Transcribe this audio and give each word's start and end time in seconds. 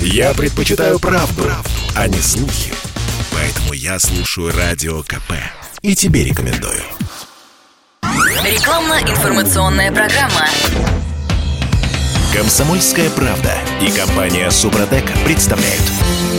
Я 0.00 0.34
предпочитаю 0.34 0.98
правду, 0.98 1.42
правду, 1.42 1.70
а 1.94 2.08
не 2.08 2.20
слухи. 2.20 2.72
Поэтому 3.32 3.72
я 3.72 3.98
слушаю 3.98 4.52
Радио 4.56 5.02
КП. 5.02 5.32
И 5.82 5.94
тебе 5.94 6.24
рекомендую. 6.24 6.82
Рекламно-информационная 8.02 9.92
программа. 9.92 10.46
Комсомольская 12.32 13.10
правда 13.10 13.54
и 13.80 13.90
компания 13.90 14.50
Супротек 14.50 15.04
представляют. 15.24 15.82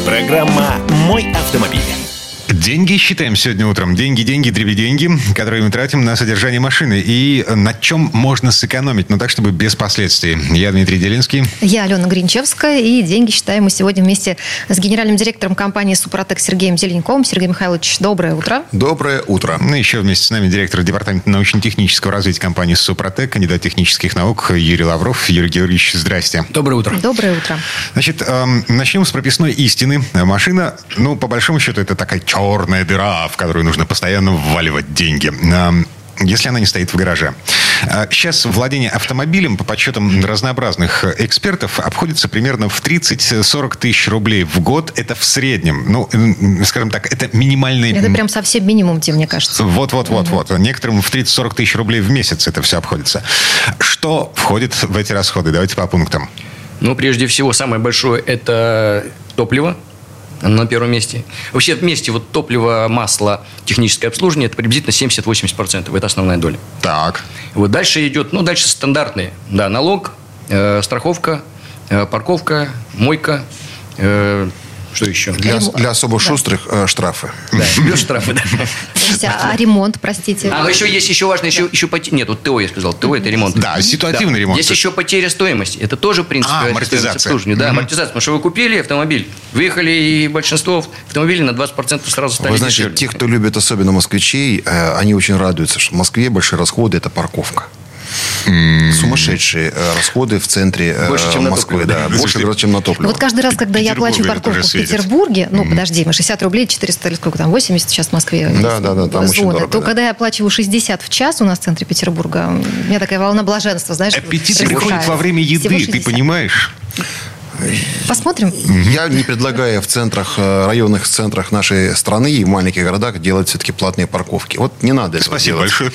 Программа 0.06 0.76
«Мой 0.90 1.32
автомобиль». 1.34 2.07
Деньги 2.50 2.96
считаем 2.98 3.36
сегодня 3.36 3.68
утром. 3.68 3.96
Деньги, 3.96 4.22
деньги, 4.22 4.50
деньги, 4.50 5.10
которые 5.36 5.64
мы 5.64 5.70
тратим 5.70 6.06
на 6.06 6.16
содержание 6.16 6.62
машины. 6.62 7.04
И 7.06 7.46
на 7.48 7.74
чем 7.74 8.10
можно 8.14 8.52
сэкономить, 8.52 9.10
но 9.10 9.18
так, 9.18 9.30
чтобы 9.30 9.52
без 9.52 9.76
последствий. 9.76 10.38
Я 10.56 10.72
Дмитрий 10.72 10.98
Делинский. 10.98 11.44
Я 11.60 11.84
Алена 11.84 12.08
Гринчевская. 12.08 12.80
И 12.80 13.02
деньги 13.02 13.32
считаем 13.32 13.66
мы 13.66 13.70
сегодня 13.70 14.04
вместе 14.04 14.38
с 14.70 14.80
генеральным 14.80 15.18
директором 15.18 15.56
компании 15.56 15.94
«Супротек» 15.94 16.40
Сергеем 16.40 16.78
Зеленковым. 16.78 17.26
Сергей 17.26 17.50
Михайлович, 17.50 17.98
доброе 18.00 18.34
утро. 18.34 18.64
Доброе 18.72 19.24
утро. 19.28 19.58
Ну, 19.60 19.76
еще 19.76 20.00
вместе 20.00 20.26
с 20.26 20.30
нами 20.30 20.48
директор 20.48 20.84
департамента 20.84 21.30
научно-технического 21.30 22.14
развития 22.14 22.40
компании 22.40 22.76
«Супротек», 22.76 23.32
кандидат 23.34 23.62
технических 23.62 24.16
наук 24.16 24.52
Юрий 24.56 24.86
Лавров. 24.86 25.30
Юрий 25.30 25.50
Георгиевич, 25.50 25.94
здрасте. 25.94 26.46
Доброе 26.50 26.76
утро. 26.76 26.96
Доброе 26.96 27.38
утро. 27.38 27.60
Значит, 27.94 28.24
эм, 28.26 28.64
начнем 28.70 29.04
с 29.04 29.12
прописной 29.12 29.52
истины. 29.52 30.02
Машина, 30.14 30.76
ну, 30.96 31.18
по 31.18 31.28
большому 31.28 31.60
счету, 31.60 31.82
это 31.82 31.96
такая 31.96 32.20
черная 32.38 32.86
дыра, 32.86 33.28
в 33.28 33.38
которую 33.38 33.66
нужно 33.66 33.86
постоянно 33.86 34.32
вваливать 34.32 34.94
деньги. 34.94 35.32
Если 36.20 36.50
она 36.50 36.60
не 36.60 36.66
стоит 36.66 36.94
в 36.94 36.96
гараже. 36.96 37.36
Сейчас 38.10 38.46
владение 38.46 38.90
автомобилем, 38.90 39.56
по 39.56 39.64
подсчетам 39.64 40.26
разнообразных 40.26 41.06
экспертов, 41.20 41.80
обходится 41.80 42.28
примерно 42.28 42.70
в 42.70 42.82
30-40 42.82 43.78
тысяч 43.78 44.08
рублей 44.08 44.44
в 44.44 44.60
год. 44.62 44.94
Это 44.96 45.14
в 45.14 45.24
среднем. 45.24 45.86
Ну, 45.88 46.10
скажем 46.66 46.90
так, 46.90 47.12
это 47.14 47.30
минимальный... 47.38 47.92
Это 47.92 48.10
прям 48.10 48.30
совсем 48.30 48.66
минимум, 48.66 49.00
тебе, 49.00 49.18
мне 49.18 49.28
кажется. 49.28 49.64
Вот-вот-вот. 49.64 50.30
вот. 50.30 50.50
Некоторым 50.58 51.04
в 51.04 51.14
30-40 51.14 51.54
тысяч 51.56 51.76
рублей 51.76 52.02
в 52.02 52.10
месяц 52.10 52.48
это 52.48 52.64
все 52.64 52.80
обходится. 52.80 53.22
Что 53.78 54.34
входит 54.36 54.74
в 54.82 54.98
эти 54.98 55.12
расходы? 55.14 55.52
Давайте 55.52 55.76
по 55.76 55.86
пунктам. 55.86 56.32
Ну, 56.80 56.96
прежде 56.96 57.28
всего, 57.28 57.54
самое 57.54 57.80
большое– 57.80 58.24
это 58.26 59.06
топливо, 59.36 59.78
на 60.42 60.66
первом 60.66 60.92
месте. 60.92 61.24
Вообще 61.54 61.76
вместе 61.76 62.12
вот 62.12 62.32
топливо, 62.32 62.88
масло, 62.90 63.46
техническое 63.66 64.08
обслуживание– 64.08 64.48
это 64.48 64.56
приблизительно 64.56 64.92
70-80%. 64.92 65.96
Это 65.96 66.06
основная 66.06 66.38
доля. 66.38 66.58
Так. 66.82 67.24
Вот 67.54 67.72
дальше 67.72 68.08
идет, 68.08 68.34
ну, 68.34 68.44
дальше 68.44 68.68
стандартные. 68.68 69.34
Да, 69.50 69.70
налог, 69.70 70.14
э, 70.50 70.82
страховка, 70.84 71.42
э, 71.90 72.06
парковка, 72.06 72.70
мойка, 72.94 73.44
э, 73.98 74.50
что 74.98 75.06
еще? 75.06 75.32
Для, 75.32 75.60
для 75.60 75.92
особо 75.92 76.20
шустрых 76.20 76.68
э, 76.70 76.88
штрафы. 76.88 77.32
Да, 77.52 77.66
без 77.84 78.00
штрафы, 78.00 78.34
да. 78.34 79.40
А, 79.44 79.56
ремонт, 79.56 80.00
простите? 80.02 80.50
А, 80.52 80.68
еще 80.68 80.90
есть 80.92 81.08
еще 81.08 81.28
важно, 81.28 81.46
еще, 81.46 81.70
еще 81.72 81.88
потеря... 81.88 82.16
Нет, 82.16 82.30
вот 82.30 82.42
ТО 82.42 82.60
я 82.60 82.68
сказал, 82.68 82.94
ТО 82.94 83.16
это 83.16 83.30
ремонт. 83.30 83.56
Да, 83.56 83.80
ситуативный 83.82 84.40
ремонт. 84.40 84.58
Есть 84.58 84.72
еще 84.72 84.92
потеря 84.92 85.30
стоимости. 85.30 85.78
Это 85.78 85.98
тоже, 85.98 86.24
в 86.24 86.28
принципе, 86.28 86.56
А, 86.56 86.70
амортизация. 86.72 87.56
Да, 87.56 87.70
амортизация. 87.70 88.08
Потому 88.08 88.22
что 88.22 88.32
вы 88.34 88.40
купили 88.40 88.78
автомобиль, 88.80 89.30
выехали, 89.54 89.92
и 89.92 90.28
большинство 90.28 90.84
автомобилей 91.08 91.44
на 91.44 91.52
20% 91.52 92.10
сразу 92.10 92.36
стали 92.36 92.52
Вы 92.52 92.58
знаете, 92.58 92.90
те, 92.90 93.08
кто 93.08 93.28
любит 93.28 93.56
особенно 93.56 93.92
москвичей, 93.92 94.64
э, 94.66 94.98
они 94.98 95.14
очень 95.14 95.38
радуются, 95.38 95.80
что 95.80 95.94
в 95.94 95.98
Москве 95.98 96.30
большие 96.30 96.58
расходы– 96.58 96.98
это 97.00 97.12
парковка. 97.12 97.68
Сумасшедшие 99.00 99.72
э, 99.76 99.94
расходы 99.96 100.40
в 100.40 100.48
центре 100.48 100.96
э, 100.98 101.08
Больше, 101.10 101.32
чем 101.34 101.44
на 101.44 101.50
Москвы. 101.50 101.82
топливо. 101.82 102.00
Да, 102.00 102.10
больше, 102.10 102.40
Слушайте, 102.40 102.62
чем 102.62 102.72
на 102.72 102.82
топливо. 102.82 103.10
Вот 103.10 103.18
каждый 103.18 103.42
раз, 103.42 103.56
когда 103.56 103.80
я 103.80 103.92
это 103.92 104.02
парковку 104.02 104.62
в. 104.62 104.72
Петербурге, 104.72 105.50
ну, 105.52 105.68
подожди, 105.68 106.04
мы 106.06 106.14
60 106.14 106.42
рублей, 106.44 106.68
400 106.68 107.10
или 107.10 107.16
сколько 107.16 107.38
там, 107.38 107.52
80 107.52 107.90
сейчас 107.90 108.08
в 108.08 108.14
Москве. 108.14 108.50
Да, 108.62 108.80
да, 108.80 108.94
да, 108.94 109.08
там 109.08 109.26
очень 109.26 109.44
зоны, 109.44 109.54
дорого, 109.54 109.72
То 109.72 109.80
да. 109.80 109.86
когда 109.86 110.06
я 110.06 110.12
оплачиваю 110.12 110.50
60 110.50 111.02
в 111.02 111.10
час 111.10 111.42
у 111.42 111.46
нас 111.46 111.60
в 111.60 111.64
центре 111.64 111.86
Петербурга, 111.86 112.50
у 112.50 112.88
меня 112.88 113.00
такая 113.00 113.20
волна 113.20 113.44
блаженства, 113.44 113.96
знаешь. 113.96 114.14
Аппетит 114.16 114.58
приходит 114.60 115.06
во 115.08 115.18
время 115.18 115.42
еды, 115.42 115.68
ты 115.68 115.80
60. 115.80 116.04
понимаешь? 116.04 116.74
Посмотрим. 118.08 118.52
Я 118.92 119.08
не 119.08 119.24
предлагаю 119.24 119.82
в 119.82 119.88
центрах, 119.88 120.36
э, 120.38 120.66
районных 120.68 121.08
центрах 121.08 121.52
нашей 121.52 121.96
страны 121.96 122.32
и 122.32 122.44
в 122.44 122.48
маленьких 122.48 122.84
городах 122.84 123.20
делать 123.20 123.50
все-таки 123.50 123.72
платные 123.72 124.08
парковки. 124.08 124.58
Вот 124.58 124.72
не 124.82 124.92
надо 124.94 125.18
этого 125.18 125.32
Спасибо 125.32 125.58
делать. 125.58 125.72
большое. 125.72 125.92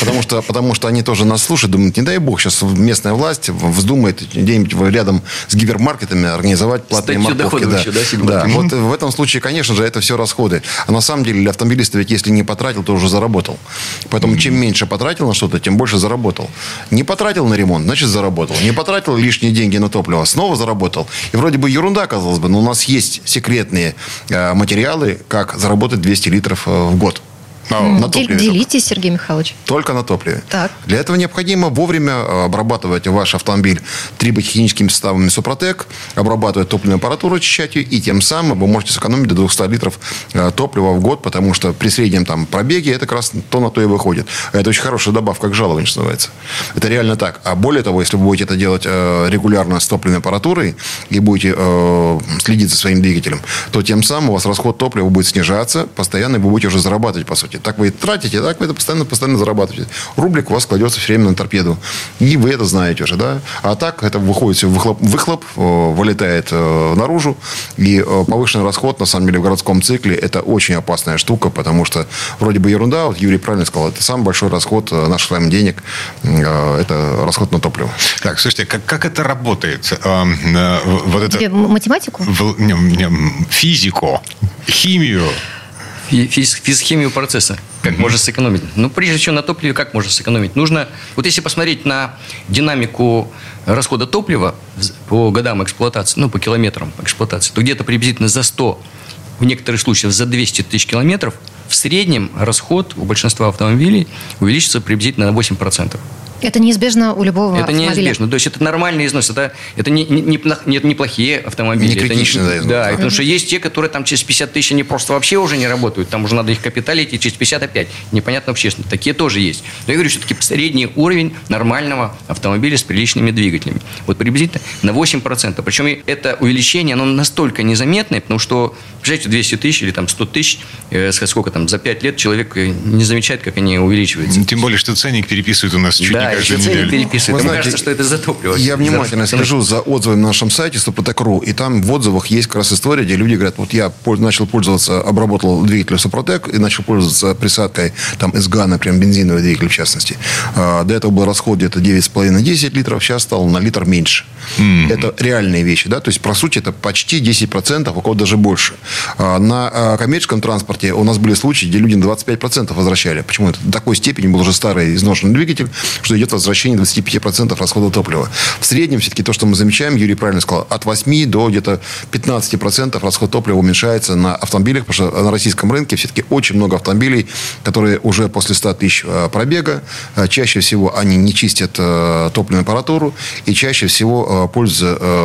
Потому 0.00 0.22
что, 0.22 0.42
потому 0.42 0.74
что 0.74 0.88
они 0.88 1.02
тоже 1.02 1.24
нас 1.24 1.42
слушают, 1.42 1.72
думают, 1.72 1.96
не 1.96 2.02
дай 2.02 2.18
бог, 2.18 2.40
сейчас 2.40 2.62
местная 2.62 3.12
власть 3.14 3.48
вздумает 3.48 4.22
где-нибудь 4.34 4.74
рядом 4.92 5.22
с 5.48 5.54
гипермаркетами 5.54 6.28
организовать 6.28 6.84
платные 6.84 7.18
Статью 7.20 7.36
доходов 7.36 7.70
Да. 7.70 7.78
еще, 7.78 7.92
да? 8.18 8.44
Да. 8.44 8.46
Вот 8.48 8.72
в 8.72 8.92
этом 8.92 9.10
случае, 9.12 9.40
конечно 9.40 9.74
же, 9.74 9.84
это 9.84 10.00
все 10.00 10.16
расходы. 10.16 10.62
А 10.86 10.92
на 10.92 11.00
самом 11.00 11.24
деле 11.24 11.40
для 11.40 11.50
автомобилиста 11.50 11.98
ведь 11.98 12.10
если 12.10 12.30
не 12.30 12.42
потратил, 12.42 12.82
то 12.82 12.92
уже 12.94 13.08
заработал. 13.08 13.58
Поэтому 14.10 14.36
чем 14.36 14.54
меньше 14.54 14.86
потратил 14.86 15.28
на 15.28 15.34
что-то, 15.34 15.60
тем 15.60 15.76
больше 15.76 15.98
заработал. 15.98 16.50
Не 16.90 17.04
потратил 17.04 17.46
на 17.46 17.54
ремонт, 17.54 17.84
значит 17.84 18.08
заработал. 18.08 18.56
Не 18.62 18.72
потратил 18.72 19.16
лишние 19.16 19.52
деньги 19.52 19.78
на 19.78 19.88
топливо, 19.88 20.24
снова 20.24 20.56
заработал. 20.56 21.03
И 21.32 21.36
вроде 21.36 21.58
бы 21.58 21.70
ерунда, 21.70 22.06
казалось 22.06 22.38
бы, 22.38 22.48
но 22.48 22.58
у 22.58 22.62
нас 22.62 22.84
есть 22.84 23.22
секретные 23.24 23.94
э, 24.28 24.54
материалы, 24.54 25.18
как 25.28 25.56
заработать 25.58 26.00
200 26.00 26.28
литров 26.28 26.66
э, 26.66 26.70
в 26.70 26.96
год. 26.96 27.22
На 27.70 27.80
Дел- 27.80 28.02
топливе 28.10 28.26
только. 28.28 28.42
Делитесь, 28.42 28.84
Сергей 28.86 29.10
Михайлович. 29.10 29.54
Только 29.64 29.92
на 29.92 30.02
топливе. 30.02 30.42
Так. 30.48 30.70
Для 30.86 30.98
этого 30.98 31.16
необходимо 31.16 31.68
вовремя 31.68 32.12
э, 32.12 32.44
обрабатывать 32.44 33.06
ваш 33.06 33.34
автомобиль 33.34 33.80
триботехническими 34.18 34.88
составами 34.88 35.28
Супротек, 35.28 35.86
обрабатывать 36.14 36.68
топливную 36.68 36.96
аппаратуру, 36.98 37.36
очищать 37.36 37.74
ее, 37.76 37.82
и 37.82 38.00
тем 38.00 38.20
самым 38.20 38.58
вы 38.60 38.66
можете 38.66 38.92
сэкономить 38.92 39.28
до 39.28 39.34
200 39.34 39.68
литров 39.70 39.98
э, 40.32 40.50
топлива 40.54 40.92
в 40.92 41.00
год, 41.00 41.22
потому 41.22 41.54
что 41.54 41.72
при 41.72 41.88
среднем 41.88 42.24
там 42.24 42.46
пробеге 42.46 42.92
это 42.92 43.06
как 43.06 43.12
раз 43.16 43.32
то 43.50 43.60
на 43.60 43.70
то 43.70 43.80
и 43.80 43.86
выходит. 43.86 44.26
Это 44.52 44.70
очень 44.70 44.82
хорошая 44.82 45.14
добавка 45.14 45.48
к 45.48 45.54
жалованию, 45.54 45.86
что 45.86 46.00
называется. 46.00 46.30
Это 46.74 46.88
реально 46.88 47.16
так. 47.16 47.40
А 47.44 47.54
более 47.54 47.82
того, 47.82 48.00
если 48.00 48.16
вы 48.16 48.24
будете 48.24 48.44
это 48.44 48.56
делать 48.56 48.82
э, 48.84 49.28
регулярно 49.30 49.80
с 49.80 49.86
топливной 49.86 50.18
аппаратурой 50.18 50.76
и 51.10 51.18
будете 51.20 51.54
следить 52.40 52.70
за 52.70 52.76
своим 52.76 53.02
двигателем, 53.02 53.40
то 53.70 53.82
тем 53.82 54.02
самым 54.02 54.30
у 54.30 54.32
вас 54.34 54.46
расход 54.46 54.78
топлива 54.78 55.08
будет 55.08 55.26
снижаться, 55.26 55.86
постоянно 55.94 56.38
вы 56.38 56.50
будете 56.50 56.68
уже 56.68 56.78
зарабатывать, 56.80 57.26
по 57.26 57.34
сути. 57.34 57.53
Так 57.58 57.78
вы 57.78 57.88
и 57.88 57.90
тратите, 57.90 58.40
так 58.40 58.58
вы 58.60 58.66
это 58.66 58.74
постоянно, 58.74 59.04
постоянно 59.04 59.38
зарабатываете. 59.38 59.88
Рублик 60.16 60.50
у 60.50 60.54
вас 60.54 60.66
кладется 60.66 61.00
все 61.00 61.14
время 61.14 61.30
на 61.30 61.34
торпеду. 61.34 61.78
И 62.20 62.36
вы 62.36 62.50
это 62.50 62.64
знаете 62.64 63.04
уже, 63.04 63.16
да? 63.16 63.40
А 63.62 63.74
так 63.76 64.02
это 64.02 64.18
выходит 64.18 64.62
выхлоп, 64.62 64.98
выхлоп 65.00 65.44
э, 65.56 65.60
вылетает 65.60 66.48
э, 66.50 66.94
наружу. 66.94 67.36
И 67.76 67.98
э, 68.00 68.24
повышенный 68.28 68.64
расход, 68.64 69.00
на 69.00 69.06
самом 69.06 69.26
деле, 69.26 69.38
в 69.38 69.42
городском 69.42 69.82
цикле 69.82 70.14
это 70.16 70.40
очень 70.40 70.74
опасная 70.74 71.18
штука, 71.18 71.50
потому 71.50 71.84
что 71.84 72.06
вроде 72.38 72.58
бы 72.58 72.70
ерунда, 72.70 73.06
вот 73.06 73.18
Юрий 73.18 73.38
правильно 73.38 73.66
сказал, 73.66 73.88
это 73.88 74.02
самый 74.02 74.24
большой 74.24 74.48
расход 74.48 74.90
э, 74.92 75.06
наших 75.08 75.28
с 75.28 75.30
вами 75.30 75.50
денег, 75.50 75.82
э, 76.22 76.78
это 76.80 77.22
расход 77.24 77.50
на 77.52 77.60
топливо. 77.60 77.90
Так, 78.22 78.38
слушайте, 78.38 78.66
как, 78.66 78.84
как 78.84 79.04
это 79.04 79.22
работает? 79.24 79.98
Вот 80.04 81.22
это... 81.22 81.50
Математику? 81.50 82.22
в- 82.24 82.60
не, 82.60 82.72
не, 82.72 83.08
физику, 83.48 84.22
химию. 84.68 85.28
Фи- 86.14 86.28
физ- 86.28 86.60
физхимию 86.62 87.10
процесса. 87.10 87.58
Как 87.82 87.98
можно 87.98 88.18
сэкономить? 88.18 88.62
Ну, 88.76 88.88
прежде 88.88 89.18
всего, 89.18 89.34
на 89.34 89.42
топливе 89.42 89.74
как 89.74 89.94
можно 89.94 90.12
сэкономить? 90.12 90.54
Нужно, 90.54 90.88
вот 91.16 91.26
если 91.26 91.40
посмотреть 91.40 91.84
на 91.84 92.14
динамику 92.48 93.32
расхода 93.66 94.06
топлива 94.06 94.54
по 95.08 95.32
годам 95.32 95.64
эксплуатации, 95.64 96.20
ну, 96.20 96.30
по 96.30 96.38
километрам 96.38 96.92
эксплуатации, 97.02 97.52
то 97.52 97.60
где-то 97.62 97.82
приблизительно 97.82 98.28
за 98.28 98.44
100, 98.44 98.80
в 99.40 99.44
некоторых 99.44 99.80
случаях 99.80 100.12
за 100.12 100.26
200 100.26 100.62
тысяч 100.62 100.86
километров, 100.86 101.34
в 101.66 101.74
среднем 101.74 102.30
расход 102.38 102.94
у 102.96 103.04
большинства 103.04 103.48
автомобилей 103.48 104.06
увеличится 104.38 104.80
приблизительно 104.80 105.32
на 105.32 105.36
8%. 105.36 105.98
Это 106.44 106.58
неизбежно 106.60 107.14
у 107.14 107.22
любого 107.22 107.54
Это 107.54 107.64
автомобиля. 107.64 107.94
неизбежно. 107.94 108.28
То 108.28 108.34
есть 108.34 108.46
это 108.46 108.62
нормальный 108.62 109.06
износ. 109.06 109.30
Это, 109.30 109.52
это 109.76 109.90
не, 109.90 110.04
не, 110.04 110.20
не 110.20 110.40
нет, 110.66 110.84
неплохие 110.84 111.38
автомобили. 111.38 111.88
Не 111.88 111.96
Это 111.96 112.06
критичный, 112.06 112.44
да, 112.44 112.56
износ, 112.56 112.66
Да, 112.68 112.88
потому 112.92 113.10
что 113.10 113.22
есть 113.22 113.48
те, 113.48 113.58
которые 113.58 113.90
там 113.90 114.04
через 114.04 114.22
50 114.22 114.52
тысяч 114.52 114.72
они 114.72 114.82
просто 114.82 115.12
вообще 115.12 115.36
уже 115.36 115.56
не 115.56 115.66
работают. 115.66 116.08
Там 116.08 116.24
уже 116.24 116.34
надо 116.34 116.52
их 116.52 116.60
капиталить, 116.60 117.12
и 117.12 117.18
через 117.18 117.36
50 117.36 117.62
опять. 117.62 117.88
Непонятно 118.12 118.50
вообще, 118.50 118.70
что 118.70 118.82
такие 118.82 119.14
тоже 119.14 119.40
есть. 119.40 119.64
Но 119.86 119.92
я 119.92 119.94
говорю, 119.94 120.10
все-таки 120.10 120.36
средний 120.40 120.88
уровень 120.94 121.34
нормального 121.48 122.16
автомобиля 122.28 122.76
с 122.76 122.82
приличными 122.82 123.30
двигателями. 123.30 123.80
Вот 124.06 124.18
приблизительно 124.18 124.62
на 124.82 124.90
8%. 124.90 125.62
Причем 125.62 126.02
это 126.06 126.36
увеличение, 126.40 126.94
оно 126.94 127.04
настолько 127.04 127.62
незаметное, 127.62 128.20
потому 128.20 128.38
что, 128.38 128.76
представляете, 129.00 129.28
200 129.28 129.56
тысяч 129.56 129.82
или 129.82 129.90
там 129.90 130.08
100 130.08 130.26
тысяч, 130.26 130.58
э, 130.90 131.12
сколько 131.12 131.50
там, 131.50 131.68
за 131.68 131.78
5 131.78 132.02
лет 132.02 132.16
человек 132.16 132.56
э, 132.56 132.66
не 132.66 133.04
замечает, 133.04 133.42
как 133.42 133.56
они 133.56 133.78
увеличиваются. 133.78 134.44
Тем 134.44 134.60
более, 134.60 134.78
что 134.78 134.94
ценник 134.94 135.26
переписывают 135.26 135.74
у 135.74 135.78
нас 135.78 135.96
чуть 135.96 136.12
Да, 136.12 136.33
не 136.33 136.33
каждую 136.36 136.58
неделю. 136.60 136.90
переписывают. 136.90 137.26
Вы 137.26 137.32
Мне 137.44 137.50
знаете, 137.50 137.70
кажется, 137.70 137.78
что 137.78 137.90
это 137.90 138.04
за 138.04 138.18
топливо. 138.18 138.54
Я 138.56 138.76
внимательно 138.76 139.26
За- 139.26 139.36
слежу 139.36 139.60
за 139.62 139.80
отзывами 139.80 140.20
на 140.20 140.28
нашем 140.28 140.50
сайте 140.50 140.78
Супротек.ру, 140.78 141.38
и 141.40 141.52
там 141.52 141.82
в 141.82 141.92
отзывах 141.92 142.26
есть 142.28 142.46
как 142.48 142.56
раз 142.56 142.72
история, 142.72 143.04
где 143.04 143.16
люди 143.16 143.34
говорят, 143.34 143.54
вот 143.58 143.72
я 143.72 143.92
начал 144.06 144.46
пользоваться, 144.46 145.00
обработал 145.00 145.62
двигатель 145.62 145.98
Супротек 145.98 146.48
и 146.52 146.58
начал 146.58 146.82
пользоваться 146.84 147.34
присадкой 147.34 147.92
там 148.18 148.32
СГА, 148.34 148.66
например, 148.66 149.00
бензиновый 149.00 149.42
двигатель 149.42 149.68
в 149.68 149.72
частности. 149.72 150.16
А, 150.56 150.84
До 150.84 150.94
этого 150.94 151.10
был 151.10 151.24
расход 151.24 151.58
где-то 151.58 151.80
9,5-10 151.80 152.74
литров, 152.74 153.02
сейчас 153.02 153.22
стал 153.22 153.46
на 153.48 153.58
литр 153.58 153.84
меньше. 153.84 154.24
Это 154.90 155.14
реальные 155.18 155.62
вещи, 155.62 155.88
да, 155.88 156.00
то 156.00 156.10
есть, 156.10 156.20
по 156.20 156.34
сути, 156.34 156.58
это 156.58 156.70
почти 156.72 157.18
10%, 157.20 157.96
у 157.96 158.00
кого 158.02 158.14
даже 158.14 158.36
больше. 158.36 158.74
А, 159.18 159.38
На 159.38 159.70
а, 159.72 159.96
коммерческом 159.96 160.40
транспорте 160.40 160.92
у 160.92 161.02
нас 161.04 161.18
были 161.18 161.34
случаи, 161.34 161.66
где 161.66 161.78
люди 161.78 161.94
на 161.94 162.04
25% 162.04 162.74
возвращали. 162.74 163.22
Почему 163.22 163.48
это? 163.50 163.58
До 163.62 163.72
такой 163.72 163.96
степени 163.96 164.26
был 164.26 164.40
уже 164.40 164.52
старый 164.52 164.94
изношенный 164.94 165.34
двигатель, 165.34 165.68
что 166.02 166.14
идет 166.24 166.32
возвращение 166.32 166.78
25% 166.78 167.56
расхода 167.58 167.90
топлива. 167.90 168.28
В 168.60 168.66
среднем 168.66 169.00
все-таки 169.00 169.22
то, 169.22 169.32
что 169.32 169.46
мы 169.46 169.54
замечаем, 169.54 169.96
Юрий 169.96 170.14
правильно 170.14 170.40
сказал, 170.40 170.66
от 170.70 170.84
8 170.84 171.26
до 171.26 171.48
где-то 171.48 171.80
15% 172.10 172.98
расход 173.00 173.30
топлива 173.30 173.58
уменьшается 173.58 174.16
на 174.16 174.34
автомобилях, 174.34 174.86
потому 174.86 175.10
что 175.10 175.22
на 175.22 175.30
российском 175.30 175.70
рынке 175.70 175.96
все-таки 175.96 176.24
очень 176.30 176.56
много 176.56 176.76
автомобилей, 176.76 177.26
которые 177.62 177.98
уже 178.00 178.28
после 178.28 178.54
100 178.54 178.74
тысяч 178.74 179.04
э, 179.04 179.28
пробега, 179.32 179.82
э, 180.16 180.28
чаще 180.28 180.60
всего 180.60 180.96
они 180.96 181.16
не 181.16 181.34
чистят 181.34 181.76
э, 181.78 182.30
топливную 182.32 182.62
аппаратуру 182.62 183.14
и 183.46 183.54
чаще 183.54 183.86
всего 183.86 184.48
пользуются 184.52 184.74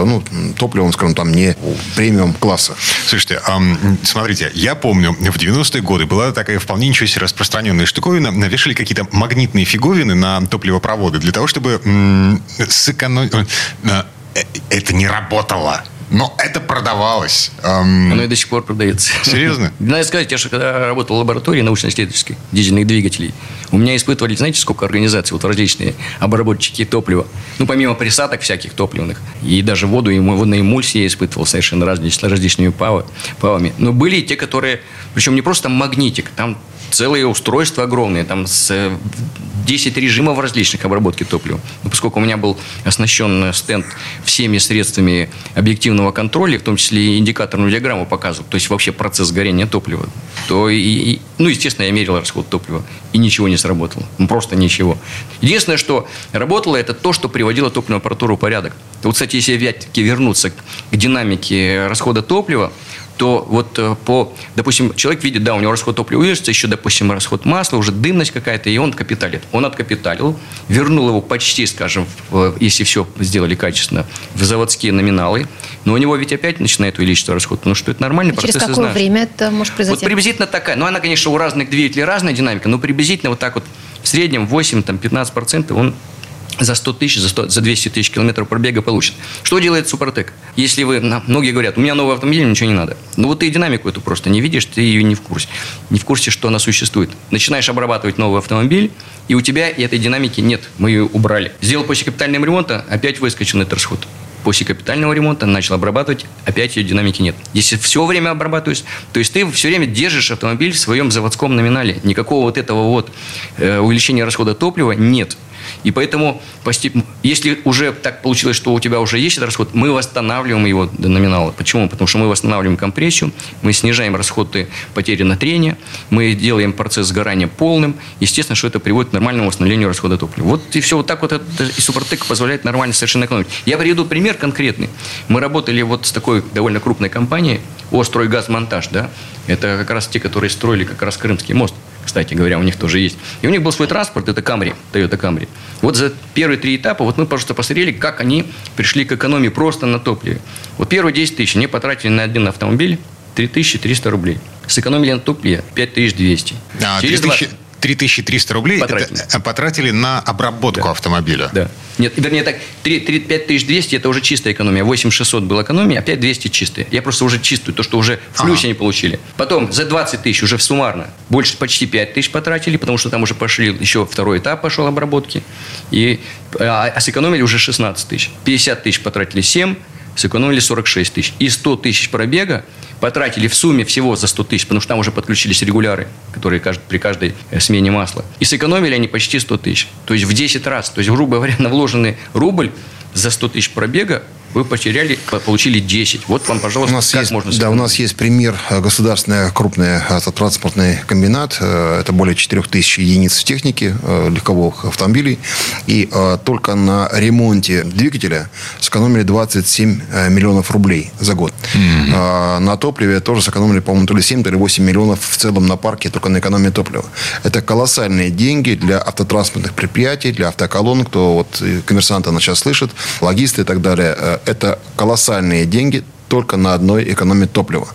ну, 0.05 0.23
топливом, 0.57 0.91
скажем, 0.93 1.15
там 1.15 1.31
не 1.31 1.55
премиум 1.95 2.33
класса. 2.33 2.73
Слушайте, 3.07 3.41
смотрите, 4.03 4.51
я 4.53 4.75
помню, 4.75 5.13
в 5.13 5.37
90-е 5.37 5.81
годы 5.81 6.05
была 6.05 6.31
такая 6.31 6.59
вполне 6.59 6.89
ничего 6.89 7.07
себе 7.07 7.21
распространенная 7.21 7.85
штуковина. 7.85 8.31
Навешали 8.31 8.73
какие-то 8.73 9.07
магнитные 9.11 9.65
фиговины 9.65 10.15
на 10.15 10.41
топливопроводы 10.79 11.19
для 11.19 11.31
того, 11.31 11.47
чтобы 11.47 11.79
сэкономить... 12.69 13.33
э, 13.33 14.03
э, 14.35 14.41
Это 14.69 14.95
не 14.95 15.07
работало, 15.07 15.83
но 16.11 16.33
это 16.39 16.59
продавалось. 16.59 17.51
Ам, 17.63 18.11
Оно 18.13 18.23
и 18.23 18.27
до 18.27 18.35
сих 18.35 18.47
пор 18.49 18.63
продается. 18.63 19.11
Серьезно? 19.23 19.71
Надо 19.79 20.03
сказать, 20.03 20.31
я 20.31 20.37
же 20.37 20.49
когда 20.49 20.87
работал 20.87 21.17
в 21.17 21.19
лаборатории 21.19 21.61
научно-исследовательской 21.61 22.37
дизельных 22.51 22.87
двигателей, 22.87 23.33
у 23.71 23.77
меня 23.77 23.95
испытывали, 23.95 24.35
знаете, 24.35 24.59
сколько 24.59 24.85
организаций, 24.85 25.33
вот 25.33 25.43
различные 25.45 25.93
обработчики 26.19 26.85
топлива. 26.85 27.27
Ну, 27.59 27.67
помимо 27.67 27.93
присадок 27.93 28.41
всяких 28.41 28.73
топливных. 28.73 29.21
И 29.43 29.61
даже 29.61 29.85
воду, 29.87 30.09
и 30.09 30.19
водные 30.19 30.61
эмульсии 30.61 31.01
я 31.01 31.07
испытывал 31.07 31.45
совершенно 31.45 31.83
различ- 31.83 32.27
различными 32.27 32.69
павами. 32.69 33.73
Но 33.77 33.93
были 33.93 34.17
и 34.17 34.23
те, 34.23 34.35
которые, 34.35 34.81
причем 35.13 35.35
не 35.35 35.41
просто 35.41 35.69
магнитик, 35.69 36.29
там 36.35 36.57
целые 36.91 37.27
устройства 37.27 37.83
огромные, 37.83 38.23
там 38.23 38.47
с 38.47 38.71
э, 38.71 38.95
10 39.65 39.97
режимов 39.97 40.39
различных 40.39 40.83
обработки 40.85 41.23
топлива. 41.23 41.59
Но 41.83 41.89
поскольку 41.89 42.19
у 42.19 42.23
меня 42.23 42.37
был 42.37 42.57
оснащен 42.85 43.53
стенд 43.53 43.85
всеми 44.23 44.57
средствами 44.57 45.29
объективного 45.55 46.11
контроля, 46.11 46.57
в 46.57 46.63
том 46.63 46.75
числе 46.77 47.15
и 47.15 47.17
индикаторную 47.17 47.71
диаграмму 47.71 48.05
показывал, 48.05 48.47
то 48.49 48.55
есть 48.55 48.69
вообще 48.69 48.91
процесс 48.91 49.31
горения 49.31 49.67
топлива, 49.67 50.07
то, 50.47 50.69
и, 50.69 50.77
и- 50.79 51.21
ну, 51.37 51.49
естественно, 51.49 51.85
я 51.85 51.91
мерил 51.91 52.17
расход 52.17 52.49
топлива, 52.49 52.83
и 53.13 53.17
ничего 53.17 53.47
не 53.47 53.57
сработало. 53.57 54.03
Ну, 54.17 54.27
просто 54.27 54.55
ничего. 54.55 54.97
Единственное, 55.41 55.77
что 55.77 56.07
работало, 56.31 56.75
это 56.75 56.93
то, 56.93 57.13
что 57.13 57.29
приводило 57.29 57.69
топливную 57.69 57.97
аппаратуру 57.99 58.35
в 58.35 58.39
порядок. 58.39 58.73
Вот, 59.03 59.13
кстати, 59.13 59.35
если 59.37 59.55
опять-таки 59.55 60.01
вернуться 60.01 60.49
к 60.49 60.53
динамике 60.91 61.87
расхода 61.87 62.21
топлива, 62.21 62.71
то 63.19 63.45
вот 63.49 63.77
э, 63.77 63.95
по, 64.05 64.33
допустим, 64.55 64.95
человек 64.95 65.23
видит, 65.25 65.43
да, 65.43 65.53
у 65.53 65.59
него 65.59 65.71
расход 65.71 65.97
топлива 65.97 66.21
увеличится, 66.21 66.51
еще, 66.51 66.67
допустим, 66.67 67.11
расход 67.11 67.43
масла, 67.43 67.75
уже 67.75 67.91
дымность 67.91 68.31
какая-то, 68.31 68.69
и 68.69 68.77
он 68.77 68.93
капиталит. 68.93 69.43
Он 69.51 69.65
откапиталил, 69.65 70.39
вернул 70.69 71.09
его 71.09 71.19
почти, 71.21 71.65
скажем, 71.65 72.07
в- 72.29 72.55
если 72.61 72.85
все 72.85 73.05
сделали 73.19 73.55
качественно, 73.55 74.05
в 74.35 74.43
заводские 74.45 74.93
номиналы, 74.93 75.47
но 75.83 75.93
у 75.93 75.97
него 75.97 76.15
ведь 76.15 76.31
опять 76.31 76.61
начинает 76.61 76.97
увеличиться 76.97 77.33
расход, 77.33 77.59
потому 77.59 77.75
что 77.75 77.91
это 77.91 78.01
нормальный 78.01 78.33
Через 78.37 78.53
процесс. 78.55 78.69
какое 78.69 78.93
время 78.93 79.23
это 79.23 79.51
может 79.51 79.71
Вот 79.73 79.75
произойти? 79.75 80.05
приблизительно 80.05 80.47
такая. 80.47 80.77
Ну, 80.77 80.85
она, 80.85 81.01
конечно, 81.01 81.29
у 81.31 81.37
разных 81.37 81.69
двигателей 81.69 82.05
разная 82.05 82.31
динамика, 82.33 82.69
но 82.69 82.79
приблизительно 82.79 83.31
вот 83.31 83.39
так 83.39 83.55
вот 83.55 83.65
в 84.01 84.07
среднем 84.07 84.45
8-15% 84.45 85.73
он 85.77 85.93
за 86.59 86.75
100 86.75 86.93
тысяч, 86.93 87.19
за, 87.19 87.29
100, 87.29 87.49
за 87.49 87.61
200 87.61 87.89
тысяч 87.89 88.11
километров 88.11 88.47
пробега 88.47 88.81
получит. 88.81 89.15
Что 89.43 89.59
делает 89.59 89.87
Супротек? 89.87 90.33
Если 90.55 90.83
вы, 90.83 90.99
многие 90.99 91.51
говорят, 91.51 91.77
у 91.77 91.81
меня 91.81 91.95
новый 91.95 92.15
автомобиль, 92.15 92.43
ничего 92.43 92.69
не 92.69 92.75
надо. 92.75 92.97
Ну 93.17 93.27
вот 93.27 93.39
ты 93.39 93.49
динамику 93.49 93.89
эту 93.89 94.01
просто 94.01 94.29
не 94.29 94.41
видишь, 94.41 94.65
ты 94.65 94.81
ее 94.81 95.03
не 95.03 95.15
в 95.15 95.21
курсе. 95.21 95.47
Не 95.89 95.99
в 95.99 96.05
курсе, 96.05 96.31
что 96.31 96.47
она 96.47 96.59
существует. 96.59 97.09
Начинаешь 97.31 97.69
обрабатывать 97.69 98.17
новый 98.17 98.39
автомобиль, 98.39 98.91
и 99.27 99.35
у 99.35 99.41
тебя 99.41 99.69
этой 99.69 99.99
динамики 99.99 100.41
нет, 100.41 100.61
мы 100.77 100.91
ее 100.91 101.03
убрали. 101.03 101.51
Сделал 101.61 101.83
после 101.83 102.05
капитального 102.05 102.45
ремонта, 102.45 102.85
опять 102.89 103.19
выскочил 103.19 103.61
этот 103.61 103.73
расход. 103.73 104.07
После 104.43 104.65
капитального 104.65 105.11
ремонта 105.11 105.45
начал 105.45 105.75
обрабатывать, 105.75 106.25
опять 106.45 106.77
ее 106.77 106.83
динамики 106.83 107.21
нет. 107.21 107.35
Если 107.53 107.75
все 107.75 108.05
время 108.05 108.29
обрабатываешь, 108.31 108.83
то 109.11 109.19
есть 109.19 109.33
ты 109.33 109.49
все 109.51 109.67
время 109.67 109.85
держишь 109.85 110.31
автомобиль 110.31 110.71
в 110.71 110.79
своем 110.79 111.11
заводском 111.11 111.55
номинале. 111.55 111.99
Никакого 112.03 112.45
вот 112.45 112.57
этого 112.57 112.83
вот 112.83 113.11
э, 113.57 113.79
увеличения 113.79 114.23
расхода 114.23 114.55
топлива 114.55 114.93
нет. 114.93 115.35
И 115.83 115.91
поэтому, 115.91 116.41
если 117.23 117.59
уже 117.63 117.91
так 117.93 118.21
получилось, 118.21 118.57
что 118.57 118.73
у 118.73 118.79
тебя 118.79 118.99
уже 118.99 119.17
есть 119.17 119.37
этот 119.37 119.47
расход, 119.47 119.73
мы 119.73 119.91
восстанавливаем 119.91 120.65
его 120.65 120.85
до 120.85 121.09
номинала. 121.09 121.51
Почему? 121.51 121.87
Потому 121.87 122.07
что 122.07 122.17
мы 122.17 122.27
восстанавливаем 122.27 122.77
компрессию, 122.77 123.31
мы 123.61 123.73
снижаем 123.73 124.15
расходы 124.15 124.67
потери 124.93 125.23
на 125.23 125.37
трение, 125.37 125.77
мы 126.09 126.33
делаем 126.33 126.73
процесс 126.73 127.07
сгорания 127.07 127.47
полным. 127.47 127.95
Естественно, 128.19 128.55
что 128.55 128.67
это 128.67 128.79
приводит 128.79 129.11
к 129.11 129.13
нормальному 129.13 129.47
восстановлению 129.47 129.87
расхода 129.87 130.17
топлива. 130.17 130.47
Вот 130.47 130.75
и 130.75 130.81
все. 130.81 130.97
Вот 130.97 131.07
так 131.07 131.21
вот 131.21 131.31
это, 131.31 131.45
и 131.63 131.81
Супротек 131.81 132.25
позволяет 132.25 132.63
нормально 132.63 132.93
совершенно 132.93 133.25
экономить. 133.25 133.47
Я 133.65 133.77
приведу 133.77 134.05
пример 134.05 134.35
конкретный. 134.35 134.89
Мы 135.27 135.39
работали 135.39 135.81
вот 135.81 136.05
с 136.05 136.11
такой 136.11 136.43
довольно 136.53 136.79
крупной 136.79 137.09
компанией, 137.09 137.61
Остройгазмонтаж, 137.91 138.89
да? 138.89 139.09
Это 139.47 139.77
как 139.79 139.89
раз 139.89 140.07
те, 140.07 140.19
которые 140.19 140.49
строили 140.49 140.83
как 140.83 141.01
раз 141.01 141.17
Крымский 141.17 141.55
мост 141.55 141.73
кстати 142.09 142.33
говоря, 142.33 142.57
у 142.57 142.63
них 142.63 142.75
тоже 142.75 142.97
есть. 142.97 143.19
И 143.43 143.47
у 143.47 143.51
них 143.51 143.61
был 143.61 143.71
свой 143.71 143.87
транспорт, 143.87 144.29
это 144.29 144.41
Камри, 144.41 144.73
Toyota 144.91 145.15
Camry. 145.15 145.47
Вот 145.83 145.95
за 145.95 146.11
первые 146.33 146.57
три 146.57 146.75
этапа 146.75 147.03
вот 147.03 147.19
мы 147.19 147.27
просто 147.27 147.53
посмотрели, 147.53 147.91
как 147.91 148.19
они 148.19 148.45
пришли 148.75 149.05
к 149.05 149.11
экономии 149.11 149.49
просто 149.49 149.85
на 149.85 149.99
топливе. 149.99 150.39
Вот 150.79 150.89
первые 150.89 151.13
10 151.13 151.35
тысяч 151.35 151.55
они 151.55 151.67
потратили 151.67 152.09
на 152.09 152.23
один 152.23 152.47
автомобиль 152.47 152.97
3300 153.35 154.09
рублей. 154.09 154.39
Сэкономили 154.65 155.11
на 155.13 155.19
топливе 155.19 155.63
5200. 155.75 156.55
а, 156.83 156.99
Через 156.99 157.21
3000 157.21 157.45
20 157.45 157.68
3300 157.79 158.53
рублей 158.53 158.79
Потратили. 158.79 159.19
это, 159.21 159.39
потратили 159.39 159.91
на 159.91 160.19
обработку 160.19 160.83
Да. 160.83 160.91
автомобиля. 160.91 161.49
Да. 161.53 161.69
Нет, 161.97 162.13
вернее 162.17 162.43
так, 162.43 162.57
3, 162.83 162.99
3, 163.01 163.19
5200 163.19 163.95
это 163.95 164.09
уже 164.09 164.21
чистая 164.21 164.53
экономия. 164.53 164.83
8600 164.83 165.43
была 165.43 165.63
экономия, 165.63 165.99
а 165.99 166.01
5200 166.01 166.47
чистая. 166.49 166.87
Я 166.91 167.01
просто 167.01 167.25
уже 167.25 167.39
чистую, 167.39 167.75
то, 167.75 167.83
что 167.83 167.97
уже 167.97 168.19
в 168.33 168.41
плюсе 168.43 168.59
Ага. 168.59 168.67
они 168.67 168.73
получили. 168.73 169.19
Потом 169.37 169.71
за 169.71 169.85
20 169.85 170.21
тысяч 170.23 170.41
уже 170.43 170.57
суммарно 170.59 171.07
больше 171.29 171.57
почти 171.57 171.85
5 171.85 172.13
тысяч 172.13 172.31
потратили, 172.31 172.77
потому 172.77 172.97
что 172.97 173.09
там 173.09 173.23
уже 173.23 173.33
пошли, 173.33 173.75
еще 173.79 174.05
второй 174.05 174.39
этап 174.39 174.61
пошел 174.61 174.87
обработки. 174.87 175.43
И, 175.91 176.19
а, 176.59 176.85
а 176.95 176.99
сэкономили 177.01 177.41
уже 177.41 177.57
16 177.59 178.07
тысяч. 178.07 178.31
50 178.45 178.83
тысяч 178.83 179.01
потратили 179.01 179.41
7, 179.41 179.75
сэкономили 180.15 180.59
46 180.59 181.13
тысяч. 181.13 181.33
И 181.39 181.49
100 181.49 181.75
тысяч 181.77 182.09
пробега 182.09 182.65
потратили 182.99 183.47
в 183.47 183.55
сумме 183.55 183.85
всего 183.85 184.15
за 184.15 184.27
100 184.27 184.43
тысяч, 184.43 184.63
потому 184.65 184.81
что 184.81 184.89
там 184.89 184.99
уже 184.99 185.11
подключились 185.11 185.61
регуляры, 185.61 186.07
которые 186.33 186.59
кажд- 186.61 186.81
при 186.87 186.97
каждой 186.97 187.33
э, 187.51 187.59
смене 187.59 187.91
масла. 187.91 188.25
И 188.39 188.45
сэкономили 188.45 188.93
они 188.93 189.07
почти 189.07 189.39
100 189.39 189.57
тысяч. 189.57 189.87
То 190.05 190.13
есть 190.13 190.25
в 190.25 190.33
10 190.33 190.67
раз. 190.67 190.89
То 190.89 190.99
есть, 190.99 191.09
грубо 191.09 191.37
говоря, 191.37 191.55
на 191.59 191.69
вложенный 191.69 192.17
рубль 192.33 192.71
за 193.13 193.31
100 193.31 193.49
тысяч 193.49 193.69
пробега 193.71 194.23
вы 194.53 194.65
потеряли, 194.65 195.17
по- 195.29 195.39
получили 195.39 195.79
10. 195.79 196.27
Вот 196.27 196.47
вам, 196.47 196.57
У 196.57 196.61
пожалуйста, 196.61 196.95
нас, 196.95 197.11
как 197.11 197.21
есть, 197.21 197.31
можно 197.31 197.51
да, 197.57 197.69
у 197.69 197.75
нас 197.75 197.95
есть 197.99 198.15
пример 198.15 198.55
э, 198.69 198.79
государственный 198.81 199.51
крупный 199.51 199.97
автотранспортный 200.09 200.97
комбинат. 201.07 201.57
Э, 201.61 201.99
Это 202.01 202.11
более 202.13 202.35
4000 202.35 202.99
единиц 203.01 203.43
техники 203.43 203.95
э, 204.01 204.29
легковых 204.29 204.85
автомобилей. 204.85 205.39
И 205.87 206.09
э, 206.11 206.37
только 206.43 206.75
на 206.75 207.09
ремонте 207.13 207.83
двигателя 207.83 208.49
сэкономили 208.79 209.23
27 209.23 210.01
э, 210.11 210.29
миллионов 210.29 210.71
рублей 210.71 211.11
за 211.19 211.33
год. 211.33 211.53
Э, 211.75 212.59
На 212.59 212.77
топливе 212.77 213.19
тоже 213.19 213.41
сэкономили, 213.41 213.79
по-моему, 213.79 214.07
то 214.07 214.13
ли 214.15 214.21
7, 214.21 214.43
то 214.43 214.49
ли 214.49 214.55
8 214.57 214.83
миллионов 214.83 215.19
в 215.21 215.37
целом 215.37 215.67
на 215.67 215.75
парке 215.77 216.09
только 216.09 216.29
на 216.29 216.39
экономии 216.39 216.69
топлива. 216.69 217.05
Это 217.43 217.61
колоссальные 217.61 218.29
деньги 218.29 218.73
для 218.75 218.97
автотранспортных 218.99 219.73
предприятий, 219.73 220.31
для 220.31 220.47
автоколонн, 220.49 221.05
кто 221.05 221.33
вот 221.33 221.61
э, 221.61 221.81
коммерсанты 221.85 222.31
нас 222.31 222.41
сейчас 222.43 222.59
слышит, 222.59 222.91
логисты 223.21 223.61
и 223.61 223.63
так 223.65 223.81
далее. 223.81 224.38
Это 224.45 224.79
колоссальные 224.95 225.65
деньги 225.65 226.03
только 226.29 226.57
на 226.57 226.73
одной 226.73 227.11
экономии 227.11 227.47
топлива. 227.47 227.87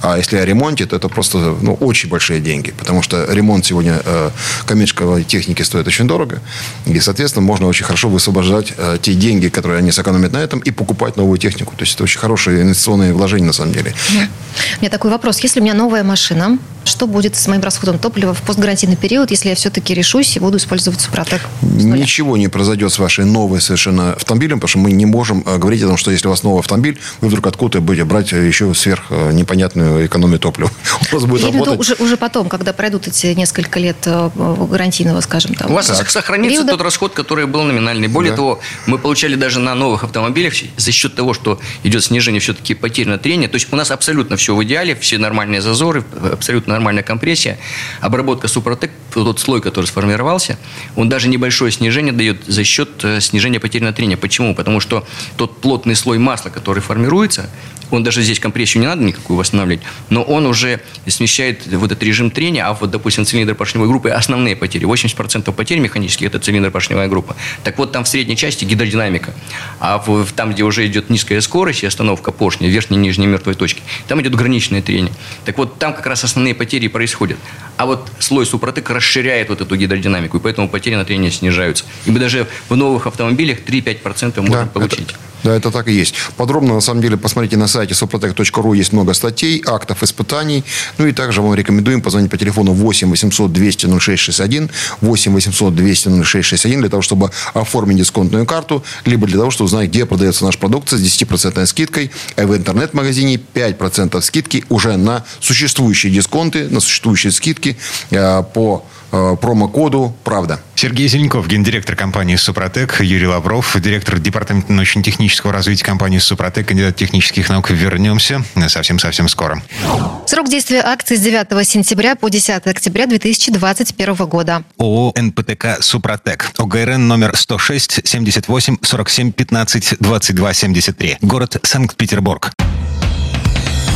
А 0.00 0.16
если 0.16 0.38
о 0.38 0.44
ремонте, 0.44 0.86
то 0.86 0.96
это 0.96 1.08
просто 1.08 1.56
ну, 1.60 1.74
очень 1.74 2.08
большие 2.08 2.40
деньги, 2.40 2.72
потому 2.72 3.02
что 3.02 3.26
ремонт 3.30 3.66
сегодня 3.66 4.00
э, 4.04 4.30
коммерческой 4.64 5.24
техники 5.24 5.62
стоит 5.62 5.86
очень 5.86 6.08
дорого, 6.08 6.40
и, 6.86 6.98
соответственно, 7.00 7.46
можно 7.46 7.66
очень 7.66 7.84
хорошо 7.84 8.08
высвобождать 8.08 8.72
э, 8.76 8.98
те 9.00 9.14
деньги, 9.14 9.48
которые 9.48 9.78
они 9.78 9.92
сэкономят 9.92 10.32
на 10.32 10.38
этом, 10.38 10.60
и 10.60 10.70
покупать 10.70 11.16
новую 11.16 11.38
технику. 11.38 11.74
То 11.76 11.82
есть 11.82 11.94
это 11.94 12.04
очень 12.04 12.18
хорошие 12.18 12.62
инвестиционные 12.62 13.12
вложения 13.12 13.46
на 13.46 13.52
самом 13.52 13.72
деле. 13.72 13.94
У 14.78 14.80
меня 14.80 14.90
такой 14.90 15.10
вопрос. 15.10 15.40
Если 15.40 15.60
у 15.60 15.62
меня 15.62 15.74
новая 15.74 16.02
машина, 16.02 16.58
что 17.02 17.08
будет 17.08 17.34
с 17.34 17.48
моим 17.48 17.62
расходом 17.62 17.98
топлива 17.98 18.32
в 18.32 18.42
постгарантийный 18.42 18.94
период, 18.94 19.32
если 19.32 19.48
я 19.48 19.56
все-таки 19.56 19.92
решусь 19.92 20.36
и 20.36 20.38
буду 20.38 20.58
использовать 20.58 21.00
Супротек? 21.00 21.40
Ничего 21.62 22.36
не 22.36 22.46
произойдет 22.46 22.92
с 22.92 23.00
вашей 23.00 23.24
новой 23.24 23.60
совершенно 23.60 24.12
автомобилем, 24.12 24.60
потому 24.60 24.68
что 24.68 24.78
мы 24.78 24.92
не 24.92 25.04
можем 25.04 25.42
э, 25.44 25.58
говорить 25.58 25.82
о 25.82 25.88
том, 25.88 25.96
что 25.96 26.12
если 26.12 26.28
у 26.28 26.30
вас 26.30 26.44
новый 26.44 26.60
автомобиль, 26.60 27.00
вы 27.20 27.26
вдруг 27.26 27.44
откуда-то 27.48 27.80
будете 27.80 28.04
брать 28.04 28.32
э, 28.32 28.46
еще 28.46 28.72
сверх 28.72 29.06
э, 29.10 29.32
непонятную 29.32 30.06
экономию 30.06 30.38
топлива. 30.38 30.70
У 31.10 31.14
вас 31.16 31.24
будет 31.24 31.40
Я 31.42 31.48
имею 31.48 31.64
в 31.64 31.66
виду 31.66 31.72
работать... 31.72 31.80
уже, 31.80 32.04
уже 32.04 32.16
потом, 32.16 32.48
когда 32.48 32.72
пройдут 32.72 33.08
эти 33.08 33.34
несколько 33.34 33.80
лет 33.80 33.96
гарантийного, 34.06 35.20
скажем, 35.22 35.56
там. 35.56 35.72
У 35.72 35.74
вас 35.74 35.88
так, 35.88 36.08
сохранится 36.08 36.58
периода. 36.58 36.74
тот 36.74 36.82
расход, 36.82 37.14
который 37.14 37.48
был 37.48 37.64
номинальный. 37.64 38.06
Более 38.06 38.30
Да. 38.30 38.36
того, 38.36 38.60
мы 38.86 38.98
получали 38.98 39.34
даже 39.34 39.58
на 39.58 39.74
новых 39.74 40.04
автомобилях 40.04 40.52
за 40.76 40.92
счет 40.92 41.16
того, 41.16 41.34
что 41.34 41.58
идет 41.82 42.04
снижение 42.04 42.40
все-таки 42.40 42.74
потерь 42.74 43.08
на 43.08 43.18
трение. 43.18 43.48
То 43.48 43.56
есть 43.56 43.66
у 43.72 43.74
нас 43.74 43.90
абсолютно 43.90 44.36
все 44.36 44.54
в 44.54 44.62
идеале, 44.62 44.94
все 44.94 45.18
нормальные 45.18 45.62
зазоры, 45.62 46.04
абсолютно 46.32 46.74
нормальная 46.92 47.02
компрессия. 47.02 47.58
Обработка 48.00 48.48
Супротек, 48.48 48.90
тот 49.14 49.40
слой, 49.40 49.60
который 49.60 49.86
сформировался, 49.86 50.58
он 50.96 51.08
даже 51.08 51.28
небольшое 51.28 51.72
снижение 51.72 52.12
дает 52.12 52.44
за 52.46 52.64
счет 52.64 52.90
э, 53.04 53.20
снижения 53.20 53.60
потерь 53.60 53.82
на 53.82 53.92
трение. 53.92 54.16
Почему? 54.16 54.54
Потому 54.54 54.80
что 54.80 55.06
тот 55.36 55.60
плотный 55.60 55.94
слой 55.94 56.18
масла, 56.18 56.50
который 56.50 56.80
формируется, 56.80 57.48
он 57.92 58.02
даже 58.02 58.22
здесь 58.22 58.40
компрессию 58.40 58.80
не 58.80 58.86
надо 58.86 59.02
никакую 59.02 59.36
восстанавливать, 59.36 59.82
но 60.08 60.22
он 60.22 60.46
уже 60.46 60.80
смещает 61.06 61.66
вот 61.66 61.92
этот 61.92 62.02
режим 62.02 62.30
трения, 62.30 62.66
а 62.66 62.72
вот, 62.72 62.90
допустим, 62.90 63.24
цилиндр 63.26 63.54
поршневой 63.54 63.88
группы 63.88 64.08
основные 64.08 64.56
потери. 64.56 64.86
80% 64.86 65.52
потерь 65.52 65.78
механических– 65.78 66.26
это 66.28 66.38
цилиндр 66.38 66.70
поршневая 66.70 67.08
группа. 67.08 67.36
Так 67.64 67.78
вот, 67.78 67.92
там 67.92 68.04
в 68.04 68.08
средней 68.08 68.36
части 68.36 68.64
гидродинамика. 68.64 69.34
А 69.78 69.98
в- 69.98 70.32
там, 70.32 70.52
где 70.52 70.62
уже 70.62 70.86
идет 70.86 71.10
низкая 71.10 71.40
скорость 71.42 71.82
и 71.82 71.86
остановка 71.86 72.32
поршня, 72.32 72.68
верхней 72.68 72.96
и 72.96 73.00
нижней 73.00 73.26
мертвой 73.26 73.54
точки, 73.54 73.82
там 74.08 74.20
идет 74.22 74.34
граничное 74.34 74.80
трение. 74.80 75.12
Так 75.44 75.58
вот, 75.58 75.78
там 75.78 75.92
как 75.92 76.06
раз 76.06 76.24
основные 76.24 76.54
потери 76.54 76.81
и 76.86 76.88
происходят. 76.88 77.38
А 77.76 77.86
вот 77.86 78.08
слой 78.18 78.46
супротек 78.46 78.90
расширяет 78.90 79.48
вот 79.48 79.60
эту 79.60 79.76
гидродинамику, 79.76 80.36
и 80.36 80.40
поэтому 80.40 80.68
потери 80.68 80.94
на 80.94 81.04
трение 81.04 81.30
снижаются. 81.30 81.84
И 82.06 82.10
мы 82.10 82.18
даже 82.18 82.46
в 82.68 82.76
новых 82.76 83.06
автомобилях 83.06 83.58
3-5% 83.66 84.40
можем 84.42 84.64
Да, 84.64 84.66
получить. 84.66 85.00
это- 85.00 85.14
да, 85.42 85.56
это 85.56 85.72
так 85.72 85.88
и 85.88 85.92
есть. 85.92 86.14
Подробно, 86.36 86.74
на 86.74 86.80
самом 86.80 87.00
деле, 87.02 87.16
посмотрите 87.16 87.56
на 87.56 87.66
сайте 87.66 87.94
suprotec.ru, 87.94 88.76
есть 88.76 88.92
много 88.92 89.12
статей, 89.14 89.60
актов, 89.66 90.04
испытаний. 90.04 90.62
Ну 90.98 91.06
и 91.08 91.12
также 91.12 91.42
вам 91.42 91.54
рекомендуем 91.54 92.00
позвонить 92.00 92.30
по 92.30 92.36
телефону 92.36 92.72
8 92.72 93.10
800 93.10 93.52
200 93.52 93.86
0661, 93.98 94.70
8 95.00 95.32
800 95.34 95.74
200 95.74 96.08
0661 96.22 96.80
для 96.80 96.88
того, 96.90 97.02
чтобы 97.02 97.30
оформить 97.54 97.96
дисконтную 97.98 98.46
карту, 98.46 98.84
либо 99.04 99.26
для 99.26 99.38
того, 99.38 99.50
чтобы 99.50 99.66
узнать, 99.66 99.88
где 99.88 100.06
продается 100.06 100.44
наш 100.44 100.58
продукт 100.58 100.90
с 100.90 101.00
10% 101.00 101.66
скидкой, 101.66 102.12
а 102.36 102.46
в 102.46 102.56
интернет-магазине 102.56 103.40
5% 103.52 104.22
скидки 104.22 104.64
уже 104.68 104.96
на 104.96 105.24
существующие 105.40 106.12
дисконты, 106.12 106.61
на 106.68 106.80
существующие 106.80 107.32
скидки 107.32 107.76
э, 108.10 108.42
по 108.54 108.84
э, 109.12 109.36
промокоду 109.40 110.14
«Правда». 110.24 110.60
Сергей 110.74 111.06
Зеленков, 111.06 111.46
гендиректор 111.46 111.94
компании 111.94 112.36
«Супротек», 112.36 113.00
Юрий 113.00 113.26
Лавров, 113.26 113.76
директор 113.80 114.18
департамента 114.18 114.72
научно-технического 114.72 115.52
развития 115.52 115.84
компании 115.84 116.18
«Супротек», 116.18 116.68
кандидат 116.68 116.96
технических 116.96 117.48
наук. 117.48 117.70
Вернемся 117.70 118.44
совсем-совсем 118.68 119.28
скоро. 119.28 119.62
Срок 120.26 120.48
действия 120.48 120.80
акции 120.80 121.16
с 121.16 121.20
9 121.20 121.68
сентября 121.68 122.16
по 122.16 122.28
10 122.28 122.66
октября 122.66 123.06
2021 123.06 124.14
года. 124.26 124.64
ООО 124.78 125.12
«НПТК 125.16 125.80
Супротек». 125.80 126.50
ОГРН 126.58 127.06
номер 127.06 127.36
106 127.36 128.00
78 128.04 128.78
47 128.82 129.32
15 129.32 129.94
22 130.00 130.52
73. 130.52 131.18
Город 131.20 131.56
Санкт-Петербург. 131.62 132.52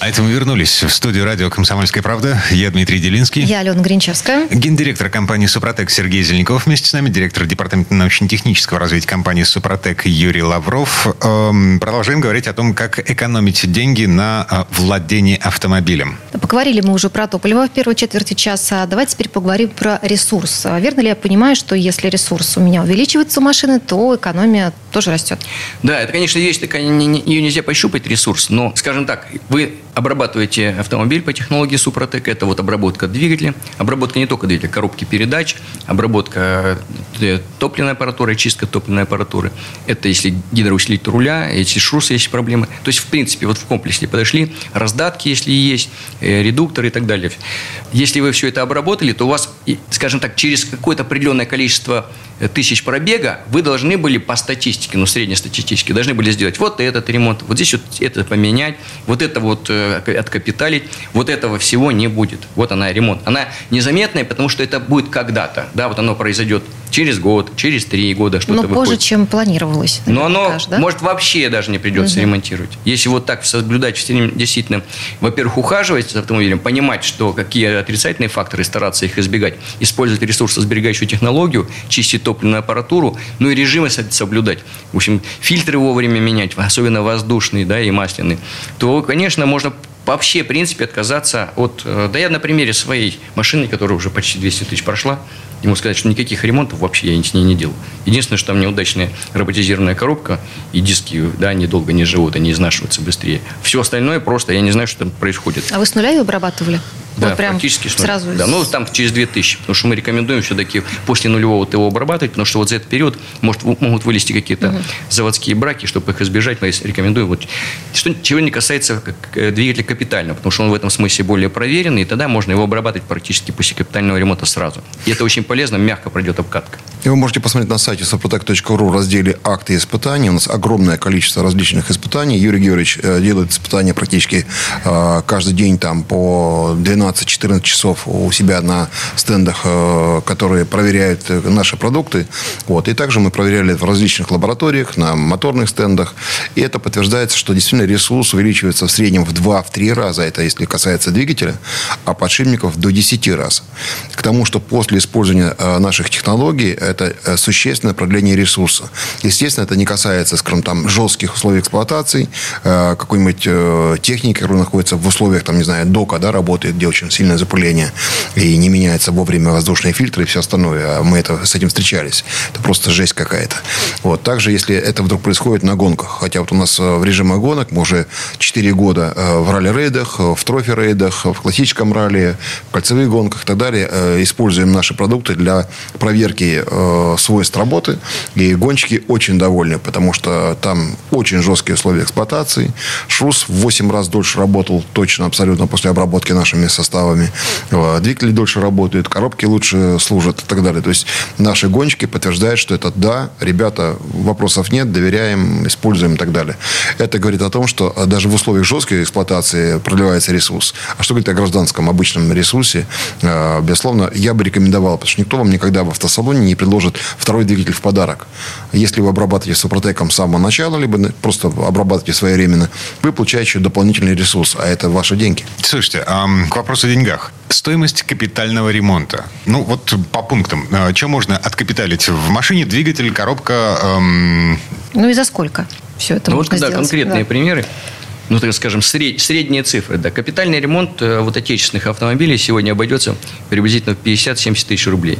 А 0.00 0.08
это 0.08 0.22
мы 0.22 0.30
вернулись 0.30 0.82
в 0.82 0.88
студию 0.88 1.26
радио 1.26 1.50
«Комсомольская 1.50 2.02
правда». 2.02 2.42
Я 2.50 2.70
Дмитрий 2.70 3.00
Делинский. 3.00 3.42
Я 3.42 3.58
Алена 3.58 3.82
Гринчевская. 3.82 4.48
Гендиректор 4.50 5.10
компании 5.10 5.44
«Супротек» 5.44 5.90
Сергей 5.90 6.22
Зеленков 6.22 6.64
вместе 6.64 6.88
с 6.88 6.94
нами, 6.94 7.10
директор 7.10 7.44
департамента 7.44 7.92
научно-технического 7.92 8.80
развития 8.80 9.06
компании 9.06 9.42
«Супротек» 9.42 10.06
Юрий 10.06 10.42
Лавров. 10.42 11.06
Эм, 11.22 11.78
Продолжаем 11.80 12.22
говорить 12.22 12.46
о 12.46 12.54
том, 12.54 12.72
как 12.72 13.10
экономить 13.10 13.70
деньги 13.70 14.06
на 14.06 14.46
э, 14.50 14.64
владении 14.74 15.38
автомобилем. 15.38 16.18
Поговорили 16.32 16.80
мы 16.80 16.94
уже 16.94 17.10
про 17.10 17.26
топливо 17.26 17.66
в 17.66 17.70
первой 17.70 17.94
четверти 17.94 18.32
часа. 18.32 18.86
Давайте 18.86 19.12
теперь 19.12 19.28
поговорим 19.28 19.68
про 19.68 19.98
ресурс. 20.00 20.64
А 20.64 20.80
Верно 20.80 21.02
ли 21.02 21.08
я 21.08 21.14
понимаю, 21.14 21.54
что 21.56 21.74
если 21.74 22.08
ресурс 22.08 22.56
у 22.56 22.60
меня 22.60 22.82
увеличивается 22.84 23.40
у 23.40 23.42
машины, 23.42 23.78
то 23.80 24.16
экономия 24.16 24.72
тоже 24.92 25.10
растет? 25.10 25.40
Да, 25.82 26.00
это, 26.00 26.12
конечно, 26.12 26.38
вещь 26.38 26.56
такая, 26.56 26.80
ее 26.80 27.42
нельзя 27.42 27.62
пощупать, 27.62 28.06
ресурс, 28.06 28.48
но, 28.48 28.72
скажем 28.76 29.04
так, 29.04 29.28
вы 29.50 29.74
обрабатываете 29.94 30.70
автомобиль 30.70 31.22
по 31.22 31.32
технологии 31.32 31.76
Супротек, 31.76 32.28
это 32.28 32.46
вот 32.46 32.60
обработка 32.60 33.08
двигателя, 33.08 33.54
обработка 33.78 34.18
не 34.18 34.26
только 34.26 34.46
двигателя, 34.46 34.70
коробки 34.70 35.04
передач, 35.04 35.56
обработка 35.86 36.78
э, 37.20 37.40
топливной 37.58 37.92
аппаратуры, 37.92 38.34
чистка 38.36 38.66
топливной 38.66 39.02
аппаратуры, 39.02 39.52
это 39.86 40.08
если 40.08 40.34
гидроусилитель 40.52 41.10
руля, 41.10 41.48
если 41.48 41.78
шрусы 41.78 42.14
есть 42.14 42.30
проблемы. 42.30 42.66
То 42.84 42.88
есть, 42.88 43.00
в 43.00 43.06
принципе, 43.06 43.46
вот 43.46 43.58
в 43.58 43.64
комплексе 43.66 44.06
подошли, 44.06 44.52
раздатки, 44.72 45.28
если 45.28 45.50
есть, 45.50 45.90
э, 46.20 46.42
редукторы 46.42 46.88
и 46.88 46.90
так 46.90 47.06
далее. 47.06 47.32
Если 47.92 48.20
вы 48.20 48.32
все 48.32 48.48
это 48.48 48.62
обработали, 48.62 49.12
то 49.12 49.26
у 49.26 49.28
вас, 49.28 49.52
скажем 49.90 50.20
так, 50.20 50.36
через 50.36 50.64
какое-то 50.64 51.02
определенное 51.02 51.46
количество 51.46 52.10
э, 52.38 52.48
тысяч 52.48 52.84
пробега 52.84 53.40
вы 53.48 53.62
должны 53.62 53.98
были 53.98 54.18
по 54.18 54.36
статистике, 54.36 54.98
ну, 54.98 55.06
среднестатистически, 55.06 55.92
должны 55.92 56.14
были 56.14 56.30
сделать 56.30 56.58
вот 56.58 56.80
этот 56.80 57.10
ремонт, 57.10 57.42
вот 57.42 57.56
здесь 57.56 57.72
вот 57.74 57.82
это 58.00 58.24
поменять, 58.24 58.76
вот 59.06 59.22
это 59.22 59.40
вот 59.40 59.68
откапиталить, 60.18 60.84
вот 61.12 61.28
этого 61.28 61.58
всего 61.58 61.92
не 61.92 62.08
будет. 62.08 62.40
Вот 62.56 62.72
она 62.72 62.92
ремонт. 62.92 63.22
Она 63.24 63.48
незаметная, 63.70 64.24
потому 64.24 64.48
что 64.48 64.62
это 64.62 64.80
будет 64.80 65.08
когда-то, 65.08 65.68
да, 65.74 65.88
вот 65.88 65.98
оно 65.98 66.14
произойдет 66.14 66.62
через 66.90 67.20
год, 67.20 67.52
через 67.56 67.84
три 67.84 68.12
года, 68.14 68.40
что-то 68.40 68.62
Но 68.62 68.62
позже, 68.62 68.74
выходит. 68.80 69.00
чем 69.00 69.26
планировалось. 69.26 70.00
Но 70.06 70.24
оно, 70.24 70.58
да? 70.68 70.78
может, 70.78 71.02
вообще 71.02 71.48
даже 71.48 71.70
не 71.70 71.78
придется 71.78 72.14
Мгм. 72.16 72.22
ремонтировать. 72.22 72.70
Если 72.84 73.08
вот 73.08 73.26
так 73.26 73.44
соблюдать, 73.44 73.94
действительно, 74.34 74.82
во-первых, 75.20 75.56
ухаживать 75.58 76.10
за 76.10 76.18
автомобилем, 76.20 76.58
понимать, 76.58 77.04
что 77.04 77.32
какие 77.32 77.66
отрицательные 77.78 78.28
факторы, 78.28 78.64
стараться 78.64 79.04
их 79.04 79.18
избегать, 79.18 79.54
использовать 79.78 80.22
ресурсосберегающую 80.22 81.06
технологию, 81.08 81.68
чистить 81.88 82.24
топливную 82.24 82.58
аппаратуру, 82.58 83.16
ну 83.38 83.50
и 83.50 83.54
режимы 83.54 83.88
со- 83.88 84.10
соблюдать. 84.10 84.58
В 84.92 84.96
общем, 84.96 85.22
фильтры 85.40 85.78
вовремя 85.78 86.18
менять, 86.18 86.52
особенно 86.56 87.02
воздушные 87.02 87.64
да, 87.66 87.80
и 87.80 87.90
масляные, 87.92 88.38
то, 88.78 89.00
конечно, 89.02 89.46
можно 89.46 89.69
вообще, 90.06 90.42
в 90.42 90.46
принципе, 90.46 90.84
отказаться 90.84 91.50
от... 91.56 91.82
э, 91.84 92.08
Да 92.12 92.18
я 92.18 92.28
на 92.30 92.40
примере 92.40 92.72
своей 92.72 93.18
машины, 93.34 93.68
которая 93.68 93.96
уже 93.96 94.10
почти 94.10 94.38
200 94.38 94.64
тысяч 94.64 94.82
прошла, 94.82 95.20
ему 95.62 95.76
сказать, 95.76 95.96
что 95.96 96.08
никаких 96.08 96.42
ремонтов 96.44 96.78
вообще 96.80 97.14
я 97.14 97.22
с 97.22 97.34
ней 97.34 97.44
не 97.44 97.54
делал. 97.54 97.74
Единственное, 98.06 98.38
что 98.38 98.48
там 98.48 98.60
неудачная 98.60 99.10
роботизированная 99.34 99.94
коробка 99.94 100.40
и 100.72 100.80
диски, 100.80 101.30
да, 101.38 101.50
они 101.50 101.66
долго 101.66 101.92
не 101.92 102.04
живут, 102.04 102.34
они 102.34 102.50
изнашиваются 102.50 103.02
быстрее. 103.02 103.40
Все 103.62 103.80
остальное 103.80 104.20
просто, 104.20 104.52
я 104.52 104.60
не 104.62 104.70
знаю, 104.72 104.86
что 104.88 105.00
там 105.00 105.10
происходит. 105.10 105.64
А 105.70 105.78
вы 105.78 105.86
с 105.86 105.94
нуля 105.94 106.10
ее 106.10 106.22
обрабатывали? 106.22 106.80
Да, 107.16 107.28
вот 107.28 107.36
прям 107.36 107.52
практически 107.52 107.88
нуля. 107.88 107.98
сразу. 107.98 108.32
Да, 108.34 108.46
ну 108.46 108.64
там 108.64 108.86
через 108.90 109.12
2000, 109.12 109.58
потому 109.58 109.74
что 109.74 109.86
мы 109.88 109.96
рекомендуем 109.96 110.42
все-таки 110.42 110.82
после 111.06 111.30
нулевого 111.30 111.66
ТО 111.66 111.86
обрабатывать, 111.86 112.32
потому 112.32 112.46
что 112.46 112.58
вот 112.58 112.68
за 112.68 112.76
этот 112.76 112.88
период 112.88 113.18
может, 113.40 113.62
могут 113.64 114.04
вылезти 114.04 114.32
какие-то 114.32 114.82
заводские 115.10 115.56
браки, 115.56 115.86
чтобы 115.86 116.12
их 116.12 116.20
избежать, 116.20 116.62
мы 116.62 116.70
рекомендуем. 116.70 117.26
Вот, 117.26 117.46
что, 117.92 118.14
чего 118.22 118.40
не 118.40 118.50
касается 118.50 119.00
как, 119.00 119.16
э, 119.36 119.50
двигателя 119.50 119.84
капитального, 119.84 120.36
потому 120.36 120.50
что 120.50 120.64
он 120.64 120.70
в 120.70 120.74
этом 120.74 120.90
смысле 120.90 121.24
более 121.24 121.48
проверенный, 121.48 122.02
и 122.02 122.04
тогда 122.04 122.28
можно 122.28 122.52
его 122.52 122.64
обрабатывать 122.64 123.06
практически 123.06 123.50
после 123.50 123.76
капитального 123.76 124.16
ремонта 124.16 124.46
сразу. 124.46 124.82
И 125.06 125.10
это 125.10 125.24
очень 125.24 125.44
полезно, 125.44 125.76
мягко 125.76 126.10
пройдет 126.10 126.38
обкатка. 126.38 126.78
И 127.02 127.08
вы 127.08 127.16
можете 127.16 127.40
посмотреть 127.40 127.70
на 127.70 127.78
сайте 127.78 128.04
suprotec.ru 128.04 128.88
в 128.88 128.94
разделе 128.94 129.38
«Акты 129.42 129.74
и 129.74 129.76
испытания». 129.76 130.30
У 130.30 130.34
нас 130.34 130.48
огромное 130.48 130.98
количество 130.98 131.42
различных 131.42 131.90
испытаний. 131.90 132.38
Юрий 132.38 132.60
Георгиевич 132.60 132.98
э, 133.02 133.20
делает 133.20 133.50
испытания 133.50 133.94
практически 133.94 134.46
э, 134.84 135.22
каждый 135.26 135.54
день 135.54 135.78
там, 135.78 136.02
по 136.02 136.76
12-14 137.10 137.62
часов 137.62 138.02
у 138.06 138.30
себя 138.32 138.60
на 138.60 138.88
стендах, 139.16 139.60
э, 139.64 140.20
которые 140.24 140.64
проверяют 140.64 141.24
э, 141.28 141.40
наши 141.48 141.76
продукты. 141.76 142.26
Вот. 142.66 142.88
И 142.88 142.94
также 142.94 143.20
мы 143.20 143.30
проверяли 143.30 143.72
в 143.72 143.84
различных 143.84 144.30
лабораториях, 144.30 144.96
на 144.96 145.14
моторных 145.16 145.68
стендах. 145.68 146.14
И 146.54 146.60
это 146.60 146.78
подтверждается, 146.78 147.36
что 147.36 147.54
действительно 147.54 147.88
ресурс 147.88 148.34
увеличивается 148.34 148.86
в 148.86 148.90
среднем 148.90 149.24
в 149.24 149.32
2-3 149.32 149.92
раза. 149.94 150.22
Это 150.22 150.42
если 150.42 150.64
касается 150.64 151.10
двигателя, 151.10 151.56
а 152.04 152.14
подшипников 152.14 152.76
до 152.76 152.90
10 152.90 153.28
раз. 153.28 153.62
К 154.12 154.22
тому, 154.22 154.44
что 154.44 154.60
после 154.60 154.98
использования 154.98 155.54
э, 155.58 155.78
наших 155.78 156.10
технологий 156.10 156.70
это 156.70 157.14
существенное 157.36 157.94
продление 157.94 158.36
ресурса. 158.36 158.84
Естественно, 159.22 159.64
это 159.64 159.76
не 159.76 159.84
касается, 159.84 160.36
скажем, 160.36 160.62
там, 160.62 160.88
жестких 160.88 161.34
условий 161.34 161.60
эксплуатации, 161.60 162.28
какой-нибудь 162.62 164.02
техники, 164.02 164.38
которая 164.38 164.60
находится 164.60 164.96
в 164.96 165.06
условиях, 165.06 165.44
там, 165.44 165.56
не 165.58 165.64
знаю, 165.64 165.86
дока, 165.86 166.18
да, 166.18 166.32
работает, 166.32 166.76
где 166.76 166.86
очень 166.90 167.10
сильное 167.10 167.38
запыление 167.38 167.92
и 168.34 168.56
не 168.56 168.68
меняется 168.68 169.12
вовремя 169.12 169.50
воздушные 169.50 169.92
фильтры 169.94 170.24
и 170.24 170.26
все 170.26 170.40
остальное. 170.40 170.98
А 170.98 171.02
мы 171.02 171.18
это, 171.18 171.46
с 171.46 171.54
этим 171.54 171.68
встречались. 171.68 172.24
Это 172.52 172.60
просто 172.60 172.90
жесть 172.90 173.14
какая-то. 173.14 173.56
Вот. 174.02 174.22
Также, 174.22 174.52
если 174.52 174.76
это 174.76 175.02
вдруг 175.02 175.22
происходит 175.22 175.62
на 175.62 175.74
гонках, 175.74 176.18
хотя 176.20 176.40
вот 176.40 176.52
у 176.52 176.54
нас 176.54 176.78
в 176.78 177.02
режиме 177.04 177.36
гонок 177.36 177.70
мы 177.70 177.82
уже 177.82 178.06
4 178.38 178.74
года 178.74 179.14
в 179.16 179.50
ралли-рейдах, 179.50 180.18
в 180.18 180.44
трофи-рейдах, 180.44 181.24
в 181.24 181.40
классическом 181.40 181.92
ралли, 181.92 182.36
в 182.68 182.72
кольцевых 182.72 183.08
гонках 183.08 183.44
и 183.44 183.46
так 183.46 183.56
далее 183.56 183.88
используем 184.22 184.72
наши 184.72 184.94
продукты 184.94 185.34
для 185.34 185.68
проверки 185.98 186.62
э, 186.66 187.16
свойств 187.18 187.56
работы. 187.56 187.98
И 188.34 188.54
гонщики 188.54 189.02
очень 189.08 189.38
довольны, 189.38 189.78
потому 189.78 190.12
что 190.12 190.56
там 190.60 190.96
очень 191.10 191.42
жесткие 191.42 191.74
условия 191.74 192.02
эксплуатации. 192.02 192.72
Шрус 193.08 193.46
в 193.48 193.52
8 193.52 193.90
раз 193.90 194.08
дольше 194.08 194.38
работал 194.38 194.84
точно, 194.92 195.26
абсолютно 195.26 195.66
после 195.66 195.90
обработки 195.90 196.32
нашими 196.32 196.66
составами. 196.80 197.30
Э, 197.70 198.00
двигатели 198.00 198.30
дольше 198.30 198.60
работают, 198.60 199.08
коробки 199.08 199.44
лучше 199.44 199.98
служат 200.00 200.42
и 200.42 200.46
так 200.46 200.62
далее. 200.62 200.82
То 200.82 200.90
есть 200.90 201.06
наши 201.38 201.68
гонщики 201.68 202.06
подтверждают, 202.06 202.58
что 202.58 202.74
это 202.74 202.92
да, 202.94 203.30
ребята, 203.40 203.96
вопросов 204.00 204.72
нет, 204.72 204.92
доверяем, 204.92 205.66
используем 205.66 206.14
и 206.14 206.16
так 206.16 206.32
далее. 206.32 206.56
Это 206.98 207.18
говорит 207.18 207.42
о 207.42 207.50
том, 207.50 207.66
что 207.66 207.94
даже 208.06 208.28
в 208.28 208.34
условиях 208.34 208.64
жесткой 208.64 209.02
эксплуатации 209.02 209.78
продлевается 209.78 210.32
ресурс. 210.32 210.74
А 210.98 211.02
что 211.02 211.14
говорит 211.14 211.28
о 211.28 211.34
гражданском 211.34 211.88
обычном 211.88 212.32
ресурсе? 212.32 212.86
Э, 213.22 213.60
безусловно, 213.60 214.10
я 214.14 214.34
бы 214.34 214.44
рекомендовал, 214.44 214.96
потому 214.96 215.10
что 215.10 215.20
никто 215.20 215.36
вам 215.36 215.50
никогда 215.50 215.84
в 215.84 215.90
автосалоне 215.90 216.40
не 216.40 216.54
предложит 216.54 216.96
второй 217.18 217.44
двигатель 217.44 217.72
в 217.72 217.80
подарок. 217.80 218.26
Если 218.72 219.00
вы 219.00 219.08
обрабатываете 219.08 219.58
Супротеком 219.60 220.10
с 220.10 220.14
самого 220.14 220.38
начала, 220.38 220.76
либо 220.78 220.98
просто 221.22 221.48
обрабатываете 221.48 222.12
своевременно, 222.12 222.70
вы 223.02 223.12
получаете 223.12 223.58
дополнительный 223.58 224.14
ресурс, 224.14 224.56
а 224.58 224.66
это 224.66 224.88
ваши 224.88 225.16
деньги. 225.16 225.44
Слушайте, 225.62 226.04
эм, 226.06 226.48
к 226.48 226.56
вопросу 226.56 226.69
о 226.72 226.88
деньгах. 226.88 227.32
Стоимость 227.48 228.02
капитального 228.02 228.70
ремонта. 228.70 229.24
Ну, 229.46 229.62
вот 229.62 229.92
по 230.12 230.22
пунктам. 230.22 230.66
Э, 230.70 230.94
что 230.94 231.08
можно 231.08 231.36
откапиталить 231.36 232.08
в 232.08 232.30
машине? 232.30 232.64
Двигатель, 232.64 233.12
коробка? 233.12 233.78
Эм... 233.82 234.58
Ну 234.94 235.08
и 235.08 235.12
за 235.12 235.24
сколько 235.24 235.66
все 235.98 236.16
это 236.16 236.30
ну, 236.30 236.36
можно 236.38 236.54
вот, 236.54 236.60
да, 236.60 236.66
сделать? 236.68 236.88
конкретные 236.88 237.24
Да. 237.24 237.28
примеры 237.28 237.66
ну, 238.30 238.38
так 238.38 238.54
скажем, 238.54 238.80
сред, 238.80 239.20
средние 239.20 239.64
цифры. 239.64 239.98
Да. 239.98 240.10
Капитальный 240.12 240.60
ремонт 240.60 241.02
э, 241.02 241.18
вот 241.18 241.36
отечественных 241.36 241.88
автомобилей 241.88 242.38
сегодня 242.38 242.72
обойдется 242.72 243.16
приблизительно 243.50 243.96
в 243.96 243.98
50-70 244.06 244.66
тысяч 244.68 244.86
рублей. 244.86 245.18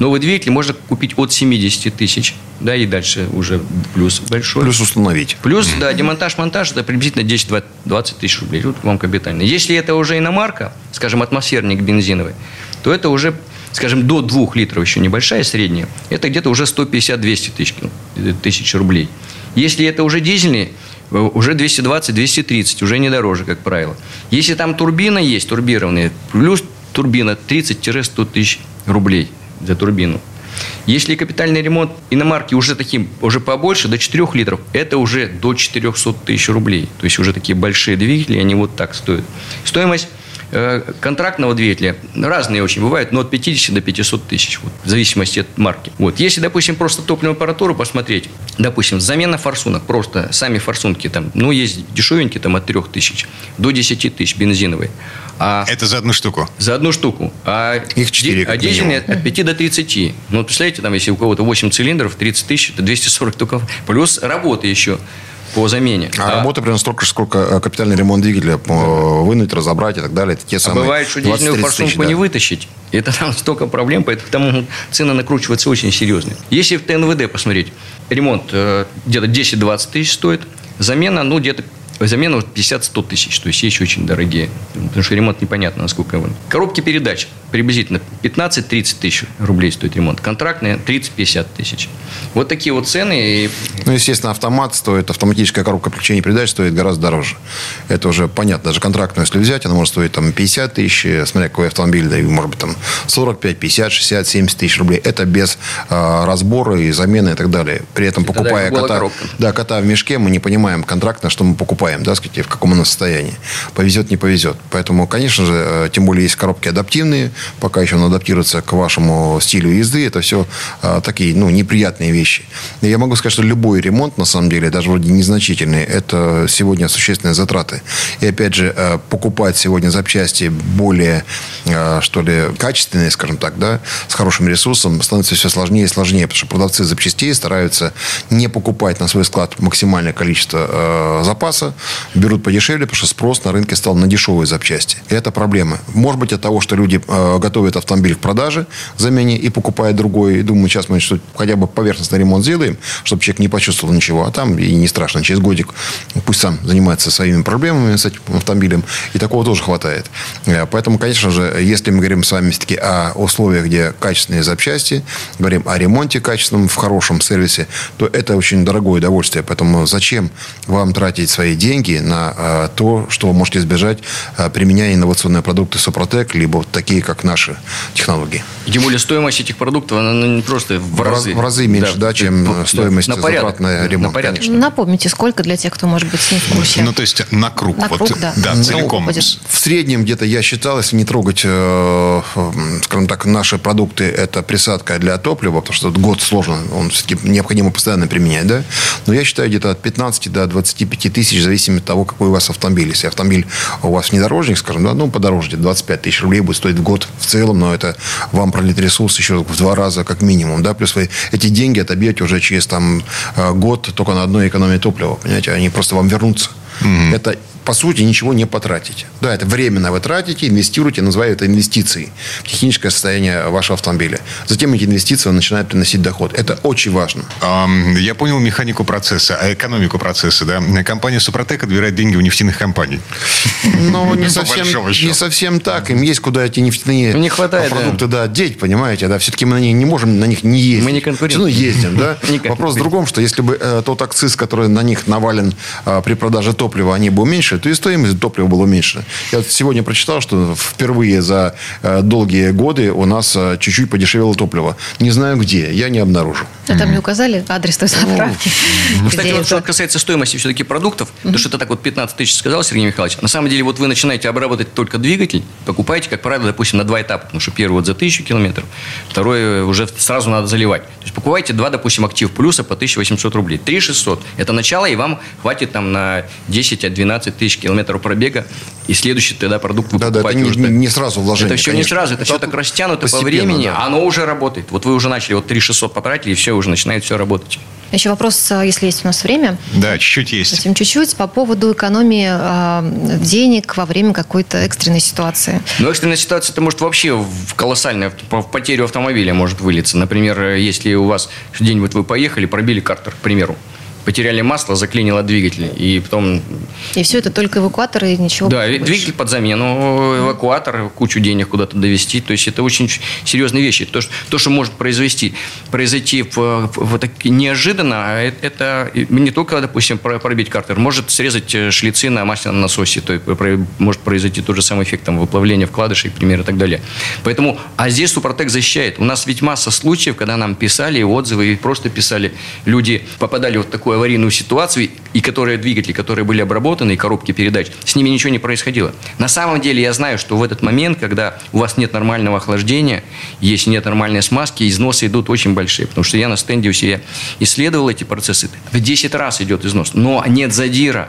Новый 0.00 0.18
двигатель 0.18 0.50
можно 0.50 0.74
купить 0.74 1.16
от 1.16 1.32
70 1.32 1.94
тысяч, 1.94 2.34
да, 2.58 2.74
и 2.74 2.86
дальше 2.86 3.28
уже 3.32 3.60
плюс 3.94 4.20
большой. 4.28 4.64
Плюс 4.64 4.80
установить. 4.80 5.36
Плюс, 5.42 5.68
да, 5.78 5.92
демонтаж-монтаж 5.92 6.72
это 6.72 6.82
приблизительно 6.82 7.22
10-20 7.22 8.14
тысяч 8.18 8.40
рублей. 8.40 8.62
Тут 8.62 8.82
вам 8.82 8.98
капитально. 8.98 9.42
Если 9.42 9.76
это 9.76 9.94
уже 9.94 10.18
иномарка, 10.18 10.72
скажем, 10.90 11.22
атмосферник 11.22 11.82
бензиновый, 11.82 12.34
то 12.82 12.92
это 12.92 13.10
уже, 13.10 13.32
скажем, 13.70 14.08
до 14.08 14.22
2 14.22 14.48
литров 14.54 14.84
еще 14.84 14.98
небольшая, 14.98 15.44
средняя, 15.44 15.88
это 16.08 16.28
где-то 16.28 16.50
уже 16.50 16.64
150-200 16.64 17.52
тысяч, 17.56 17.74
э, 18.16 18.34
тысяч 18.42 18.74
рублей. 18.74 19.08
Если 19.54 19.86
это 19.86 20.04
уже 20.04 20.20
дизельный, 20.20 20.72
э, 21.10 21.18
уже 21.18 21.54
220-230, 21.54 22.82
уже 22.82 22.98
не 22.98 23.10
дороже, 23.10 23.44
как 23.44 23.58
правило. 23.60 23.96
Если 24.30 24.54
там 24.54 24.74
турбина 24.74 25.18
есть, 25.18 25.48
турбированная, 25.48 26.12
плюс 26.32 26.62
турбина 26.92 27.36
30-100 27.48 28.26
тысяч 28.26 28.60
рублей 28.86 29.30
за 29.60 29.74
турбину. 29.76 30.20
Если 30.86 31.14
капитальный 31.14 31.62
ремонт 31.62 31.92
иномарки 32.10 32.54
уже 32.54 32.74
таким, 32.74 33.08
уже 33.20 33.40
побольше, 33.40 33.88
до 33.88 33.98
4 33.98 34.26
литров, 34.34 34.60
это 34.72 34.98
уже 34.98 35.28
до 35.28 35.54
400 35.54 36.12
тысяч 36.12 36.48
рублей. 36.48 36.88
То 36.98 37.04
есть 37.04 37.18
уже 37.18 37.32
такие 37.32 37.54
большие 37.54 37.96
двигатели, 37.96 38.38
они 38.38 38.54
вот 38.54 38.76
так 38.76 38.94
стоят. 38.94 39.24
Стоимость 39.64 40.08
контрактного 41.00 41.54
двигателя 41.54 41.96
разные 42.14 42.62
очень 42.62 42.82
бывают, 42.82 43.12
но 43.12 43.20
от 43.20 43.30
50 43.30 43.74
до 43.74 43.80
500 43.80 44.26
тысяч, 44.26 44.58
вот, 44.62 44.72
в 44.84 44.88
зависимости 44.88 45.40
от 45.40 45.58
марки. 45.58 45.92
Вот. 45.98 46.18
Если, 46.20 46.40
допустим, 46.40 46.76
просто 46.76 47.02
топливную 47.02 47.34
аппаратуру 47.36 47.74
посмотреть, 47.74 48.28
допустим, 48.58 49.00
замена 49.00 49.38
форсунок, 49.38 49.84
просто 49.84 50.28
сами 50.32 50.58
форсунки 50.58 51.08
там, 51.08 51.30
ну, 51.34 51.50
есть 51.52 51.92
дешевенькие 51.94 52.40
там 52.40 52.56
от 52.56 52.66
3 52.66 52.80
тысяч 52.92 53.26
до 53.58 53.70
10 53.70 54.16
тысяч 54.16 54.36
бензиновые. 54.36 54.90
А 55.38 55.64
Это 55.68 55.86
за 55.86 55.98
одну 55.98 56.12
штуку. 56.12 56.48
за 56.58 56.74
одну 56.74 56.92
штуку. 56.92 57.32
А, 57.44 57.76
Их 57.96 58.10
четыре, 58.10 58.40
ди- 58.40 58.44
как 58.44 58.54
а 58.54 58.56
дизельные 58.58 58.98
от 58.98 59.22
5 59.22 59.42
до 59.44 59.54
30. 59.54 60.14
Ну, 60.28 60.38
вот 60.38 60.46
представляете, 60.46 60.82
там, 60.82 60.92
если 60.92 61.10
у 61.12 61.16
кого-то 61.16 61.44
8 61.44 61.70
цилиндров, 61.70 62.14
30 62.16 62.46
тысяч, 62.46 62.70
это 62.70 62.82
240 62.82 63.36
только. 63.36 63.60
Плюс 63.86 64.18
работы 64.18 64.66
еще 64.66 64.98
по 65.54 65.68
замене. 65.68 66.10
А, 66.18 66.36
работа 66.36 66.60
примерно 66.60 66.78
столько 66.78 67.04
же, 67.04 67.10
сколько 67.10 67.38
э, 67.38 67.60
капитальный 67.60 67.96
ремонт 67.96 68.22
двигателя 68.22 68.54
э, 68.54 69.22
вынуть, 69.22 69.52
разобрать 69.52 69.98
и 69.98 70.00
так 70.00 70.14
далее. 70.14 70.34
Это 70.34 70.44
те 70.46 70.56
А 70.56 70.60
самые 70.60 70.84
бывает, 70.84 71.08
что 71.08 71.20
20-30 71.20 71.32
дизельную 71.32 71.60
форсунку 71.60 72.02
да. 72.02 72.08
не 72.08 72.14
вытащить. 72.14 72.68
Это 72.92 73.16
там 73.16 73.32
столько 73.32 73.66
проблем, 73.66 74.04
поэтому 74.04 74.66
цены 74.90 75.14
накручиваются 75.14 75.70
очень 75.70 75.92
серьезные. 75.92 76.36
Если 76.50 76.76
в 76.76 76.82
ТНВД 76.82 77.30
посмотреть, 77.30 77.72
ремонт 78.08 78.44
э, 78.52 78.84
где-то 79.06 79.26
10-20 79.26 79.88
тысяч 79.92 80.12
стоит, 80.12 80.42
замена, 80.78 81.22
ну, 81.22 81.38
где-то 81.38 81.64
замена 82.06 82.36
вот 82.36 82.46
50-100 82.54 83.08
тысяч, 83.08 83.38
то 83.40 83.48
есть 83.48 83.62
вещи 83.62 83.82
очень 83.82 84.06
дорогие, 84.06 84.48
потому 84.72 85.02
что 85.02 85.14
ремонт 85.14 85.40
непонятно, 85.40 85.82
насколько 85.82 86.16
он. 86.16 86.34
Коробки 86.48 86.80
передач 86.80 87.28
приблизительно 87.50 88.00
15-30 88.22 88.96
тысяч 89.00 89.24
рублей 89.38 89.72
стоит 89.72 89.96
ремонт, 89.96 90.20
контрактные 90.20 90.76
30-50 90.76 91.46
тысяч. 91.56 91.88
Вот 92.34 92.48
такие 92.48 92.72
вот 92.72 92.88
цены, 92.88 93.44
и 93.44 93.50
Ну, 93.86 93.92
естественно, 93.92 94.30
автомат 94.30 94.74
стоит, 94.74 95.10
автоматическая 95.10 95.64
коробка 95.64 95.90
включения 95.90 96.22
передач 96.22 96.50
стоит 96.50 96.74
гораздо 96.74 97.02
дороже. 97.02 97.36
Это 97.88 98.08
уже 98.08 98.28
понятно. 98.28 98.70
Даже 98.70 98.80
контрактную, 98.80 99.26
если 99.26 99.38
взять, 99.38 99.66
она 99.66 99.74
может 99.74 99.92
стоить 99.92 100.12
там 100.12 100.32
50 100.32 100.74
тысяч, 100.74 101.06
смотря 101.26 101.48
какой 101.48 101.66
автомобиль, 101.66 102.06
да, 102.06 102.18
и 102.18 102.22
может 102.22 102.50
быть 102.50 102.58
там 102.60 102.76
45, 103.06 103.58
50, 103.58 103.92
60, 103.92 104.26
70 104.26 104.58
тысяч 104.58 104.78
рублей. 104.78 105.00
Это 105.02 105.24
без 105.24 105.58
а, 105.88 106.26
разбора 106.26 106.80
и 106.80 106.90
замены 106.92 107.30
и 107.30 107.34
так 107.34 107.50
далее. 107.50 107.82
При 107.94 108.06
этом, 108.06 108.24
покупая 108.24 108.70
кота, 108.70 108.94
коробка. 108.94 109.24
да, 109.38 109.52
кота 109.52 109.80
в 109.80 109.86
мешке, 109.86 110.18
мы 110.18 110.30
не 110.30 110.38
понимаем 110.38 110.84
контрактно, 110.84 111.30
что 111.30 111.44
мы 111.44 111.54
покупаем, 111.54 111.89
да, 111.98 112.14
сказать, 112.14 112.44
в 112.46 112.48
каком 112.48 112.72
оно 112.72 112.84
состоянии. 112.84 113.34
Повезет, 113.74 114.10
не 114.10 114.16
повезет. 114.16 114.56
Поэтому, 114.70 115.06
конечно 115.06 115.44
же, 115.44 115.52
э, 115.54 115.88
тем 115.92 116.06
более 116.06 116.24
есть 116.24 116.36
коробки 116.36 116.68
адаптивные, 116.68 117.30
пока 117.60 117.82
еще 117.82 117.96
он 117.96 118.04
адаптируется 118.04 118.62
к 118.62 118.72
вашему 118.72 119.38
стилю 119.40 119.70
езды, 119.70 120.06
это 120.06 120.20
все 120.20 120.46
а, 120.82 121.00
такие, 121.00 121.34
ну, 121.34 121.50
неприятные 121.50 122.10
вещи. 122.12 122.44
Я 122.80 122.98
могу 122.98 123.16
сказать, 123.16 123.32
что 123.32 123.42
любой 123.42 123.80
ремонт, 123.80 124.18
на 124.18 124.24
самом 124.24 124.50
деле, 124.50 124.70
даже 124.70 124.90
вроде 124.90 125.10
незначительный, 125.10 125.84
это 125.84 126.46
сегодня 126.48 126.88
существенные 126.88 127.34
затраты. 127.34 127.82
И 128.20 128.26
опять 128.26 128.54
же, 128.54 128.72
э, 128.76 128.98
покупать 129.08 129.56
сегодня 129.56 129.90
запчасти 129.90 130.48
более, 130.48 131.24
э, 131.66 132.00
что 132.02 132.22
ли, 132.22 132.54
качественные, 132.58 133.10
скажем 133.10 133.36
так, 133.36 133.58
да, 133.58 133.80
с 134.08 134.14
хорошим 134.14 134.48
ресурсом, 134.48 135.02
становится 135.02 135.34
все 135.34 135.48
сложнее 135.48 135.84
и 135.84 135.88
сложнее, 135.88 136.26
потому 136.26 136.36
что 136.36 136.46
продавцы 136.46 136.84
запчастей 136.84 137.34
стараются 137.34 137.92
не 138.30 138.48
покупать 138.48 139.00
на 139.00 139.08
свой 139.08 139.24
склад 139.24 139.58
максимальное 139.58 140.12
количество 140.12 140.66
э, 140.68 141.22
запаса, 141.24 141.74
берут 142.14 142.42
подешевле, 142.42 142.86
потому 142.86 142.96
что 142.96 143.06
спрос 143.06 143.44
на 143.44 143.52
рынке 143.52 143.76
стал 143.76 143.94
на 143.94 144.06
дешевые 144.06 144.46
запчасти. 144.46 144.98
И 145.08 145.14
это 145.14 145.30
проблема. 145.30 145.78
Может 145.94 146.20
быть, 146.20 146.32
от 146.32 146.40
того, 146.40 146.60
что 146.60 146.76
люди 146.76 147.00
э, 147.06 147.38
готовят 147.38 147.76
автомобиль 147.76 148.14
к 148.14 148.18
продаже, 148.18 148.66
замене 148.96 149.36
и 149.36 149.48
покупают 149.48 149.96
другой, 149.96 150.40
и 150.40 150.42
думают, 150.42 150.70
сейчас 150.70 150.88
мы 150.88 151.00
что 151.00 151.18
хотя 151.36 151.56
бы 151.56 151.66
поверхностный 151.66 152.18
ремонт 152.18 152.44
сделаем, 152.44 152.76
чтобы 153.04 153.22
человек 153.22 153.40
не 153.40 153.48
почувствовал 153.48 153.94
ничего, 153.94 154.26
а 154.26 154.30
там 154.30 154.58
и 154.58 154.74
не 154.74 154.88
страшно, 154.88 155.22
через 155.22 155.40
годик 155.40 155.74
пусть 156.24 156.40
сам 156.40 156.58
занимается 156.64 157.10
своими 157.10 157.42
проблемами 157.42 157.96
с 157.96 158.06
этим 158.06 158.20
автомобилем, 158.34 158.84
и 159.14 159.18
такого 159.18 159.44
тоже 159.44 159.62
хватает. 159.62 160.06
Э, 160.46 160.66
Поэтому, 160.70 160.98
конечно 160.98 161.30
же, 161.30 161.56
если 161.60 161.90
мы 161.90 161.98
говорим 161.98 162.22
с 162.22 162.32
вами 162.32 162.50
все-таки 162.50 162.76
о 162.76 163.12
условиях, 163.14 163.66
где 163.66 163.92
качественные 163.98 164.42
запчасти, 164.42 165.02
говорим 165.38 165.62
о 165.66 165.78
ремонте 165.78 166.20
качественном 166.20 166.68
в 166.68 166.76
хорошем 166.76 167.20
сервисе, 167.20 167.66
то 167.96 168.06
это 168.06 168.36
очень 168.36 168.64
дорогое 168.64 168.98
удовольствие. 168.98 169.42
Поэтому 169.42 169.86
зачем 169.86 170.30
вам 170.66 170.92
тратить 170.92 171.30
свои 171.30 171.54
деньги 171.54 171.69
на 172.00 172.34
э, 172.36 172.68
то, 172.74 173.06
что 173.08 173.28
вы 173.28 173.32
можете 173.32 173.58
избежать, 173.58 173.98
э, 174.36 174.50
применяя 174.50 174.94
инновационные 174.94 175.42
продукты 175.42 175.78
Супротек, 175.78 176.34
либо 176.34 176.64
такие, 176.64 177.02
как 177.02 177.24
наши 177.24 177.56
технологии? 177.94 178.42
Тем 178.72 178.82
более 178.82 178.98
стоимость 178.98 179.40
этих 179.40 179.56
продуктов, 179.56 179.98
она 179.98 180.12
ну, 180.12 180.36
не 180.36 180.42
просто 180.42 180.78
в, 180.78 180.96
В 180.96 181.00
раз- 181.02 181.14
разы. 181.18 181.34
в 181.34 181.40
разы 181.40 181.66
меньше, 181.66 181.96
да, 181.96 182.12
чем, 182.12 182.44
Да, 182.44 182.66
стоимость 182.66 183.08
на 183.08 183.16
порядок, 183.16 183.50
затрат 183.56 183.60
на 183.60 183.68
да, 183.82 183.88
ремонт, 183.88 184.14
порядок. 184.14 184.38
конечно. 184.40 184.58
Напомните, 184.58 185.08
сколько 185.08 185.42
для 185.42 185.56
тех, 185.56 185.72
кто, 185.72 185.86
может 185.86 186.08
быть, 186.10 186.20
не 186.32 186.38
в 186.38 186.48
курсе. 186.54 186.82
Ну, 186.82 186.92
то 186.92 187.02
есть 187.02 187.22
на 187.32 187.50
круг. 187.50 187.76
На 187.78 187.88
вот, 187.88 187.98
круг, 187.98 188.18
да. 188.20 188.32
Да, 188.36 188.54
Ну, 188.54 188.62
целиком. 188.64 189.04
уходит. 189.04 189.24
В 189.48 189.58
среднем 189.58 190.04
где-то 190.04 190.24
я 190.24 190.42
считал, 190.42 190.78
если 190.78 190.96
не 190.96 191.04
трогать, 191.04 191.42
э, 191.44 192.22
э, 192.34 192.52
скажем 192.84 193.06
так, 193.08 193.24
наши 193.26 193.58
продукты, 193.58 194.04
это 194.04 194.42
присадка 194.42 194.98
для 194.98 195.16
топлива, 195.18 195.60
потому 195.60 195.74
что 195.74 195.90
год 195.90 196.22
сложно, 196.22 196.58
он 196.74 196.90
все-таки 196.90 197.18
необходимо 197.28 197.70
постоянно 197.70 198.06
применять, 198.06 198.46
да. 198.46 198.62
Но 199.06 199.14
я 199.14 199.24
считаю 199.24 199.48
где-то 199.48 199.70
от 199.70 199.80
15 199.82 200.28
до 200.28 200.46
25 200.46 201.08
тысяч, 201.10 201.38
в 201.40 201.42
зависимости 201.42 201.82
от 201.82 201.86
того, 201.86 202.04
какой 202.04 202.28
у 202.28 202.32
вас 202.32 202.50
автомобиль. 202.50 202.88
Если 202.88 203.06
автомобиль 203.06 203.46
у 203.82 203.92
вас 203.92 204.10
внедорожник, 204.10 204.58
скажем, 204.58 204.84
да, 204.84 204.94
ну, 204.94 205.08
подороже, 205.10 205.48
где-то 205.48 205.62
25 205.62 206.02
тысяч 206.02 206.22
рублей 206.22 206.40
будет 206.40 206.56
стоить 206.56 206.76
в 206.76 206.82
год 206.82 207.06
в 207.18 207.26
целом, 207.26 207.58
но 207.58 207.74
это 207.74 207.96
вам 208.32 208.52
ресурс 208.60 209.18
еще 209.18 209.42
в 209.42 209.56
два 209.56 209.74
раза 209.74 210.04
как 210.04 210.22
минимум, 210.22 210.62
да, 210.62 210.74
плюс 210.74 210.94
вы 210.94 211.10
эти 211.32 211.48
деньги 211.48 211.80
отобьете 211.80 212.24
уже 212.24 212.40
через 212.40 212.66
там 212.66 213.02
э, 213.36 213.52
год 213.52 213.90
только 213.94 214.14
на 214.14 214.22
одной 214.22 214.48
экономии 214.48 214.78
топлива, 214.78 215.14
понимаете, 215.14 215.52
они 215.52 215.70
просто 215.70 215.94
вам 215.94 216.08
вернутся. 216.08 216.50
Mm-hmm. 216.80 217.14
Это 217.14 217.36
по 217.64 217.74
сути, 217.74 218.02
ничего 218.02 218.32
не 218.32 218.46
потратите. 218.46 219.06
Да, 219.20 219.34
это 219.34 219.46
временно 219.46 219.92
вы 219.92 220.00
тратите, 220.00 220.48
инвестируете, 220.48 221.02
называю 221.02 221.32
это 221.32 221.46
инвестицией 221.46 222.10
в 222.42 222.48
техническое 222.48 222.90
состояние 222.90 223.48
вашего 223.48 223.74
автомобиля. 223.74 224.18
Затем 224.46 224.72
эти 224.72 224.84
инвестиции 224.84 225.30
начинают 225.30 225.68
приносить 225.68 226.02
доход. 226.02 226.32
Это 226.32 226.58
очень 226.62 226.90
важно. 226.90 227.24
Я 227.98 228.14
понял 228.14 228.38
механику 228.38 228.84
процесса, 228.84 229.38
а 229.40 229.52
экономику 229.52 229.98
процесса. 229.98 230.44
Да? 230.44 230.60
Компания 230.84 231.20
Супротек 231.20 231.62
отбирает 231.62 231.94
деньги 231.94 232.16
у 232.16 232.20
нефтяных 232.20 232.58
компаний. 232.58 233.00
Ну, 233.64 234.14
не 234.14 234.28
совсем, 234.30 234.66
не 234.88 235.12
совсем 235.12 235.60
так. 235.60 235.90
Им 235.90 236.02
есть 236.02 236.20
куда 236.20 236.44
эти 236.46 236.60
нефтяные 236.60 237.14
не 237.14 237.28
хватает, 237.28 237.70
продукты 237.70 238.06
да. 238.06 238.26
Да, 238.26 238.28
деть, 238.28 238.58
понимаете. 238.58 239.08
Да? 239.08 239.18
Все-таки 239.18 239.44
мы 239.44 239.54
на 239.54 239.60
них 239.60 239.74
не 239.74 239.84
можем 239.84 240.18
на 240.18 240.24
них 240.24 240.42
не 240.42 240.60
ездить. 240.60 240.84
Мы 240.84 240.92
не 240.92 241.00
конкуренты. 241.00 241.38
Ну, 241.38 241.46
ездим, 241.46 241.96
да? 241.96 242.18
Вопрос 242.44 242.74
в 242.74 242.78
другом, 242.78 243.06
что 243.06 243.20
если 243.20 243.42
бы 243.42 243.56
э, 243.60 243.82
тот 243.84 244.02
акциз, 244.02 244.34
который 244.34 244.68
на 244.68 244.82
них 244.82 245.06
навален 245.06 245.54
э, 245.84 246.02
при 246.04 246.14
продаже 246.14 246.52
топлива, 246.70 246.94
они 246.94 247.10
бы 247.10 247.22
уменьшили, 247.22 247.58
то 247.58 247.68
и 247.68 247.74
стоимость 247.74 248.20
топлива 248.20 248.46
была 248.46 248.62
уменьшена. 248.62 249.02
Я 249.32 249.42
сегодня 249.42 249.82
прочитал, 249.82 250.20
что 250.20 250.54
впервые 250.56 251.20
за 251.20 251.56
э, 251.82 252.02
долгие 252.02 252.50
годы 252.52 252.92
у 252.92 253.06
нас 253.06 253.34
э, 253.36 253.56
чуть-чуть 253.58 253.90
подешевело 253.90 254.34
топливо. 254.34 254.76
Не 255.00 255.10
знаю 255.10 255.36
где, 255.36 255.72
я 255.72 255.88
не 255.88 255.98
обнаружил. 255.98 256.46
А 256.68 256.78
там 256.78 256.92
не 256.92 256.98
указали 256.98 257.44
адрес 257.48 257.76
той 257.76 257.88
заправки? 257.88 258.50
Ну, 259.02 259.10
кстати, 259.10 259.32
вот 259.32 259.46
что 259.46 259.60
касается 259.60 259.98
стоимости 259.98 260.36
все-таки 260.36 260.62
продуктов, 260.62 261.08
то, 261.22 261.36
что 261.38 261.48
это 261.48 261.58
так 261.58 261.68
вот 261.70 261.82
15 261.82 262.16
тысяч 262.16 262.34
сказал 262.36 262.62
Сергей 262.62 262.86
Михайлович, 262.86 263.18
на 263.20 263.28
самом 263.28 263.48
деле 263.48 263.64
вот 263.64 263.78
вы 263.78 263.88
начинаете 263.88 264.28
обрабатывать 264.28 264.72
только 264.74 264.98
двигатель, 264.98 265.42
покупаете, 265.64 266.08
как 266.08 266.22
правило, 266.22 266.46
допустим, 266.46 266.78
на 266.78 266.84
два 266.84 267.02
этапа, 267.02 267.24
потому 267.24 267.40
что 267.40 267.50
первый 267.50 267.74
вот 267.74 267.86
за 267.86 267.94
тысячу 267.94 268.22
километров, 268.22 268.66
второй 269.08 269.62
уже 269.62 269.88
сразу 269.98 270.30
надо 270.30 270.46
заливать. 270.46 270.82
То 270.82 271.02
есть 271.02 271.14
покупаете 271.14 271.52
два, 271.52 271.70
допустим, 271.70 272.04
актив 272.04 272.30
плюса 272.30 272.62
по 272.62 272.74
1800 272.74 273.34
рублей. 273.34 273.58
3 273.58 273.80
600. 273.80 274.22
Это 274.36 274.52
начало, 274.52 274.86
и 274.86 274.94
вам 274.94 275.20
хватит 275.42 275.72
там 275.72 275.92
на 275.92 276.24
10-12 276.60 277.32
тысяч 277.32 277.58
километров 277.58 278.00
пробега, 278.00 278.46
и 278.86 278.94
следующий 278.94 279.34
тогда 279.34 279.58
продукт 279.58 279.92
вы 279.92 279.98
да, 279.98 280.06
покупаете 280.10 280.44
да, 280.44 280.50
это 280.50 280.60
не, 280.60 280.68
не 280.68 280.88
сразу 280.88 281.20
вложение. 281.20 281.54
Это 281.54 281.60
все 281.60 281.70
конечно. 281.70 281.86
не 281.86 281.96
сразу, 281.96 282.14
это, 282.14 282.22
это 282.22 282.32
все 282.32 282.38
так 282.38 282.54
растянуто 282.54 283.08
по 283.08 283.20
времени, 283.20 283.64
да. 283.64 283.84
оно 283.84 284.04
уже 284.04 284.24
работает. 284.26 284.66
Вот 284.70 284.84
вы 284.84 284.94
уже 284.94 285.08
начали, 285.08 285.34
вот 285.34 285.46
3 285.46 285.60
600 285.60 285.94
потратили, 285.94 286.32
и 286.32 286.34
все, 286.34 286.52
уже 286.52 286.70
начинает 286.70 287.04
все 287.04 287.16
работать. 287.16 287.58
Еще 287.92 288.08
вопрос, 288.08 288.52
а, 288.52 288.64
если 288.64 288.86
есть 288.86 289.04
у 289.04 289.08
нас 289.08 289.24
время. 289.24 289.58
Да, 289.74 289.98
чуть-чуть 289.98 290.32
есть. 290.32 290.50
Совсем 290.50 290.74
чуть-чуть 290.74 291.16
по 291.16 291.26
поводу 291.26 291.72
экономии 291.72 292.28
э, 292.30 293.18
денег 293.18 293.76
во 293.76 293.84
время 293.84 294.12
какой-то 294.12 294.58
экстренной 294.58 295.00
ситуации. 295.00 295.60
Ну, 295.80 295.90
экстренная 295.90 296.16
ситуация, 296.16 296.52
это 296.52 296.60
может 296.60 296.80
вообще 296.80 297.14
в 297.14 297.54
колоссальную 297.54 298.12
в 298.30 298.42
потерю 298.42 298.84
автомобиля 298.84 299.34
может 299.34 299.60
вылиться. 299.60 299.98
Например, 299.98 300.54
если 300.54 300.94
у 300.94 301.06
вас 301.06 301.28
день-вот 301.58 301.94
вы 301.94 302.04
поехали, 302.04 302.46
пробили 302.46 302.80
картер, 302.80 303.12
к 303.12 303.16
примеру 303.16 303.56
потеряли 304.04 304.40
масло, 304.40 304.76
заклинило 304.76 305.22
двигатель. 305.22 305.70
И 305.76 306.00
потом... 306.00 306.42
И 306.94 307.02
все 307.02 307.18
это 307.18 307.30
только 307.30 307.58
эвакуатор 307.58 308.04
и 308.04 308.16
ничего 308.16 308.48
Да, 308.48 308.66
больше. 308.66 308.84
двигатель 308.84 309.12
под 309.12 309.28
замену, 309.30 310.18
эвакуатор, 310.18 310.90
кучу 310.90 311.20
денег 311.20 311.48
куда-то 311.48 311.76
довести. 311.76 312.20
То 312.20 312.32
есть 312.32 312.48
это 312.48 312.62
очень 312.62 312.90
серьезные 313.24 313.62
вещи. 313.62 313.84
То, 313.84 314.00
что, 314.00 314.12
то, 314.28 314.38
что 314.38 314.50
может 314.50 314.72
произвести, 314.72 315.34
произойти 315.70 316.22
в, 316.22 316.70
в, 316.74 316.98
так, 316.98 317.24
неожиданно, 317.24 317.96
а 317.96 318.32
это 318.42 318.90
не 318.94 319.30
только, 319.30 319.60
допустим, 319.60 319.98
пробить 319.98 320.48
картер, 320.50 320.78
может 320.78 321.10
срезать 321.10 321.54
э, 321.54 321.70
шлицы 321.70 322.10
на 322.10 322.24
масляном 322.24 322.60
насосе. 322.60 323.00
То 323.00 323.14
есть 323.14 323.24
может 323.78 324.02
произойти 324.02 324.42
тот 324.42 324.56
же 324.56 324.62
самый 324.62 324.84
эффект 324.84 325.04
там, 325.04 325.18
выплавления 325.18 325.66
вкладышей, 325.66 326.10
пример 326.10 326.40
и 326.40 326.44
так 326.44 326.56
далее. 326.56 326.80
Поэтому, 327.24 327.58
а 327.76 327.90
здесь 327.90 328.12
Супротек 328.12 328.50
защищает. 328.50 328.98
У 328.98 329.04
нас 329.04 329.26
ведь 329.26 329.42
масса 329.42 329.70
случаев, 329.70 330.16
когда 330.16 330.36
нам 330.36 330.54
писали 330.54 331.02
отзывы 331.02 331.52
и 331.52 331.56
просто 331.56 331.90
писали, 331.90 332.32
люди 332.64 333.02
попадали 333.18 333.58
в 333.58 333.64
такое 333.64 333.89
такую 333.90 333.98
аварийную 333.98 334.30
ситуацию, 334.30 334.88
и 335.14 335.20
которые 335.20 335.58
двигатели, 335.58 335.92
которые 335.92 336.24
были 336.24 336.40
обработаны, 336.42 336.92
и 336.92 336.96
коробки 336.96 337.32
передач, 337.32 337.66
с 337.84 337.96
ними 337.96 338.08
ничего 338.08 338.30
не 338.30 338.38
происходило. 338.38 338.94
На 339.18 339.26
самом 339.26 339.60
деле 339.60 339.82
я 339.82 339.92
знаю, 339.92 340.16
что 340.16 340.36
в 340.36 340.44
этот 340.44 340.62
момент, 340.62 341.00
когда 341.00 341.34
у 341.52 341.58
вас 341.58 341.76
нет 341.76 341.92
нормального 341.92 342.36
охлаждения, 342.36 343.02
если 343.40 343.70
нет 343.70 343.84
нормальной 343.84 344.22
смазки, 344.22 344.68
износы 344.68 345.06
идут 345.06 345.28
очень 345.28 345.54
большие. 345.54 345.88
Потому 345.88 346.04
что 346.04 346.18
я 346.18 346.28
на 346.28 346.36
стенде 346.36 346.68
у 346.68 346.72
себя 346.72 347.00
исследовал 347.40 347.88
эти 347.90 348.04
процессы. 348.04 348.48
В 348.70 348.80
10 348.80 349.12
раз 349.16 349.40
идет 349.40 349.64
износ. 349.64 349.94
Но 349.94 350.24
нет 350.28 350.54
задира. 350.54 351.08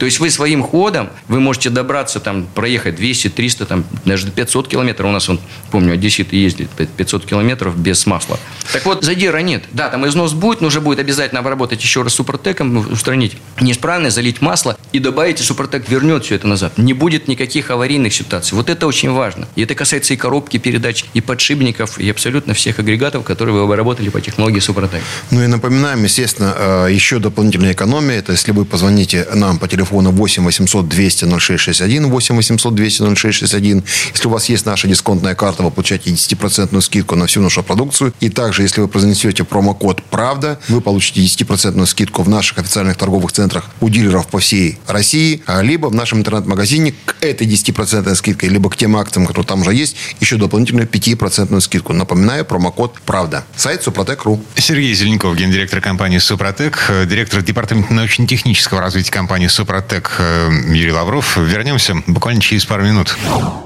То 0.00 0.06
есть 0.06 0.18
вы 0.18 0.30
своим 0.30 0.62
ходом, 0.62 1.10
вы 1.28 1.40
можете 1.40 1.68
добраться, 1.68 2.20
там, 2.20 2.46
проехать 2.46 2.96
200, 2.96 3.28
300, 3.28 3.66
там, 3.66 3.84
даже 4.06 4.30
500 4.30 4.66
километров. 4.66 5.10
У 5.10 5.12
нас, 5.12 5.28
он, 5.28 5.38
помню, 5.70 5.92
одесситы 5.92 6.36
ездят 6.36 6.70
500 6.70 7.26
километров 7.26 7.78
без 7.78 8.06
масла. 8.06 8.38
Так 8.72 8.86
вот, 8.86 9.04
задира 9.04 9.42
нет. 9.42 9.64
Да, 9.72 9.90
там 9.90 10.08
износ 10.08 10.32
будет, 10.32 10.62
но 10.62 10.68
уже 10.68 10.80
будет 10.80 11.00
обязательно 11.00 11.40
обработать 11.40 11.82
еще 11.82 12.00
раз 12.00 12.14
супротеком, 12.14 12.78
устранить 12.90 13.36
неисправность, 13.60 14.16
залить 14.16 14.40
масло 14.40 14.78
и 14.92 15.00
добавить, 15.00 15.38
и 15.38 15.42
супротек 15.42 15.86
вернет 15.90 16.24
все 16.24 16.36
это 16.36 16.46
назад. 16.46 16.78
Не 16.78 16.94
будет 16.94 17.28
никаких 17.28 17.70
аварийных 17.70 18.14
ситуаций. 18.14 18.56
Вот 18.56 18.70
это 18.70 18.86
очень 18.86 19.10
важно. 19.10 19.48
И 19.54 19.64
это 19.64 19.74
касается 19.74 20.14
и 20.14 20.16
коробки 20.16 20.56
передач, 20.56 21.04
и 21.12 21.20
подшипников, 21.20 21.98
и 21.98 22.08
абсолютно 22.08 22.54
всех 22.54 22.78
агрегатов, 22.78 23.24
которые 23.24 23.54
вы 23.54 23.64
обработали 23.64 24.08
по 24.08 24.22
технологии 24.22 24.60
супротек. 24.60 25.02
Ну 25.30 25.44
и 25.44 25.46
напоминаем, 25.46 26.02
естественно, 26.02 26.54
э, 26.56 26.88
еще 26.90 27.18
дополнительная 27.18 27.72
экономия. 27.72 28.16
Это 28.16 28.32
если 28.32 28.52
вы 28.52 28.64
позвоните 28.64 29.28
нам 29.34 29.58
по 29.58 29.68
телефону 29.68 29.89
телефона 29.90 30.10
8 30.10 30.44
800 30.44 30.88
200 30.88 31.24
0661, 31.40 32.10
8 32.10 32.36
800 32.36 32.74
200 32.74 33.14
0661. 33.16 33.82
Если 34.12 34.28
у 34.28 34.30
вас 34.30 34.48
есть 34.48 34.66
наша 34.66 34.88
дисконтная 34.88 35.34
карта, 35.34 35.62
вы 35.62 35.70
получаете 35.70 36.10
10% 36.10 36.80
скидку 36.80 37.16
на 37.16 37.26
всю 37.26 37.40
нашу 37.40 37.62
продукцию. 37.62 38.12
И 38.20 38.28
также, 38.28 38.62
если 38.62 38.80
вы 38.80 38.88
произнесете 38.88 39.44
промокод 39.44 40.02
«Правда», 40.04 40.58
вы 40.68 40.80
получите 40.80 41.20
10% 41.20 41.86
скидку 41.86 42.22
в 42.22 42.28
наших 42.28 42.58
официальных 42.58 42.96
торговых 42.96 43.32
центрах 43.32 43.70
у 43.80 43.88
дилеров 43.88 44.28
по 44.28 44.38
всей 44.38 44.78
России, 44.86 45.42
а 45.46 45.62
либо 45.62 45.88
в 45.88 45.94
нашем 45.94 46.18
интернет-магазине 46.20 46.94
к 47.04 47.16
этой 47.20 47.46
10% 47.46 48.14
скидкой, 48.14 48.48
либо 48.48 48.70
к 48.70 48.76
тем 48.76 48.96
акциям, 48.96 49.26
которые 49.26 49.46
там 49.46 49.62
уже 49.62 49.74
есть, 49.74 49.96
еще 50.20 50.36
дополнительную 50.36 50.86
5% 50.86 51.60
скидку. 51.60 51.92
Напоминаю, 51.92 52.44
промокод 52.44 53.00
«Правда». 53.04 53.44
Сайт 53.56 53.82
Супротек.ру. 53.82 54.40
Сергей 54.54 54.94
Зеленков, 54.94 55.36
гендиректор 55.36 55.80
компании 55.80 56.18
«Супротек», 56.18 56.90
директор 57.06 57.42
департамента 57.42 57.92
научно-технического 57.92 58.80
развития 58.80 59.10
компании 59.10 59.48
«Супротек» 59.48 59.79
Супротек 59.80 60.16
э, 60.18 60.50
Юрий 60.74 60.92
Лавров. 60.92 61.38
Вернемся 61.38 61.94
буквально 62.06 62.42
через 62.42 62.66
пару 62.66 62.84
минут. 62.84 63.16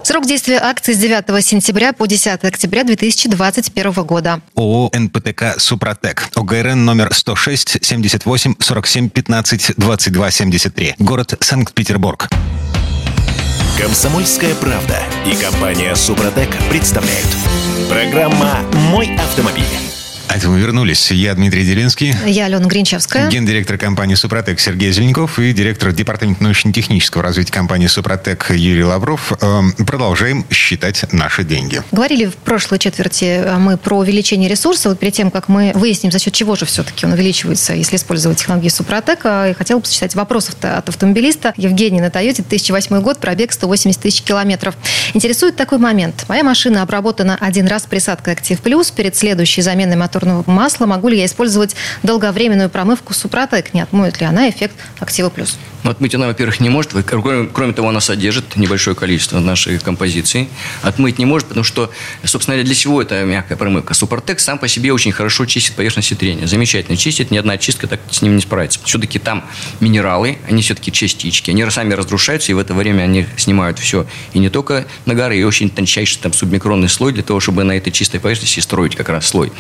Срок 0.05 0.27
действия 0.27 0.61
акции 0.61 0.93
с 0.93 0.99
9 0.99 1.45
сентября 1.45 1.93
по 1.93 2.07
10 2.07 2.45
октября 2.45 2.85
2021 2.85 3.93
года. 4.05 4.41
ООО 4.55 4.91
«НПТК 4.93 5.59
Супротек». 5.59 6.29
ОГРН 6.37 6.85
номер 6.85 7.13
106 7.13 7.85
78 7.85 8.55
47 8.61 9.09
15 9.09 9.73
22 9.77 10.31
73. 10.31 10.95
Город 11.01 11.35
Санкт-Петербург. 11.41 12.29
Комсомольская 13.77 14.55
правда 14.55 15.03
и 15.27 15.35
компания 15.35 15.97
«Супротек» 15.97 16.51
представляют. 16.71 17.29
Программа 17.89 18.61
«Мой 18.73 19.17
автомобиль». 19.17 19.94
А 20.29 20.37
это 20.37 20.49
мы 20.49 20.59
вернулись. 20.59 21.11
Я 21.11 21.35
Дмитрий 21.35 21.65
Делинский. 21.65 22.15
Я 22.27 22.47
Алена 22.47 22.67
Гринчевская. 22.67 23.31
Гендиректор 23.31 23.79
компании 23.79 24.15
«Супротек» 24.15 24.59
Сергей 24.59 24.91
Зеленков 24.91 25.39
и 25.39 25.53
директор 25.53 25.93
департамента 25.93 26.43
научно-технического 26.43 27.23
развития 27.23 27.53
компании 27.53 27.87
«Супротек» 27.87 28.51
Юрий 28.51 28.83
Лавров. 28.83 29.33
Эм, 29.41 29.73
продолжаем 29.73 30.45
считать 30.51 31.05
наши 31.13 31.45
деньги. 31.45 31.83
Говорили 31.93 32.27
в 32.27 32.37
прошлой 32.37 32.79
четверти 32.79 33.25
э, 33.25 33.59
мы 33.59 33.77
про 33.77 33.99
увеличение 33.99 34.49
ресурса. 34.49 34.89
Вот 34.89 34.99
перед 34.99 35.15
тем, 35.15 35.31
как 35.31 35.49
мы 35.49 35.71
выясним, 35.75 36.11
за 36.11 36.19
счет 36.19 36.33
чего 36.33 36.57
же 36.57 36.65
все-таки 36.65 37.07
он 37.07 37.13
увеличивается, 37.13 37.75
если 37.75 37.97
использовать 37.97 38.39
технологии 38.39 38.71
«Супротек», 38.71 39.21
э, 39.25 39.45
я 39.49 39.55
хотела 39.55 39.79
бы 39.79 39.87
сочетать 39.87 40.17
вопросов 40.17 40.57
от 40.63 40.89
автомобилиста. 40.89 41.55
Евгений 41.57 42.01
на 42.01 42.11
«Тойоте», 42.11 42.43
2008 42.43 43.01
год, 43.03 43.19
пробег 43.19 43.53
180 43.53 44.01
тысяч 44.01 44.23
километров. 44.23 44.75
Интересует 45.13 45.55
такой 45.55 45.79
момент. 45.79 46.25
Моя 46.29 46.43
машина 46.43 46.83
обработана 46.83 47.37
один 47.41 47.69
раз 47.69 47.85
присадкой 47.85 48.33
«Актив 48.33 48.59
Плюс». 48.61 48.91
Перед 48.91 49.17
следующей 49.17 49.63
заменой 49.63 49.97
мотора 49.97 50.14
моторного 50.15 50.45
масла, 50.51 50.87
могу 50.87 51.09
ли 51.09 51.19
я 51.19 51.27
использовать 51.27 51.75
долговременную 52.03 52.71
промывку 52.71 53.13
Супротек? 53.13 53.75
Не 53.75 53.81
отмоет 53.81 54.21
ли 54.21 54.27
она 54.27 54.49
эффект 54.49 54.77
Актива 55.01 55.29
Плюс? 55.29 55.59
Ну, 55.83 55.91
отмыть 55.91 56.15
она, 56.15 56.29
во-первых, 56.29 56.61
не 56.61 56.71
может. 56.71 56.93
Кроме, 57.05 57.73
того, 57.73 57.89
она 57.89 58.01
содержит 58.01 58.57
небольшое 58.57 58.97
количество 58.97 59.39
нашей 59.39 59.79
композиции. 59.79 60.49
Отмыть 60.83 61.19
не 61.19 61.27
может, 61.27 61.49
потому 61.49 61.65
что, 61.65 61.91
собственно 62.25 62.57
говоря, 62.57 62.67
для 62.67 62.75
чего 62.75 63.03
это 63.03 63.23
мягкая 63.25 63.59
промывка? 63.59 63.93
Супротек 63.93 64.41
сам 64.41 64.59
по 64.59 64.67
себе 64.67 64.93
очень 64.93 65.13
хорошо 65.13 65.45
чистит 65.45 65.75
поверхности 65.75 66.15
трения. 66.15 66.47
Замечательно 66.47 66.97
чистит, 66.97 67.31
ни 67.31 67.37
одна 67.37 67.59
чистка 67.59 67.87
так 67.87 68.01
с 68.11 68.23
ним 68.23 68.37
не 68.37 68.43
справится. 68.43 68.81
Все-таки 68.85 69.19
там 69.19 69.45
минералы, 69.81 70.39
они 70.49 70.63
все-таки 70.63 70.91
частички. 70.91 71.51
Они 71.51 71.69
сами 71.71 71.93
разрушаются, 71.93 72.53
и 72.53 72.55
в 72.55 72.59
это 72.59 72.73
время 72.73 73.03
они 73.03 73.27
снимают 73.37 73.79
все. 73.79 74.07
И 74.33 74.39
не 74.39 74.49
только 74.49 74.87
на 75.05 75.15
горы, 75.15 75.39
и 75.39 75.43
очень 75.43 75.69
тончайший 75.69 76.19
там 76.23 76.33
субмикронный 76.33 76.89
слой 76.89 77.13
для 77.13 77.23
того, 77.23 77.41
чтобы 77.41 77.65
на 77.65 77.73
этой 77.73 77.91
чистой 77.91 78.21
поверхности 78.21 78.61
строить 78.61 78.97
как 78.97 79.11
раз 79.11 79.27
слой. 79.27 79.53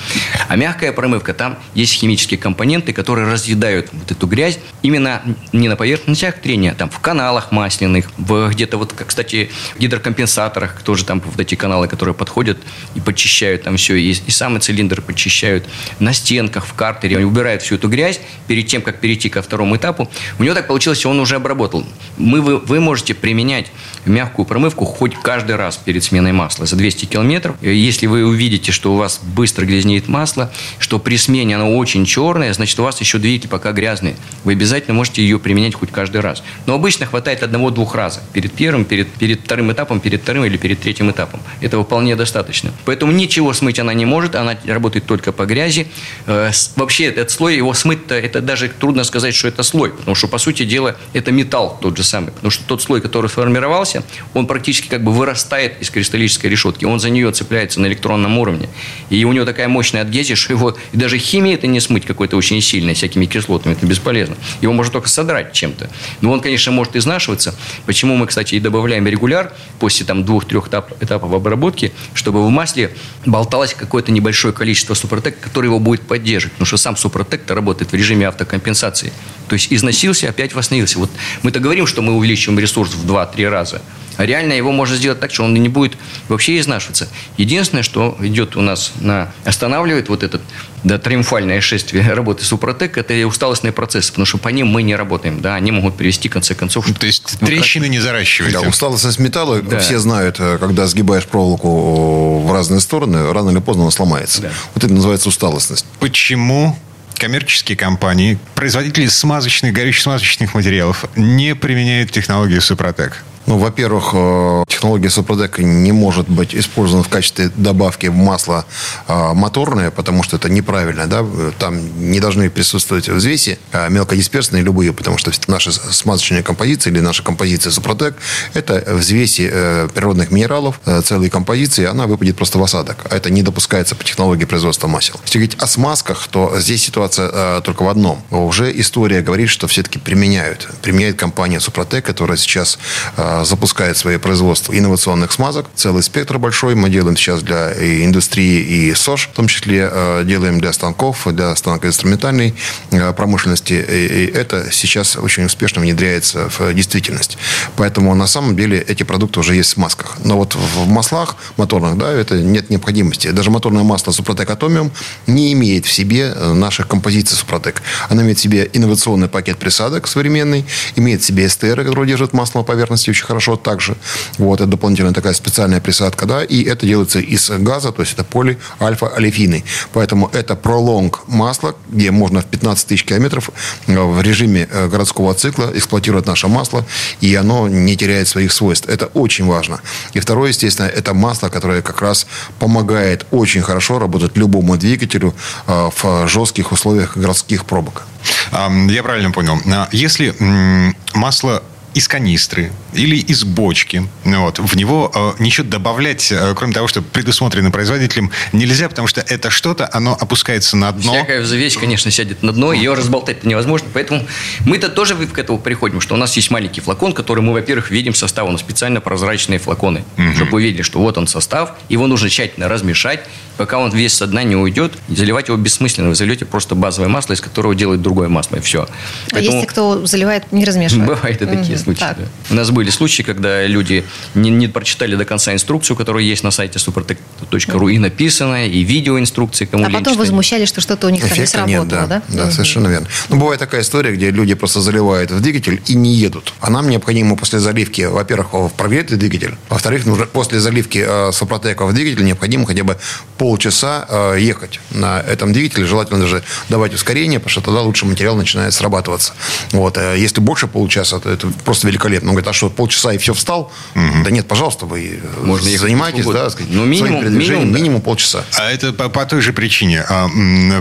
А 0.48 0.56
мягкая 0.56 0.92
промывка, 0.92 1.34
там 1.34 1.58
есть 1.74 1.94
химические 1.94 2.38
компоненты, 2.38 2.92
которые 2.92 3.28
разъедают 3.30 3.88
вот 3.92 4.10
эту 4.10 4.26
грязь 4.26 4.58
именно 4.82 5.22
не 5.52 5.68
на 5.68 5.76
поверхностях 5.76 6.40
трения, 6.40 6.72
а 6.72 6.74
там 6.74 6.90
в 6.90 6.98
каналах 7.00 7.52
масляных, 7.52 8.10
в 8.18 8.48
где-то 8.50 8.78
вот, 8.78 8.92
кстати, 8.92 9.50
в 9.74 9.78
гидрокомпенсаторах 9.78 10.82
тоже 10.82 11.04
там 11.04 11.20
вот 11.20 11.38
эти 11.38 11.54
каналы, 11.54 11.88
которые 11.88 12.14
подходят 12.14 12.58
и 12.94 13.00
подчищают 13.00 13.62
там 13.62 13.76
все, 13.76 13.96
и, 13.96 14.10
и 14.10 14.30
самый 14.30 14.60
цилиндр 14.60 15.00
подчищают, 15.00 15.66
на 15.98 16.12
стенках, 16.12 16.66
в 16.66 16.74
картере, 16.74 17.16
они 17.16 17.24
убирают 17.24 17.62
всю 17.62 17.76
эту 17.76 17.88
грязь 17.88 18.20
перед 18.46 18.66
тем, 18.66 18.82
как 18.82 19.00
перейти 19.00 19.28
ко 19.28 19.42
второму 19.42 19.76
этапу. 19.76 20.10
У 20.38 20.44
него 20.44 20.54
так 20.54 20.66
получилось, 20.66 21.04
он 21.06 21.20
уже 21.20 21.36
обработал. 21.36 21.86
Мы, 22.16 22.40
вы, 22.40 22.58
вы 22.58 22.80
можете 22.80 23.14
применять 23.14 23.70
мягкую 24.04 24.46
промывку 24.46 24.84
хоть 24.84 25.14
каждый 25.14 25.56
раз 25.56 25.76
перед 25.76 26.04
сменой 26.04 26.32
масла 26.32 26.66
за 26.66 26.76
200 26.76 27.06
километров. 27.06 27.56
Если 27.62 28.06
вы 28.06 28.24
увидите, 28.24 28.72
что 28.72 28.92
у 28.92 28.96
вас 28.96 29.20
быстро 29.22 29.64
грязнеет 29.64 30.08
масло, 30.08 30.33
что 30.78 30.98
при 30.98 31.16
смене 31.16 31.56
оно 31.56 31.76
очень 31.76 32.04
черное, 32.04 32.52
значит, 32.52 32.78
у 32.78 32.82
вас 32.82 33.00
еще 33.00 33.18
двигатель 33.18 33.48
пока 33.48 33.72
грязный. 33.72 34.16
Вы 34.44 34.52
обязательно 34.52 34.94
можете 34.94 35.22
ее 35.22 35.38
применять 35.38 35.74
хоть 35.74 35.90
каждый 35.90 36.20
раз. 36.20 36.42
Но 36.66 36.74
обычно 36.74 37.06
хватает 37.06 37.42
одного-двух 37.42 37.94
раз. 37.94 38.20
Перед 38.32 38.52
первым, 38.52 38.84
перед, 38.84 39.08
перед 39.12 39.40
вторым 39.40 39.72
этапом, 39.72 40.00
перед 40.00 40.22
вторым 40.22 40.44
или 40.44 40.56
перед 40.56 40.80
третьим 40.80 41.10
этапом. 41.10 41.40
Этого 41.60 41.84
вполне 41.84 42.16
достаточно. 42.16 42.72
Поэтому 42.84 43.12
ничего 43.12 43.52
смыть 43.52 43.78
она 43.78 43.94
не 43.94 44.04
может, 44.04 44.34
она 44.34 44.56
работает 44.66 45.06
только 45.06 45.32
по 45.32 45.46
грязи. 45.46 45.86
Э, 46.26 46.50
вообще 46.76 47.04
этот 47.04 47.30
слой, 47.30 47.56
его 47.56 47.74
смыть-то, 47.74 48.14
это 48.14 48.40
даже 48.40 48.68
трудно 48.68 49.04
сказать, 49.04 49.34
что 49.34 49.48
это 49.48 49.62
слой. 49.62 49.90
Потому 49.90 50.14
что, 50.14 50.28
по 50.28 50.38
сути 50.38 50.64
дела, 50.64 50.96
это 51.12 51.32
металл 51.32 51.78
тот 51.80 51.96
же 51.96 52.04
самый. 52.04 52.32
Потому 52.32 52.50
что 52.50 52.64
тот 52.64 52.82
слой, 52.82 53.00
который 53.00 53.28
сформировался, 53.28 54.02
он 54.32 54.46
практически 54.46 54.88
как 54.88 55.02
бы 55.02 55.12
вырастает 55.12 55.80
из 55.80 55.90
кристаллической 55.90 56.50
решетки. 56.50 56.84
Он 56.84 57.00
за 57.00 57.10
нее 57.10 57.30
цепляется 57.32 57.80
на 57.80 57.86
электронном 57.86 58.38
уровне. 58.38 58.68
И 59.10 59.24
у 59.24 59.32
него 59.32 59.44
такая 59.44 59.68
мощная 59.68 60.02
адгезия, 60.02 60.23
что 60.32 60.52
его 60.52 60.76
и 60.92 60.96
даже 60.96 61.18
химия 61.18 61.54
это 61.54 61.66
не 61.66 61.80
смыть 61.80 62.06
какой-то 62.06 62.36
очень 62.36 62.60
сильной, 62.60 62.94
всякими 62.94 63.26
кислотами. 63.26 63.72
Это 63.74 63.86
бесполезно. 63.86 64.36
Его 64.60 64.72
можно 64.72 64.92
только 64.92 65.08
содрать 65.08 65.52
чем-то. 65.52 65.90
Но 66.20 66.32
он, 66.32 66.40
конечно, 66.40 66.72
может 66.72 66.96
изнашиваться. 66.96 67.54
Почему 67.86 68.16
мы, 68.16 68.26
кстати, 68.26 68.54
и 68.54 68.60
добавляем 68.60 69.06
регуляр 69.06 69.52
после 69.78 70.06
там 70.06 70.24
двух-трех 70.24 70.68
этап, 70.68 70.92
этапов 71.02 71.32
обработки, 71.32 71.92
чтобы 72.14 72.46
в 72.46 72.50
масле 72.50 72.90
болталось 73.26 73.74
какое-то 73.74 74.12
небольшое 74.12 74.54
количество 74.54 74.94
супротек, 74.94 75.38
который 75.40 75.66
его 75.66 75.78
будет 75.78 76.02
поддерживать. 76.02 76.52
Потому 76.54 76.66
что 76.66 76.76
сам 76.76 76.96
супротек 76.96 77.50
работает 77.50 77.92
в 77.92 77.94
режиме 77.94 78.28
автокомпенсации. 78.28 79.12
То 79.48 79.54
есть 79.54 79.72
износился, 79.72 80.28
опять 80.28 80.54
восстановился. 80.54 80.98
Вот 80.98 81.10
мы-то 81.42 81.60
говорим, 81.60 81.86
что 81.86 82.02
мы 82.02 82.14
увеличиваем 82.14 82.58
ресурс 82.58 82.92
в 82.94 83.10
2-3 83.10 83.48
раза. 83.48 83.82
А 84.16 84.26
реально 84.26 84.52
его 84.52 84.72
можно 84.72 84.96
сделать 84.96 85.20
так, 85.20 85.32
что 85.32 85.44
он 85.44 85.54
не 85.54 85.68
будет 85.68 85.96
вообще 86.28 86.58
изнашиваться. 86.58 87.08
Единственное, 87.36 87.82
что 87.82 88.16
идет 88.20 88.56
у 88.56 88.60
нас 88.60 88.92
на 89.00 89.32
останавливает 89.44 90.08
вот 90.08 90.22
этот 90.22 90.42
да, 90.84 90.98
триумфальное 90.98 91.60
шествие 91.60 92.04
работы 92.14 92.44
Супротек, 92.44 92.98
это 92.98 93.14
усталостные 93.26 93.72
процессы, 93.72 94.10
потому 94.10 94.26
что 94.26 94.38
по 94.38 94.48
ним 94.48 94.68
мы 94.68 94.82
не 94.82 94.94
работаем. 94.94 95.40
Да, 95.40 95.54
они 95.54 95.70
могут 95.70 95.96
привести, 95.96 96.28
в 96.28 96.32
конце 96.32 96.54
концов... 96.54 96.86
То 96.98 97.06
есть 97.06 97.38
ну, 97.40 97.46
трещины 97.46 97.88
не 97.88 98.00
заращиваете? 98.00 98.60
Да, 98.60 98.68
усталостность 98.68 99.18
металла, 99.18 99.62
да. 99.62 99.78
все 99.78 99.98
знают, 99.98 100.36
э, 100.38 100.58
когда 100.58 100.86
сгибаешь 100.86 101.26
проволоку 101.26 102.40
в 102.40 102.52
разные 102.52 102.80
стороны, 102.80 103.32
рано 103.32 103.50
или 103.50 103.60
поздно 103.60 103.84
она 103.84 103.90
сломается. 103.90 104.42
Да. 104.42 104.50
Вот 104.74 104.84
это 104.84 104.92
называется 104.92 105.28
усталостность. 105.28 105.86
Почему 106.00 106.78
коммерческие 107.18 107.76
компании, 107.76 108.38
производители 108.54 109.06
смазочных, 109.06 109.72
горюче-смазочных 109.72 110.54
материалов 110.54 111.06
не 111.16 111.54
применяют 111.54 112.10
технологию 112.10 112.60
Супротек? 112.60 113.24
Ну, 113.46 113.58
во-первых, 113.58 114.10
э, 114.14 114.64
технология 114.68 115.10
Супродека 115.10 115.62
не 115.62 115.92
может 115.92 116.28
быть 116.28 116.54
использована 116.54 117.04
в 117.04 117.08
качестве 117.08 117.50
добавки 117.54 118.06
в 118.06 118.14
масло 118.14 118.64
э, 119.06 119.32
моторное, 119.34 119.90
потому 119.90 120.22
что 120.22 120.36
это 120.36 120.48
неправильно. 120.48 121.06
Да? 121.06 121.24
Там 121.58 122.10
не 122.10 122.20
должны 122.20 122.48
присутствовать 122.48 123.08
взвеси 123.08 123.58
мелкодисперсные 123.90 124.62
любые, 124.62 124.92
потому 124.92 125.18
что 125.18 125.30
наши 125.46 125.72
смазочные 125.72 126.42
композиции 126.42 126.90
или 126.90 127.00
наша 127.00 127.22
композиция 127.22 127.70
Супротек– 127.70 128.16
это 128.54 128.82
взвеси 128.94 129.48
э, 129.52 129.88
природных 129.94 130.30
минералов, 130.30 130.80
целые 131.04 131.30
композиции, 131.30 131.84
она 131.84 132.06
выпадет 132.06 132.36
просто 132.36 132.58
в 132.58 132.62
осадок. 132.62 133.04
А 133.10 133.16
это 133.16 133.30
не 133.30 133.42
допускается 133.42 133.94
по 133.94 134.04
технологии 134.04 134.44
производства 134.44 134.88
масел. 134.88 135.20
Если 135.24 135.38
говорить 135.38 135.56
о 135.60 135.66
смазках, 135.66 136.26
то 136.28 136.58
здесь 136.58 136.82
ситуация 136.82 137.60
только 137.60 137.82
в 137.82 137.88
одном. 137.88 138.22
Уже 138.30 138.72
история 138.80 139.20
говорит, 139.20 139.48
что 139.48 139.66
все-таки 139.66 139.98
применяют. 139.98 140.68
Применяет 140.82 141.16
компания 141.16 141.60
Супротек, 141.60 142.04
которая 142.04 142.36
сейчас 142.36 142.78
запускает 143.42 143.96
свои 143.96 144.18
производства 144.18 144.76
инновационных 144.78 145.32
смазок. 145.32 145.66
Целый 145.74 146.02
спектр 146.02 146.38
большой. 146.38 146.74
Мы 146.74 146.90
делаем 146.90 147.16
сейчас 147.16 147.42
для 147.42 147.72
индустрии 148.04 148.60
и 148.60 148.94
СОЖ, 148.94 149.28
в 149.28 149.36
том 149.36 149.48
числе 149.48 149.88
э, 149.90 150.22
делаем 150.24 150.60
для 150.60 150.72
станков, 150.72 151.26
для 151.26 151.56
станкоинструментальной 151.56 152.54
э, 152.90 153.12
промышленности. 153.12 153.72
И 153.72 154.30
это 154.32 154.70
сейчас 154.70 155.16
очень 155.16 155.44
успешно 155.44 155.82
внедряется 155.82 156.48
в 156.50 156.72
действительность. 156.74 157.38
Поэтому 157.76 158.14
на 158.14 158.26
самом 158.26 158.56
деле 158.56 158.78
эти 158.78 159.02
продукты 159.02 159.40
уже 159.40 159.54
есть 159.54 159.70
в 159.70 159.72
смазках. 159.72 160.18
Но 160.24 160.36
вот 160.36 160.54
в 160.54 160.86
маслах 160.86 161.36
моторных, 161.56 161.98
да, 161.98 162.12
это 162.12 162.36
нет 162.36 162.70
необходимости. 162.70 163.30
Даже 163.30 163.50
моторное 163.50 163.82
масло 163.82 164.12
Супротек 164.12 164.50
Атомиум 164.50 164.90
не 165.26 165.52
имеет 165.54 165.86
в 165.86 165.92
себе 165.92 166.32
э, 166.34 166.52
наших 166.52 166.88
композиций 166.88 167.36
Супротек. 167.36 167.82
Она 168.08 168.22
имеет 168.22 168.38
в 168.38 168.40
себе 168.42 168.68
инновационный 168.72 169.28
пакет 169.28 169.58
присадок 169.58 170.06
современный, 170.06 170.64
имеет 170.96 171.22
в 171.22 171.24
себе 171.24 171.48
СТР, 171.48 171.84
который 171.84 172.06
держит 172.06 172.32
масло 172.32 172.58
на 172.58 172.64
поверхности 172.64 173.10
очень 173.10 173.23
хорошо 173.24 173.56
также. 173.56 173.96
Вот, 174.38 174.60
это 174.60 174.70
дополнительная 174.70 175.12
такая 175.12 175.34
специальная 175.34 175.80
присадка, 175.80 176.26
да, 176.26 176.44
и 176.44 176.62
это 176.62 176.86
делается 176.86 177.20
из 177.20 177.50
газа, 177.50 177.92
то 177.92 178.02
есть 178.02 178.14
это 178.14 178.24
полиальфа-олефины. 178.24 179.64
Поэтому 179.92 180.30
это 180.32 180.56
пролонг 180.56 181.22
масла, 181.28 181.74
где 181.88 182.10
можно 182.10 182.40
в 182.40 182.46
15 182.46 182.86
тысяч 182.86 183.04
километров 183.04 183.50
э, 183.86 183.98
в 183.98 184.20
режиме 184.22 184.68
э, 184.70 184.88
городского 184.88 185.34
цикла 185.34 185.70
эксплуатировать 185.74 186.26
наше 186.26 186.48
масло, 186.48 186.84
и 187.20 187.34
оно 187.34 187.68
не 187.68 187.96
теряет 187.96 188.28
своих 188.28 188.52
свойств. 188.52 188.88
Это 188.88 189.06
очень 189.06 189.46
важно. 189.46 189.80
И 190.12 190.20
второе, 190.20 190.48
естественно, 190.48 190.86
это 190.86 191.14
масло, 191.14 191.48
которое 191.48 191.82
как 191.82 192.00
раз 192.02 192.26
помогает 192.58 193.26
очень 193.30 193.62
хорошо 193.62 193.98
работать 193.98 194.36
любому 194.36 194.76
двигателю 194.76 195.34
э, 195.66 195.90
в 195.96 196.28
жестких 196.28 196.72
условиях 196.72 197.16
городских 197.16 197.64
пробок. 197.64 198.02
Я 198.52 199.02
правильно 199.02 199.30
понял. 199.30 199.58
А 199.66 199.88
если 199.92 200.34
масло 201.14 201.62
из 201.94 202.08
канистры 202.08 202.72
или 202.92 203.16
из 203.16 203.44
бочки. 203.44 204.06
Вот. 204.24 204.58
В 204.58 204.76
него 204.76 205.10
э, 205.14 205.32
ничего 205.38 205.66
добавлять, 205.66 206.30
э, 206.30 206.54
кроме 206.56 206.72
того, 206.72 206.88
что 206.88 207.02
предусмотрено 207.02 207.70
производителем, 207.70 208.30
нельзя, 208.52 208.88
потому 208.88 209.08
что 209.08 209.20
это 209.20 209.50
что-то, 209.50 209.88
оно 209.92 210.16
опускается 210.20 210.76
на 210.76 210.92
дно. 210.92 211.12
Всякая 211.12 211.40
вещь, 211.40 211.78
конечно, 211.78 212.10
сядет 212.10 212.42
на 212.42 212.52
дно, 212.52 212.72
ее 212.72 212.94
разболтать 212.94 213.44
невозможно. 213.44 213.88
Поэтому 213.92 214.26
мы-то 214.64 214.88
тоже 214.88 215.14
к 215.14 215.38
этому 215.38 215.58
приходим, 215.58 216.00
что 216.00 216.14
у 216.14 216.18
нас 216.18 216.34
есть 216.36 216.50
маленький 216.50 216.80
флакон, 216.80 217.12
который 217.12 217.42
мы, 217.42 217.52
во-первых, 217.52 217.90
видим 217.90 218.14
состав, 218.14 218.48
он 218.48 218.58
специально 218.58 219.00
прозрачные 219.00 219.58
флаконы, 219.58 220.04
угу. 220.18 220.34
чтобы 220.34 220.50
вы 220.52 220.62
видели, 220.64 220.82
что 220.82 220.98
вот 220.98 221.16
он 221.16 221.26
состав, 221.26 221.74
его 221.88 222.06
нужно 222.06 222.28
тщательно 222.28 222.68
размешать, 222.68 223.20
пока 223.56 223.78
он 223.78 223.90
весь 223.90 224.14
со 224.14 224.26
дна 224.26 224.42
не 224.42 224.56
уйдет, 224.56 224.92
заливать 225.08 225.48
его 225.48 225.56
бессмысленно. 225.56 226.08
Вы 226.08 226.14
зальете 226.14 226.44
просто 226.44 226.74
базовое 226.74 227.08
масло, 227.08 227.34
из 227.34 227.40
которого 227.40 227.74
делают 227.74 228.02
другое 228.02 228.28
масло, 228.28 228.56
и 228.56 228.60
все. 228.60 228.82
А 228.82 228.88
Поэтому... 229.30 229.56
есть 229.56 229.66
те, 229.66 229.70
кто 229.70 230.06
заливает, 230.06 230.50
не 230.52 230.64
размешивает? 230.64 231.06
Бывают 231.14 231.42
и 231.42 231.46
такие 231.46 231.78
случаи. 231.84 232.00
Да. 232.00 232.16
У 232.50 232.54
нас 232.54 232.70
были 232.70 232.90
случаи, 232.90 233.22
когда 233.22 233.66
люди 233.66 234.04
не, 234.34 234.50
не 234.50 234.68
прочитали 234.68 235.16
до 235.16 235.24
конца 235.24 235.52
инструкцию, 235.52 235.96
которая 235.96 236.24
есть 236.24 236.42
на 236.42 236.50
сайте 236.50 236.78
supertech.ru, 236.78 237.92
и 237.92 237.98
написанная, 237.98 238.66
и 238.66 238.82
видеоинструкции, 238.82 239.66
кому 239.66 239.86
А 239.86 239.90
потом 239.90 240.16
возмущались, 240.16 240.68
что 240.68 240.80
что-то 240.80 241.06
у 241.06 241.10
них 241.10 241.26
там 241.28 241.38
не 241.38 241.46
сработало, 241.46 241.80
нет, 241.80 241.88
да? 241.88 242.06
Да, 242.06 242.22
да 242.28 242.44
угу. 242.44 242.52
совершенно 242.52 242.88
верно. 242.88 243.08
Ну, 243.28 243.36
бывает 243.36 243.60
такая 243.60 243.82
история, 243.82 244.12
где 244.12 244.30
люди 244.30 244.54
просто 244.54 244.80
заливают 244.80 245.30
в 245.30 245.40
двигатель 245.40 245.82
и 245.86 245.94
не 245.94 246.14
едут. 246.14 246.52
А 246.60 246.70
нам 246.70 246.88
необходимо 246.88 247.36
после 247.36 247.58
заливки, 247.58 248.02
во-первых, 248.02 248.72
прогретый 248.72 249.16
двигатель, 249.16 249.54
во-вторых, 249.68 250.06
нужно 250.06 250.26
после 250.26 250.60
заливки 250.60 251.04
э, 251.06 251.32
Супротека 251.32 251.86
в 251.86 251.92
двигатель 251.92 252.24
необходимо 252.24 252.66
хотя 252.66 252.84
бы 252.84 252.96
полчаса 253.38 254.06
э, 254.08 254.36
ехать 254.40 254.80
на 254.90 255.20
этом 255.20 255.52
двигателе. 255.52 255.86
Желательно 255.86 256.20
даже 256.20 256.42
давать 256.68 256.94
ускорение, 256.94 257.38
потому 257.38 257.50
что 257.50 257.60
тогда 257.60 257.80
лучше 257.82 258.06
материал 258.06 258.36
начинает 258.36 258.72
срабатываться. 258.72 259.34
Вот. 259.72 259.98
Э, 259.98 260.16
если 260.18 260.40
больше 260.40 260.66
получаса, 260.66 261.18
то 261.18 261.30
это 261.30 261.48
просто 261.64 261.73
великолепно. 261.82 262.28
Он 262.28 262.34
говорит, 262.34 262.48
а 262.48 262.52
что, 262.52 262.70
полчаса 262.70 263.12
и 263.12 263.18
все 263.18 263.34
встал? 263.34 263.72
Угу. 263.96 264.24
Да 264.24 264.30
нет, 264.30 264.46
пожалуйста, 264.46 264.86
вы 264.86 265.20
Можно 265.42 265.68
занимаетесь, 265.76 266.24
да, 266.26 266.50
сказать, 266.50 266.70
ну, 266.70 266.84
минимум, 266.84 267.24
минимум, 267.36 267.72
да. 267.72 267.78
минимум 267.78 268.00
полчаса. 268.02 268.44
А 268.56 268.70
это 268.70 268.92
по, 268.92 269.08
по 269.08 269.24
той 269.26 269.40
же 269.40 269.52
причине. 269.52 270.04
А, 270.08 270.28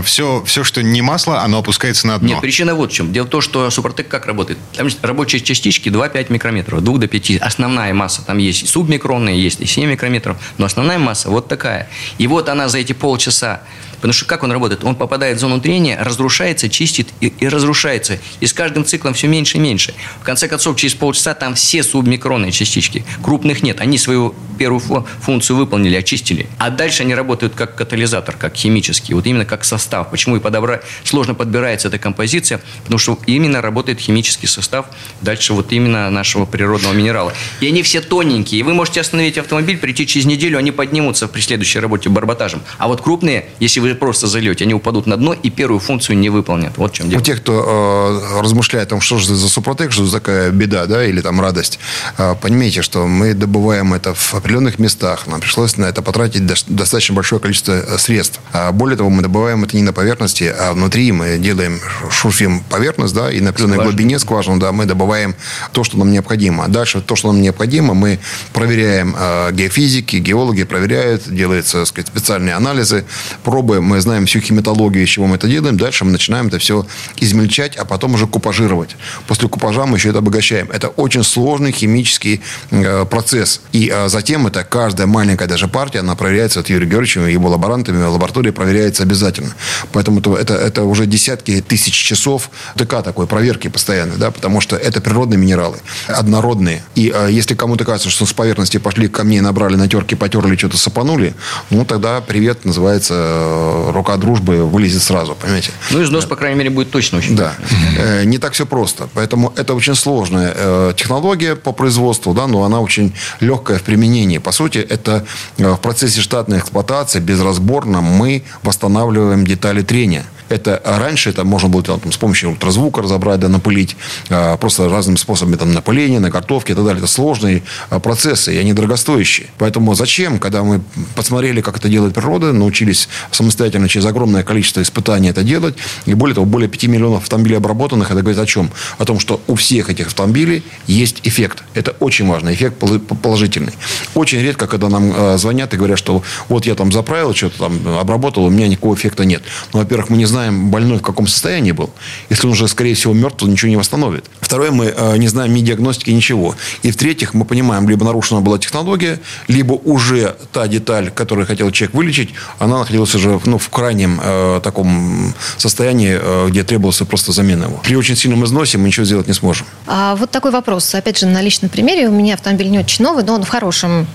все, 0.04 0.42
все, 0.46 0.62
что 0.62 0.82
не 0.82 1.02
масло, 1.02 1.42
оно 1.42 1.58
опускается 1.58 2.06
на 2.06 2.18
дно. 2.18 2.28
Нет, 2.28 2.40
причина 2.40 2.74
вот 2.74 2.92
в 2.92 2.94
чем. 2.94 3.12
Дело 3.12 3.26
в 3.26 3.30
том, 3.30 3.40
что 3.40 3.68
Супротек 3.70 4.08
как 4.08 4.26
работает? 4.26 4.58
Там 4.76 4.88
рабочие 5.02 5.40
частички 5.40 5.88
2-5 5.88 6.26
микрометров, 6.32 6.82
2 6.82 6.98
до 6.98 7.08
5. 7.08 7.38
Основная 7.40 7.92
масса 7.94 8.22
там 8.22 8.38
есть 8.38 8.62
и 8.62 8.66
субмикронные, 8.66 9.42
есть 9.42 9.60
и 9.60 9.66
7 9.66 9.90
микрометров, 9.90 10.36
но 10.58 10.66
основная 10.66 10.98
масса 10.98 11.30
вот 11.30 11.48
такая. 11.48 11.88
И 12.18 12.26
вот 12.26 12.48
она 12.48 12.68
за 12.68 12.78
эти 12.78 12.92
полчаса 12.92 13.62
Потому 14.04 14.12
что 14.12 14.26
как 14.26 14.42
он 14.42 14.52
работает? 14.52 14.84
Он 14.84 14.96
попадает 14.96 15.38
в 15.38 15.40
зону 15.40 15.62
трения, 15.62 15.98
разрушается, 15.98 16.68
чистит 16.68 17.08
и, 17.22 17.28
и 17.28 17.48
разрушается. 17.48 18.18
И 18.40 18.46
с 18.46 18.52
каждым 18.52 18.84
циклом 18.84 19.14
все 19.14 19.28
меньше 19.28 19.56
и 19.56 19.60
меньше. 19.60 19.94
В 20.20 20.24
конце 20.24 20.46
концов, 20.46 20.76
через 20.76 20.92
полчаса 20.92 21.32
там 21.32 21.54
все 21.54 21.82
субмикронные 21.82 22.52
частички. 22.52 23.02
Крупных 23.22 23.62
нет. 23.62 23.80
Они 23.80 23.96
свою 23.96 24.34
первую 24.58 25.06
функцию 25.22 25.56
выполнили, 25.56 25.96
очистили. 25.96 26.48
А 26.58 26.68
дальше 26.68 27.02
они 27.02 27.14
работают 27.14 27.54
как 27.54 27.76
катализатор, 27.76 28.36
как 28.36 28.54
химический. 28.54 29.14
Вот 29.14 29.24
именно 29.24 29.46
как 29.46 29.64
состав. 29.64 30.10
Почему 30.10 30.36
и 30.36 30.38
подобрать 30.38 30.82
сложно 31.04 31.32
подбирается 31.34 31.88
эта 31.88 31.98
композиция? 31.98 32.60
Потому 32.82 32.98
что 32.98 33.18
именно 33.24 33.62
работает 33.62 34.00
химический 34.00 34.48
состав 34.48 34.84
дальше 35.22 35.54
вот 35.54 35.72
именно 35.72 36.10
нашего 36.10 36.44
природного 36.44 36.92
минерала. 36.92 37.32
И 37.60 37.68
они 37.68 37.82
все 37.82 38.02
тоненькие. 38.02 38.60
И 38.60 38.62
вы 38.64 38.74
можете 38.74 39.00
остановить 39.00 39.38
автомобиль, 39.38 39.78
прийти 39.78 40.06
через 40.06 40.26
неделю, 40.26 40.58
они 40.58 40.72
поднимутся 40.72 41.26
при 41.26 41.40
следующей 41.40 41.78
работе 41.78 42.10
барботажем. 42.10 42.60
А 42.76 42.86
вот 42.86 43.00
крупные, 43.00 43.46
если 43.60 43.80
вы 43.80 43.93
просто 43.94 44.26
зальете, 44.26 44.64
они 44.64 44.74
упадут 44.74 45.06
на 45.06 45.16
дно 45.16 45.32
и 45.32 45.50
первую 45.50 45.80
функцию 45.80 46.18
не 46.18 46.30
выполнят. 46.30 46.76
Вот 46.76 46.92
в 46.92 46.94
чем 46.94 47.08
дело. 47.08 47.20
У 47.20 47.22
тех, 47.22 47.40
кто 47.40 48.20
э, 48.36 48.40
размышляет 48.40 48.88
о 48.88 48.90
том, 48.90 49.00
что 49.00 49.18
же 49.18 49.34
за 49.34 49.48
супротек, 49.48 49.92
что 49.92 50.04
за 50.04 50.18
такая 50.18 50.50
беда, 50.50 50.86
да, 50.86 51.04
или 51.04 51.20
там 51.20 51.40
радость, 51.40 51.78
э, 52.18 52.34
понимаете, 52.40 52.82
что 52.82 53.06
мы 53.06 53.34
добываем 53.34 53.94
это 53.94 54.14
в 54.14 54.34
определенных 54.34 54.78
местах. 54.78 55.26
Нам 55.26 55.40
пришлось 55.40 55.76
на 55.76 55.86
это 55.86 56.02
потратить 56.02 56.46
достаточно 56.46 57.14
большое 57.14 57.40
количество 57.40 57.72
э, 57.72 57.98
средств. 57.98 58.40
А 58.52 58.72
более 58.72 58.96
того, 58.96 59.10
мы 59.10 59.22
добываем 59.22 59.64
это 59.64 59.76
не 59.76 59.82
на 59.82 59.92
поверхности, 59.92 60.44
а 60.44 60.72
внутри 60.72 61.12
мы 61.12 61.38
делаем, 61.38 61.80
шурфим 62.10 62.60
поверхность, 62.60 63.14
да, 63.14 63.30
и 63.30 63.40
на 63.40 63.50
определенной 63.50 63.74
Скважина. 63.74 63.92
глубине 63.92 64.18
скважину, 64.18 64.58
да, 64.58 64.72
мы 64.72 64.86
добываем 64.86 65.34
то, 65.72 65.84
что 65.84 65.98
нам 65.98 66.10
необходимо. 66.10 66.68
Дальше 66.68 67.00
то, 67.00 67.16
что 67.16 67.32
нам 67.32 67.40
необходимо, 67.40 67.94
мы 67.94 68.18
проверяем 68.52 69.14
э, 69.18 69.52
геофизики, 69.52 70.16
геологи 70.16 70.64
проверяют, 70.64 71.22
делаются 71.26 71.78
так 71.78 71.88
сказать, 71.88 72.08
специальные 72.08 72.54
анализы, 72.54 73.04
пробы, 73.42 73.73
мы 73.80 74.00
знаем 74.00 74.26
всю 74.26 74.40
химиологию, 74.40 75.04
из 75.04 75.08
чего 75.10 75.26
мы 75.26 75.36
это 75.36 75.48
делаем. 75.48 75.76
Дальше 75.76 76.04
мы 76.04 76.12
начинаем 76.12 76.48
это 76.48 76.58
все 76.58 76.86
измельчать, 77.16 77.76
а 77.76 77.84
потом 77.84 78.14
уже 78.14 78.26
купажировать. 78.26 78.96
После 79.26 79.48
купажа 79.48 79.86
мы 79.86 79.96
еще 79.96 80.10
это 80.10 80.18
обогащаем. 80.18 80.70
Это 80.70 80.88
очень 80.88 81.24
сложный 81.24 81.72
химический 81.72 82.40
э, 82.70 83.04
процесс. 83.04 83.60
И 83.72 83.90
э, 83.92 84.08
затем 84.08 84.46
это 84.46 84.64
каждая 84.64 85.06
маленькая 85.06 85.48
даже 85.48 85.68
партия, 85.68 86.00
она 86.00 86.14
проверяется 86.14 86.60
от 86.60 86.70
Юрия 86.70 86.86
Георгиевича, 86.86 87.20
его 87.20 87.48
лаборантами 87.48 88.02
лаборатории 88.04 88.50
проверяется 88.50 89.02
обязательно. 89.02 89.54
Поэтому 89.92 90.20
это, 90.20 90.34
это, 90.34 90.54
это 90.54 90.82
уже 90.84 91.06
десятки 91.06 91.60
тысяч 91.60 91.94
часов 91.94 92.50
ТК 92.76 93.02
такой 93.02 93.26
проверки 93.26 93.68
постоянной, 93.68 94.16
да, 94.16 94.30
потому 94.30 94.60
что 94.60 94.76
это 94.76 95.00
природные 95.00 95.38
минералы, 95.38 95.78
однородные. 96.06 96.82
И 96.94 97.12
э, 97.14 97.28
если 97.30 97.54
кому-то 97.54 97.84
кажется, 97.84 98.10
что 98.10 98.26
с 98.26 98.32
поверхности 98.32 98.78
пошли 98.78 99.08
камней, 99.08 99.40
набрали 99.40 99.76
на 99.76 99.88
терки, 99.88 100.14
потерли, 100.14 100.56
что-то 100.56 100.76
сапанули, 100.76 101.34
ну 101.70 101.84
тогда 101.84 102.20
привет, 102.20 102.64
называется, 102.64 103.63
рука 103.92 104.16
дружбы 104.16 104.64
вылезет 104.64 105.02
сразу, 105.02 105.34
понимаете? 105.34 105.70
Ну, 105.90 106.02
износ, 106.02 106.24
по 106.24 106.36
крайней 106.36 106.58
мере, 106.58 106.70
будет 106.70 106.90
точно 106.90 107.18
очень. 107.18 107.36
Да. 107.36 107.54
Э, 107.98 108.24
не 108.24 108.38
так 108.38 108.52
все 108.52 108.66
просто. 108.66 109.08
Поэтому 109.14 109.52
это 109.56 109.74
очень 109.74 109.94
сложная 109.94 110.52
э, 110.54 110.92
технология 110.96 111.56
по 111.56 111.72
производству, 111.72 112.34
да, 112.34 112.46
но 112.46 112.64
она 112.64 112.80
очень 112.80 113.12
легкая 113.40 113.78
в 113.78 113.82
применении. 113.82 114.38
По 114.38 114.52
сути, 114.52 114.78
это 114.78 115.24
э, 115.58 115.72
в 115.72 115.78
процессе 115.78 116.20
штатной 116.20 116.58
эксплуатации 116.58 117.20
безразборно 117.20 118.00
мы 118.00 118.42
восстанавливаем 118.62 119.46
детали 119.46 119.82
трения. 119.82 120.24
Это 120.48 120.76
а 120.84 120.98
раньше 120.98 121.30
это 121.30 121.44
можно 121.44 121.68
было 121.68 121.82
там, 121.82 122.12
с 122.12 122.16
помощью 122.16 122.50
ультразвука 122.50 123.02
разобрать, 123.02 123.40
да, 123.40 123.48
напылить, 123.48 123.96
а, 124.28 124.56
просто 124.56 124.88
разными 124.88 125.16
способами 125.16 125.56
там, 125.56 125.72
напыления, 125.72 126.20
на 126.20 126.30
картовке 126.30 126.72
и 126.72 126.76
так 126.76 126.84
далее. 126.84 127.02
Это 127.02 127.10
сложные 127.10 127.62
а, 127.90 127.98
процессы, 127.98 128.54
и 128.54 128.58
они 128.58 128.72
дорогостоящие. 128.72 129.48
Поэтому 129.58 129.94
зачем, 129.94 130.38
когда 130.38 130.62
мы 130.62 130.82
посмотрели, 131.14 131.60
как 131.60 131.78
это 131.78 131.88
делает 131.88 132.14
природа, 132.14 132.52
научились 132.52 133.08
самостоятельно 133.30 133.88
через 133.88 134.06
огромное 134.06 134.42
количество 134.42 134.82
испытаний 134.82 135.30
это 135.30 135.42
делать, 135.42 135.76
и 136.04 136.14
более 136.14 136.34
того, 136.34 136.46
более 136.46 136.68
5 136.68 136.84
миллионов 136.84 137.22
автомобилей 137.22 137.56
обработанных, 137.56 138.10
это 138.10 138.20
говорит 138.20 138.38
о 138.38 138.46
чем? 138.46 138.70
О 138.98 139.04
том, 139.04 139.18
что 139.18 139.40
у 139.46 139.54
всех 139.54 139.88
этих 139.88 140.08
автомобилей 140.08 140.62
есть 140.86 141.20
эффект. 141.22 141.64
Это 141.72 141.92
очень 142.00 142.26
важно, 142.28 142.52
эффект 142.52 142.76
положительный. 143.22 143.72
Очень 144.14 144.40
редко, 144.40 144.66
когда 144.66 144.88
нам 144.88 145.38
звонят 145.38 145.72
и 145.72 145.76
говорят, 145.76 145.98
что 145.98 146.22
вот 146.48 146.66
я 146.66 146.74
там 146.74 146.92
заправил, 146.92 147.34
что-то 147.34 147.58
там 147.58 147.98
обработал, 147.98 148.44
у 148.44 148.50
меня 148.50 148.68
никакого 148.68 148.94
эффекта 148.94 149.24
нет. 149.24 149.42
Ну, 149.72 149.80
во-первых, 149.80 150.10
мы 150.10 150.16
не 150.16 150.26
знаем, 150.26 150.43
знаем, 150.44 150.70
больной 150.70 150.98
в 150.98 151.02
каком 151.02 151.26
состоянии 151.26 151.72
был. 151.72 151.90
Если 152.30 152.46
он 152.46 152.52
уже, 152.52 152.68
скорее 152.68 152.94
всего, 152.94 153.14
мертв, 153.14 153.38
то 153.38 153.46
ничего 153.46 153.70
не 153.70 153.76
восстановит. 153.76 154.24
Второе, 154.40 154.70
мы 154.70 154.86
э, 154.86 155.16
не 155.16 155.28
знаем 155.28 155.54
ни 155.54 155.60
диагностики, 155.60 156.10
ничего. 156.10 156.54
И 156.82 156.90
в-третьих, 156.90 157.34
мы 157.34 157.44
понимаем, 157.44 157.88
либо 157.88 158.04
нарушена 158.04 158.40
была 158.40 158.58
технология, 158.58 159.20
либо 159.48 159.72
уже 159.72 160.36
та 160.52 160.66
деталь, 160.68 161.10
которую 161.10 161.46
хотел 161.46 161.70
человек 161.70 161.94
вылечить, 161.94 162.34
она 162.58 162.78
находилась 162.78 163.14
уже 163.14 163.40
ну, 163.46 163.58
в 163.58 163.68
крайнем 163.68 164.20
э, 164.22 164.60
таком 164.62 165.34
состоянии, 165.56 166.18
э, 166.20 166.48
где 166.50 166.62
требовалась 166.62 166.98
просто 166.98 167.32
замена 167.32 167.64
его. 167.64 167.80
При 167.82 167.96
очень 167.96 168.16
сильном 168.16 168.44
износе 168.44 168.78
мы 168.78 168.88
ничего 168.88 169.06
сделать 169.06 169.26
не 169.26 169.34
сможем. 169.34 169.66
А 169.86 170.14
вот 170.16 170.30
такой 170.30 170.50
вопрос. 170.50 170.94
Опять 170.94 171.18
же, 171.18 171.26
на 171.26 171.42
личном 171.42 171.70
примере. 171.70 172.08
У 172.08 172.12
меня 172.12 172.34
автомобиль 172.34 172.70
не 172.70 172.78
очень 172.78 173.04
новый, 173.04 173.24
но 173.24 173.34
он 173.34 173.42
в 173.42 173.48
хорошем 173.48 174.06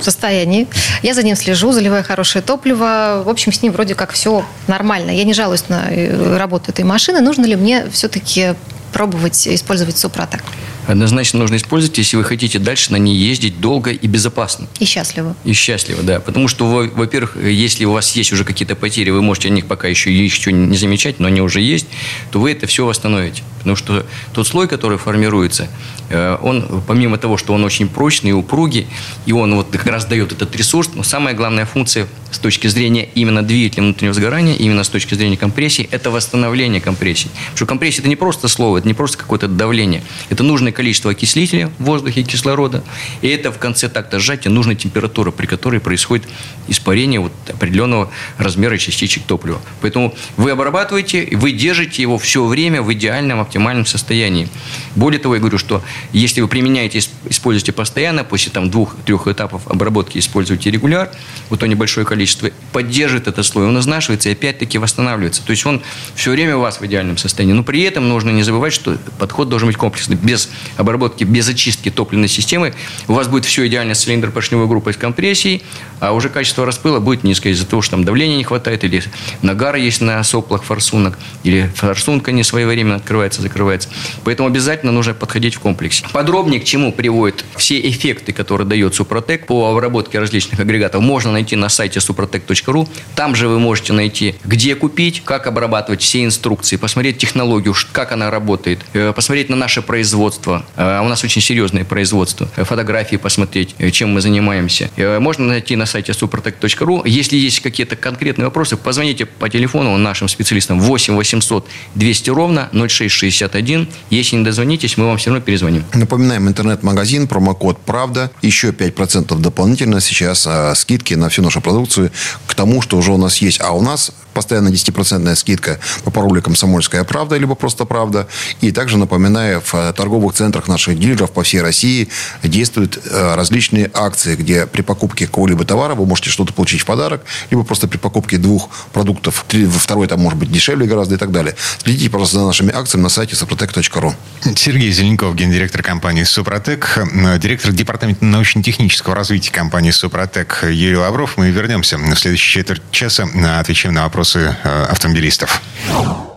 состоянии. 0.00 0.66
Я 1.02 1.14
за 1.14 1.22
ним 1.22 1.36
слежу, 1.36 1.72
заливаю 1.72 2.04
хорошее 2.04 2.42
топливо. 2.42 3.22
В 3.24 3.28
общем, 3.28 3.52
с 3.52 3.62
ним 3.62 3.72
вроде 3.72 3.94
как 3.94 4.12
все 4.12 4.44
нормально. 4.66 5.10
Я 5.10 5.24
не 5.24 5.34
жалуюсь 5.34 5.63
э, 5.68 6.36
работу 6.36 6.70
этой 6.70 6.84
машины. 6.84 7.20
Нужно 7.20 7.44
ли 7.44 7.56
мне 7.56 7.86
все-таки 7.90 8.54
пробовать 8.92 9.46
использовать 9.48 9.96
Супротек? 9.98 10.42
Однозначно 10.86 11.38
нужно 11.38 11.56
использовать, 11.56 11.98
если 11.98 12.16
вы 12.16 12.24
хотите 12.24 12.58
дальше 12.58 12.92
на 12.92 12.96
ней 12.96 13.16
ездить 13.16 13.60
долго 13.60 13.90
и 13.90 14.06
безопасно. 14.06 14.66
И 14.78 14.84
счастливо. 14.84 15.36
И 15.44 15.52
счастливо, 15.52 16.02
да. 16.02 16.20
Потому 16.20 16.48
что, 16.48 16.66
во-первых, 16.66 17.36
если 17.36 17.84
у 17.84 17.92
вас 17.92 18.14
есть 18.16 18.32
уже 18.32 18.44
какие-то 18.44 18.76
потери, 18.76 19.10
вы 19.10 19.22
можете 19.22 19.48
о 19.48 19.50
них 19.50 19.66
пока 19.66 19.88
еще, 19.88 20.12
еще 20.12 20.52
не 20.52 20.76
замечать, 20.76 21.20
но 21.20 21.28
они 21.28 21.40
уже 21.40 21.60
есть, 21.60 21.86
то 22.30 22.40
вы 22.40 22.52
это 22.52 22.66
все 22.66 22.86
восстановите. 22.86 23.42
Потому 23.58 23.76
что 23.76 24.06
тот 24.34 24.46
слой, 24.46 24.68
который 24.68 24.98
формируется, 24.98 25.68
э, 26.10 26.36
он, 26.42 26.82
помимо 26.86 27.16
того, 27.16 27.38
что 27.38 27.54
он 27.54 27.64
очень 27.64 27.88
прочный 27.88 28.30
и 28.30 28.32
упругий, 28.34 28.86
и 29.24 29.32
он 29.32 29.54
вот 29.54 29.68
как 29.70 29.86
раз 29.86 30.04
дает 30.04 30.32
этот 30.32 30.54
ресурс, 30.54 30.90
но 30.94 31.02
самая 31.02 31.34
главная 31.34 31.64
функция 31.64 32.06
с 32.30 32.38
точки 32.38 32.66
зрения 32.66 33.08
именно 33.14 33.42
двигателя 33.42 33.84
внутреннего 33.84 34.12
сгорания, 34.12 34.54
именно 34.54 34.84
с 34.84 34.90
точки 34.90 35.14
зрения 35.14 35.38
компрессии, 35.38 35.88
это 35.90 36.10
восстановление 36.10 36.82
компрессии. 36.82 37.28
Потому 37.28 37.56
что 37.56 37.66
компрессия– 37.66 38.00
это 38.00 38.08
не 38.10 38.16
просто 38.16 38.48
слово, 38.48 38.78
это 38.78 38.86
не 38.86 38.92
просто 38.92 39.16
какое-то 39.16 39.48
давление. 39.48 40.02
Это 40.28 40.42
нужное 40.42 40.72
количество 40.74 41.12
окислителя 41.12 41.70
в 41.78 41.84
воздухе, 41.84 42.22
кислорода, 42.22 42.84
и 43.22 43.28
это 43.28 43.50
в 43.50 43.58
конце 43.58 43.88
такта 43.88 44.18
сжатия 44.18 44.50
нужная 44.50 44.74
температура, 44.74 45.30
при 45.30 45.46
которой 45.46 45.80
происходит 45.80 46.28
испарение 46.68 47.20
вот 47.20 47.32
определенного 47.48 48.10
размера 48.38 48.76
частичек 48.76 49.24
топлива. 49.24 49.60
Поэтому 49.80 50.14
вы 50.36 50.50
обрабатываете, 50.50 51.28
вы 51.32 51.52
держите 51.52 52.02
его 52.02 52.18
все 52.18 52.44
время 52.44 52.82
в 52.82 52.92
идеальном, 52.92 53.40
оптимальном 53.40 53.86
состоянии. 53.86 54.48
Более 54.94 55.18
того, 55.18 55.34
я 55.34 55.40
говорю, 55.40 55.58
что 55.58 55.82
если 56.12 56.40
вы 56.40 56.48
применяете, 56.48 57.00
используете 57.28 57.72
постоянно, 57.72 58.24
после 58.24 58.52
там 58.52 58.70
двух-трех 58.70 59.28
этапов 59.28 59.66
обработки 59.66 60.18
используете 60.18 60.70
регуляр, 60.70 61.10
вот 61.48 61.60
то 61.60 61.66
небольшое 61.66 62.06
количество, 62.06 62.50
поддерживает 62.72 63.28
этот 63.28 63.46
слой, 63.46 63.66
он 63.66 63.78
изнашивается 63.78 64.28
и 64.28 64.32
опять-таки 64.32 64.78
восстанавливается. 64.78 65.42
То 65.44 65.50
есть 65.52 65.64
он 65.64 65.82
все 66.14 66.30
время 66.30 66.56
у 66.56 66.60
вас 66.60 66.80
в 66.80 66.86
идеальном 66.86 67.16
состоянии. 67.16 67.52
Но 67.52 67.62
при 67.62 67.82
этом 67.82 68.08
нужно 68.08 68.30
не 68.30 68.42
забывать, 68.42 68.72
что 68.72 68.98
подход 69.18 69.48
должен 69.48 69.68
быть 69.68 69.76
комплексный. 69.76 70.16
Без 70.16 70.50
обработки, 70.76 71.24
без 71.24 71.48
очистки 71.48 71.90
топливной 71.90 72.28
системы 72.28 72.74
у 73.08 73.14
вас 73.14 73.28
будет 73.28 73.44
все 73.44 73.66
идеально 73.66 73.94
с 73.94 74.02
цилиндр 74.02 74.30
поршневой 74.30 74.66
группой 74.66 74.94
с 74.94 74.96
компрессией, 74.96 75.62
а 76.00 76.12
уже 76.12 76.28
качество 76.28 76.66
распыла 76.66 77.00
будет 77.00 77.24
низкое 77.24 77.52
из-за 77.52 77.66
того, 77.66 77.82
что 77.82 77.92
там 77.92 78.04
давления 78.04 78.36
не 78.36 78.44
хватает, 78.44 78.84
или 78.84 79.02
нагар 79.42 79.76
есть 79.76 80.00
на 80.00 80.22
соплах 80.22 80.62
форсунок, 80.64 81.18
или 81.42 81.70
форсунка 81.74 82.32
не 82.32 82.42
своевременно 82.44 82.96
открывается, 82.96 83.42
закрывается. 83.42 83.88
Поэтому 84.24 84.48
обязательно 84.48 84.92
нужно 84.92 85.14
подходить 85.14 85.54
в 85.54 85.60
комплексе. 85.60 86.04
Подробнее 86.12 86.60
к 86.60 86.64
чему 86.64 86.92
приводят 86.92 87.44
все 87.56 87.80
эффекты, 87.80 88.32
которые 88.32 88.66
дает 88.66 88.94
Супротек 88.94 89.46
по 89.46 89.70
обработке 89.70 90.18
различных 90.18 90.60
агрегатов, 90.60 91.02
можно 91.02 91.32
найти 91.32 91.56
на 91.56 91.68
сайте 91.68 92.00
suprotec.ru. 92.00 92.88
Там 93.14 93.34
же 93.34 93.48
вы 93.48 93.58
можете 93.58 93.92
найти, 93.92 94.36
где 94.44 94.74
купить, 94.74 95.22
как 95.24 95.46
обрабатывать 95.46 96.02
все 96.02 96.24
инструкции, 96.24 96.76
посмотреть 96.76 97.18
технологию, 97.18 97.74
как 97.92 98.12
она 98.12 98.30
работает, 98.30 98.84
э, 98.92 99.12
посмотреть 99.12 99.48
на 99.48 99.56
наше 99.56 99.82
производство. 99.82 100.53
А 100.76 101.02
у 101.02 101.08
нас 101.08 101.24
очень 101.24 101.42
серьезное 101.42 101.84
производство. 101.84 102.48
Э, 102.56 102.64
фотографии 102.64 103.16
посмотреть, 103.16 103.74
э, 103.78 103.90
чем 103.90 104.12
мы 104.12 104.20
занимаемся. 104.20 104.90
Можно 104.96 105.46
найти 105.46 105.76
на 105.76 105.86
сайте 105.86 106.12
suprotec.ru. 106.12 107.02
Если 107.04 107.36
есть 107.36 107.60
какие-то 107.60 107.96
конкретные 107.96 108.44
вопросы, 108.46 108.76
позвоните 108.76 109.26
по 109.26 109.48
телефону 109.48 109.96
нашим 109.96 110.28
специалистам 110.28 110.80
8 110.80 111.14
800 111.14 111.66
200 111.94 112.30
ровно 112.30 112.68
0661. 112.72 113.88
Если 114.10 114.36
не 114.36 114.44
дозвонитесь, 114.44 114.96
мы 114.96 115.06
вам 115.06 115.18
все 115.18 115.30
равно 115.30 115.44
перезвоним. 115.44 115.84
Напоминаем, 115.92 116.48
интернет-магазин, 116.48 117.28
промокод 117.28 117.78
«Правда». 117.84 118.30
Еще 118.42 118.70
5% 118.70 119.38
дополнительно 119.38 120.00
сейчас 120.00 120.46
а, 120.46 120.74
скидки 120.74 121.14
на 121.14 121.28
всю 121.28 121.42
нашу 121.42 121.60
продукцию 121.60 122.10
к 122.46 122.54
тому, 122.54 122.82
что 122.82 122.96
уже 122.96 123.12
у 123.12 123.16
нас 123.16 123.38
есть. 123.38 123.60
А 123.60 123.72
у 123.72 123.82
нас 123.82 124.12
постоянно 124.34 124.68
10% 124.68 125.34
скидка 125.36 125.78
по 126.04 126.10
паролю 126.10 126.42
«Комсомольская 126.42 127.04
правда» 127.04 127.36
либо 127.36 127.54
просто 127.54 127.84
«Правда». 127.84 128.26
И 128.60 128.72
также 128.72 128.98
напоминаю, 128.98 129.62
в 129.64 129.92
торговых 129.92 130.34
центрах 130.34 130.68
наших 130.68 130.98
дилеров 130.98 131.30
по 131.30 131.42
всей 131.42 131.62
России 131.62 132.08
действуют 132.42 132.98
э, 133.04 133.34
различные 133.34 133.90
акции, 133.94 134.36
где 134.36 134.66
при 134.66 134.82
покупке 134.82 135.26
какого-либо 135.26 135.64
товара 135.64 135.94
вы 135.94 136.06
можете 136.06 136.30
что-то 136.30 136.52
получить 136.52 136.82
в 136.82 136.84
подарок, 136.84 137.22
либо 137.50 137.64
просто 137.64 137.88
при 137.88 137.98
покупке 137.98 138.38
двух 138.38 138.68
продуктов, 138.92 139.44
второй 139.78 140.06
там 140.08 140.20
может 140.20 140.38
быть 140.38 140.50
дешевле 140.50 140.86
гораздо 140.86 141.14
и 141.14 141.18
так 141.18 141.32
далее. 141.32 141.54
Следите, 141.82 142.10
пожалуйста, 142.10 142.38
за 142.38 142.46
нашими 142.46 142.74
акциями 142.74 143.04
на 143.04 143.08
сайте 143.08 143.36
супротек.ру. 143.36 144.14
Сергей 144.56 144.90
Зеленков, 144.90 145.34
гендиректор 145.34 145.82
компании 145.82 146.24
«Супротек», 146.24 146.98
э, 146.98 147.38
директор 147.38 147.72
департамента 147.72 148.24
научно-технического 148.24 149.14
развития 149.14 149.52
компании 149.52 149.90
«Супротек» 149.90 150.64
Юрий 150.64 150.96
Лавров. 150.96 151.36
Мы 151.36 151.50
вернемся 151.50 151.98
в 151.98 152.16
следующей 152.16 152.52
четверть 152.52 152.82
часа, 152.90 153.26
э, 153.32 153.58
отвечаем 153.60 153.94
на 153.94 154.04
вопросы 154.24 154.56
автомобилистов. 154.90 155.60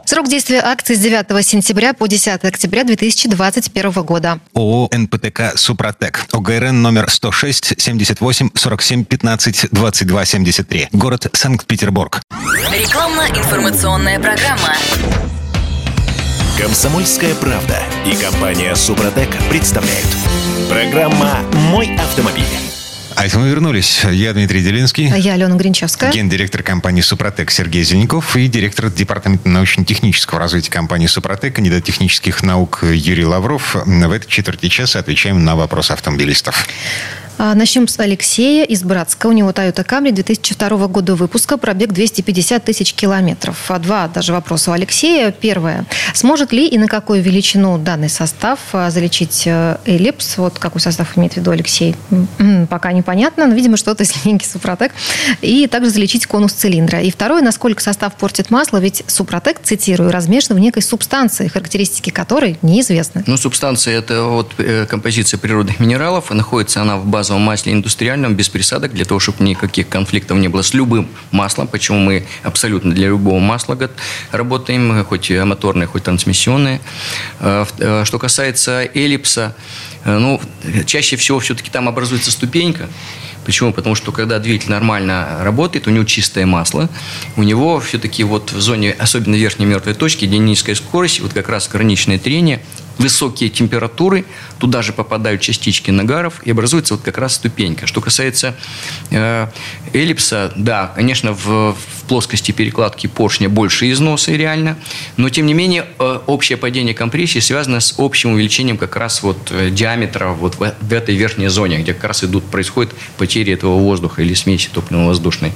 Срок 0.06 0.28
действия 0.28 0.62
акции 0.62 0.96
с 0.96 1.00
9 1.00 1.46
сентября 1.46 1.94
по 1.94 2.08
10 2.08 2.44
октября 2.44 2.84
2021 2.84 3.92
года. 4.04 4.40
ООО 4.54 4.90
«НПТК 4.92 5.54
Супротек». 5.56 6.26
ОГРН 6.32 6.82
номер 6.82 7.10
106 7.10 7.80
78 7.82 8.50
47 8.54 9.04
15 9.06 9.68
22 9.72 10.26
73. 10.26 10.90
Город 10.92 11.28
Санкт-Петербург. 11.34 12.22
Рекламно-информационная 12.72 14.20
программа. 14.20 14.76
Комсомольская 16.58 17.36
правда 17.36 17.80
и 18.06 18.16
компания 18.16 18.76
«Супротек» 18.76 19.30
представляют. 19.50 20.08
Программа 20.70 21.40
«Мой 21.72 21.96
автомобиль». 21.96 22.67
А 23.18 23.26
это 23.26 23.40
мы 23.40 23.50
вернулись. 23.50 24.04
Я 24.12 24.32
Дмитрий 24.32 24.62
Делинский. 24.62 25.12
А 25.12 25.18
я 25.18 25.34
Алена 25.34 25.56
Гринчевская. 25.56 26.12
Гендиректор 26.12 26.62
компании 26.62 27.02
«Супротек» 27.02 27.50
Сергей 27.50 27.82
Зеленяков 27.82 28.36
и 28.36 28.48
директор 28.48 28.92
департамента 28.92 29.50
научно-технического 29.50 30.40
развития 30.40 30.70
компании 30.70 31.08
«Супротек», 31.08 31.56
кандидат 31.56 31.84
технических 31.84 32.44
наук 32.44 32.84
Юрий 32.84 33.26
Лавров. 33.26 33.74
В 33.74 34.12
этой 34.12 34.30
четверти 34.30 34.70
часа 34.70 35.00
отвечаем 35.00 35.44
на 35.44 35.56
вопросы 35.56 35.94
автомобилистов. 35.94 36.68
А, 37.40 37.54
начнем 37.54 37.88
с 37.88 38.00
Алексея 38.00 38.66
из 38.66 38.84
Братска. 38.84 39.28
У 39.28 39.32
него 39.32 39.52
Toyota 39.52 39.86
Camry 39.86 40.12
2002 40.12 40.88
года 40.88 41.16
выпуска, 41.16 41.58
пробег 41.58 41.94
250 41.94 42.64
тысяч 42.64 42.94
километров. 42.94 43.70
А, 43.70 43.78
два 43.78 44.08
даже 44.08 44.34
вопроса 44.34 44.72
у 44.72 44.74
Алексея. 44.74 45.32
Первое. 45.32 45.86
Сможет 46.14 46.52
ли 46.52 46.68
и 46.68 46.80
на 46.80 46.88
какую 46.88 47.22
величину 47.22 47.78
данный 47.78 48.10
состав 48.10 48.60
а, 48.74 48.90
залечить 48.90 49.44
э, 49.46 49.78
эллипс? 49.86 50.38
Вот 50.38 50.58
какой 50.58 50.82
состав 50.82 51.16
имеет 51.16 51.34
в 51.34 51.38
виду 51.38 51.52
Алексей? 51.52 51.96
Пока 52.70 52.92
непонятно, 52.92 53.46
но, 53.46 53.54
видимо, 53.54 53.78
что-то 53.78 54.04
из 54.04 54.26
линейки 54.26 54.46
Супротек. 54.52 54.92
И 55.42 55.68
также 55.68 55.92
залечить 55.92 56.26
конус 56.26 56.54
цилиндра. 56.54 57.02
И 57.02 57.12
второе, 57.12 57.44
насколько 57.44 57.84
состав 57.84 58.16
портит 58.16 58.50
масло, 58.50 58.78
ведь 58.78 59.04
Супротек, 59.06 59.62
цитирую, 59.62 60.12
размешан 60.12 60.56
в 60.56 60.60
некой 60.60 60.82
субстанции, 60.82 61.48
характеристики 61.50 62.10
которой 62.10 62.58
неизвестны. 62.64 63.24
Ну, 63.28 63.38
субстанция– 63.38 63.94
это 64.00 64.24
вот 64.24 64.54
э, 64.58 64.88
композиция 64.88 65.38
природных 65.38 65.80
минералов, 65.80 66.32
находится 66.32 66.82
она 66.82 66.98
в 66.98 67.06
базе 67.06 67.27
базовом 67.28 67.42
масле 67.42 67.74
индустриальном, 67.74 68.36
без 68.36 68.48
присадок, 68.48 68.94
для 68.94 69.04
того, 69.04 69.20
чтобы 69.20 69.44
никаких 69.44 69.90
конфликтов 69.90 70.38
не 70.38 70.48
было 70.48 70.62
с 70.62 70.74
любым 70.74 71.10
маслом. 71.32 71.68
Почему 71.68 72.00
мы 72.00 72.26
абсолютно 72.44 72.94
для 72.94 73.08
любого 73.08 73.40
масла 73.40 73.78
работаем, 74.32 75.04
хоть 75.04 75.30
моторное, 75.30 75.88
хоть 75.88 76.04
трансмиссионное. 76.04 76.80
А, 77.42 77.68
а, 77.80 78.06
что 78.06 78.18
касается 78.18 78.88
эллипса, 78.94 79.54
э, 80.06 80.18
ну, 80.18 80.40
чаще 80.86 81.18
всего 81.18 81.40
все-таки 81.40 81.70
там 81.70 81.90
образуется 81.90 82.32
ступенька, 82.32 82.88
Почему? 83.46 83.72
Потому 83.72 83.96
что 83.96 84.12
когда 84.12 84.40
двигатель 84.40 84.72
нормально 84.72 85.38
работает, 85.42 85.88
у 85.88 85.90
него 85.90 86.04
чистое 86.04 86.46
масло, 86.46 86.90
у 87.38 87.44
него 87.44 87.80
все-таки 87.80 88.26
вот 88.26 88.52
в 88.52 88.60
зоне, 88.60 88.94
особенно 89.00 89.36
верхней 89.36 89.66
мертвой 89.66 89.94
точки, 89.94 90.26
где 90.26 90.38
низкая 90.38 90.76
скорость, 90.76 91.22
вот 91.22 91.32
как 91.32 91.48
раз 91.48 91.70
граничное 91.70 92.20
трение, 92.20 92.60
высокие 92.98 93.50
температуры, 93.50 94.26
туда 94.60 94.82
же 94.82 94.94
попадают 94.94 95.42
частички 95.42 95.92
нагаров, 95.92 96.42
и 96.44 96.52
образуется 96.52 96.96
вот 96.96 97.04
как 97.04 97.18
раз 97.18 97.36
ступенька. 97.36 97.88
Что 97.88 98.02
касается 98.02 98.56
э, 99.12 99.48
эллипса, 99.94 100.52
да, 100.56 100.92
конечно, 100.96 101.34
в, 101.34 101.74
в 101.74 102.04
плоскости 102.08 102.52
перекладки 102.52 103.08
поршня 103.08 103.50
больше 103.50 103.92
износа 103.92 104.32
реально, 104.32 104.78
но 105.18 105.30
тем 105.30 105.46
не 105.46 105.54
менее 105.54 105.86
э, 106.00 106.20
общее 106.26 106.58
падение 106.58 106.94
компрессии 106.94 107.40
связано 107.40 107.80
с 107.80 107.96
общим 107.98 108.32
увеличением 108.32 108.78
как 108.78 108.96
раз 108.96 109.22
вот 109.24 109.38
э, 109.52 109.70
диаметра 109.70 110.30
вот 110.30 110.56
в, 110.56 110.74
в 110.80 110.94
этой 110.94 111.16
верхней 111.16 111.48
зоне, 111.48 111.80
где 111.80 111.94
как 111.94 112.06
раз 112.06 112.24
идут, 112.24 112.46
происходит 112.46 112.94
потери 113.18 113.54
этого 113.54 113.78
воздуха 113.78 114.22
или 114.22 114.34
смеси 114.34 114.70
топливно-воздушной. 114.74 115.52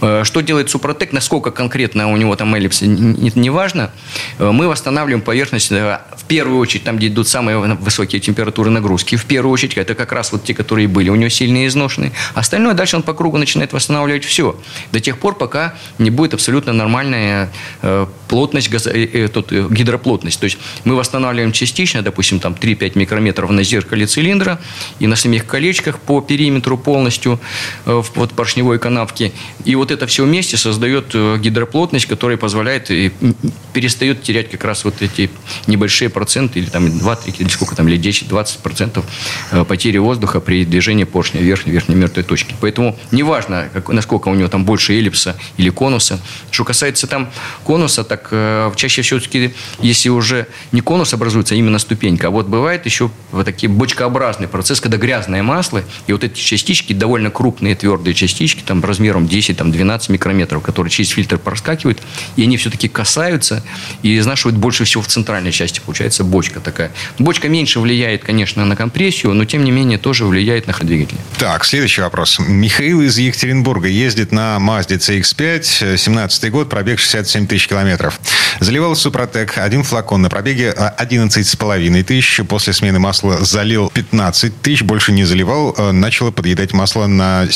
Э, 0.00 0.22
что 0.24 0.40
делает 0.40 0.70
Супротек, 0.70 1.12
насколько 1.12 1.50
конкретно 1.50 2.10
у 2.10 2.16
него 2.16 2.34
там 2.36 2.54
эллипс, 2.54 2.82
не, 2.82 3.32
не 3.34 3.50
важно, 3.50 3.90
э, 4.38 4.50
мы 4.50 4.68
восстанавливаем 4.68 5.22
поверхность 5.22 5.70
э, 5.70 6.00
в 6.16 6.24
первую 6.24 6.58
очередь 6.58 6.71
очередь, 6.72 6.84
там, 6.84 6.96
где 6.96 7.08
идут 7.08 7.28
самые 7.28 7.58
высокие 7.58 8.20
температуры 8.20 8.70
нагрузки, 8.70 9.16
в 9.16 9.24
первую 9.26 9.52
очередь, 9.52 9.76
это 9.76 9.94
как 9.94 10.12
раз 10.12 10.32
вот 10.32 10.44
те, 10.44 10.54
которые 10.54 10.88
были 10.88 11.10
у 11.10 11.14
него 11.14 11.28
сильно 11.28 11.66
изношены. 11.66 12.12
Остальное 12.34 12.74
дальше 12.74 12.96
он 12.96 13.02
по 13.02 13.12
кругу 13.12 13.38
начинает 13.38 13.72
восстанавливать 13.72 14.24
все. 14.24 14.56
До 14.92 15.00
тех 15.00 15.18
пор, 15.18 15.34
пока 15.36 15.74
не 15.98 16.10
будет 16.10 16.34
абсолютно 16.34 16.72
нормальная 16.72 17.50
э, 17.82 18.06
плотность, 18.28 18.70
газо, 18.70 18.90
э, 18.90 19.04
э, 19.12 19.28
э, 19.28 19.68
гидроплотность. 19.70 20.40
То 20.40 20.44
есть 20.44 20.58
мы 20.84 20.94
восстанавливаем 20.96 21.52
частично, 21.52 22.02
допустим, 22.02 22.40
там 22.40 22.54
3-5 22.54 22.92
микрометров 22.98 23.50
на 23.50 23.62
зеркале 23.62 24.06
цилиндра 24.06 24.58
и 24.98 25.06
на 25.06 25.16
самих 25.16 25.46
колечках 25.46 25.98
по 25.98 26.20
периметру 26.20 26.78
полностью 26.78 27.38
э, 27.84 28.02
вот 28.14 28.30
поршневой 28.32 28.78
канавки. 28.78 29.32
И 29.66 29.74
вот 29.74 29.90
это 29.90 30.06
все 30.06 30.24
вместе 30.24 30.56
создает 30.56 31.14
гидроплотность, 31.14 32.06
которая 32.06 32.38
позволяет 32.38 32.90
и 32.90 33.12
перестает 33.72 34.22
терять 34.22 34.50
как 34.50 34.64
раз 34.64 34.84
вот 34.84 35.02
эти 35.02 35.30
небольшие 35.66 36.08
проценты 36.08 36.61
или 36.62 36.70
там 36.70 36.86
2-3, 36.86 37.34
или 37.38 37.48
сколько 37.48 37.76
там, 37.76 37.88
или 37.88 37.98
10-20% 37.98 39.04
э, 39.50 39.64
потери 39.64 39.98
воздуха 39.98 40.40
при 40.40 40.64
движении 40.64 41.04
поршня 41.04 41.40
верхней, 41.40 41.72
верхней 41.72 41.94
мертвой 41.94 42.24
точки. 42.24 42.54
Поэтому 42.60 42.98
неважно, 43.10 43.68
как, 43.72 43.88
насколько 43.88 44.28
у 44.28 44.34
него 44.34 44.48
там 44.48 44.64
больше 44.64 44.94
эллипса 44.94 45.36
или 45.56 45.70
конуса. 45.70 46.20
Что 46.50 46.64
касается 46.64 47.06
там 47.06 47.30
конуса, 47.64 48.04
так 48.04 48.28
э, 48.30 48.72
чаще 48.76 49.02
все-таки, 49.02 49.54
если 49.80 50.08
уже 50.08 50.46
не 50.72 50.80
конус 50.80 51.12
образуется, 51.14 51.54
а 51.54 51.58
именно 51.58 51.78
ступенька, 51.78 52.28
а 52.28 52.30
вот 52.30 52.46
бывает 52.46 52.86
еще 52.86 53.10
вот 53.30 53.44
такие 53.44 53.68
бочкообразный 53.68 54.48
процесс, 54.48 54.80
когда 54.80 54.96
грязное 54.96 55.42
масло, 55.42 55.82
и 56.06 56.12
вот 56.12 56.24
эти 56.24 56.38
частички, 56.38 56.92
довольно 56.92 57.30
крупные 57.30 57.74
твердые 57.74 58.14
частички, 58.14 58.62
там 58.62 58.84
размером 58.84 59.24
10-12 59.24 60.12
микрометров, 60.12 60.62
которые 60.62 60.90
через 60.90 61.10
фильтр 61.10 61.38
проскакивают, 61.38 62.00
и 62.36 62.42
они 62.42 62.56
все-таки 62.56 62.88
касаются 62.88 63.62
и 64.02 64.16
изнашивают 64.18 64.56
больше 64.58 64.84
всего 64.84 65.02
в 65.02 65.08
центральной 65.08 65.52
части, 65.52 65.80
получается, 65.84 66.24
бочка 66.24 66.51
бочка 66.52 66.60
такая. 66.60 66.90
Бочка 67.18 67.48
меньше 67.48 67.80
влияет, 67.80 68.24
конечно, 68.24 68.64
на 68.64 68.76
компрессию, 68.76 69.34
но 69.34 69.44
тем 69.44 69.64
не 69.64 69.70
менее 69.70 69.98
тоже 69.98 70.24
влияет 70.24 70.66
на 70.66 70.72
двигатель. 70.72 71.16
Так, 71.38 71.64
следующий 71.64 72.00
вопрос. 72.00 72.38
Михаил 72.38 73.00
из 73.00 73.18
Екатеринбурга 73.18 73.88
ездит 73.88 74.32
на 74.32 74.58
Mazda 74.58 74.98
CX-5, 74.98 75.96
17 75.96 76.50
год, 76.50 76.68
пробег 76.68 76.98
67 76.98 77.46
тысяч 77.46 77.68
километров. 77.68 78.20
Заливал 78.60 78.96
Супротек, 78.96 79.58
один 79.58 79.82
флакон 79.82 80.22
на 80.22 80.28
пробеге 80.28 80.70
11 80.70 81.46
с 81.46 81.56
половиной 81.56 82.02
тысяч. 82.02 82.40
После 82.48 82.72
смены 82.72 82.98
масла 82.98 83.38
залил 83.44 83.90
15 83.94 84.60
тысяч, 84.60 84.82
больше 84.82 85.12
не 85.12 85.24
заливал. 85.24 85.74
Э, 85.76 85.92
начало 85.92 86.30
подъедать 86.30 86.72
масло 86.72 87.06
на, 87.06 87.46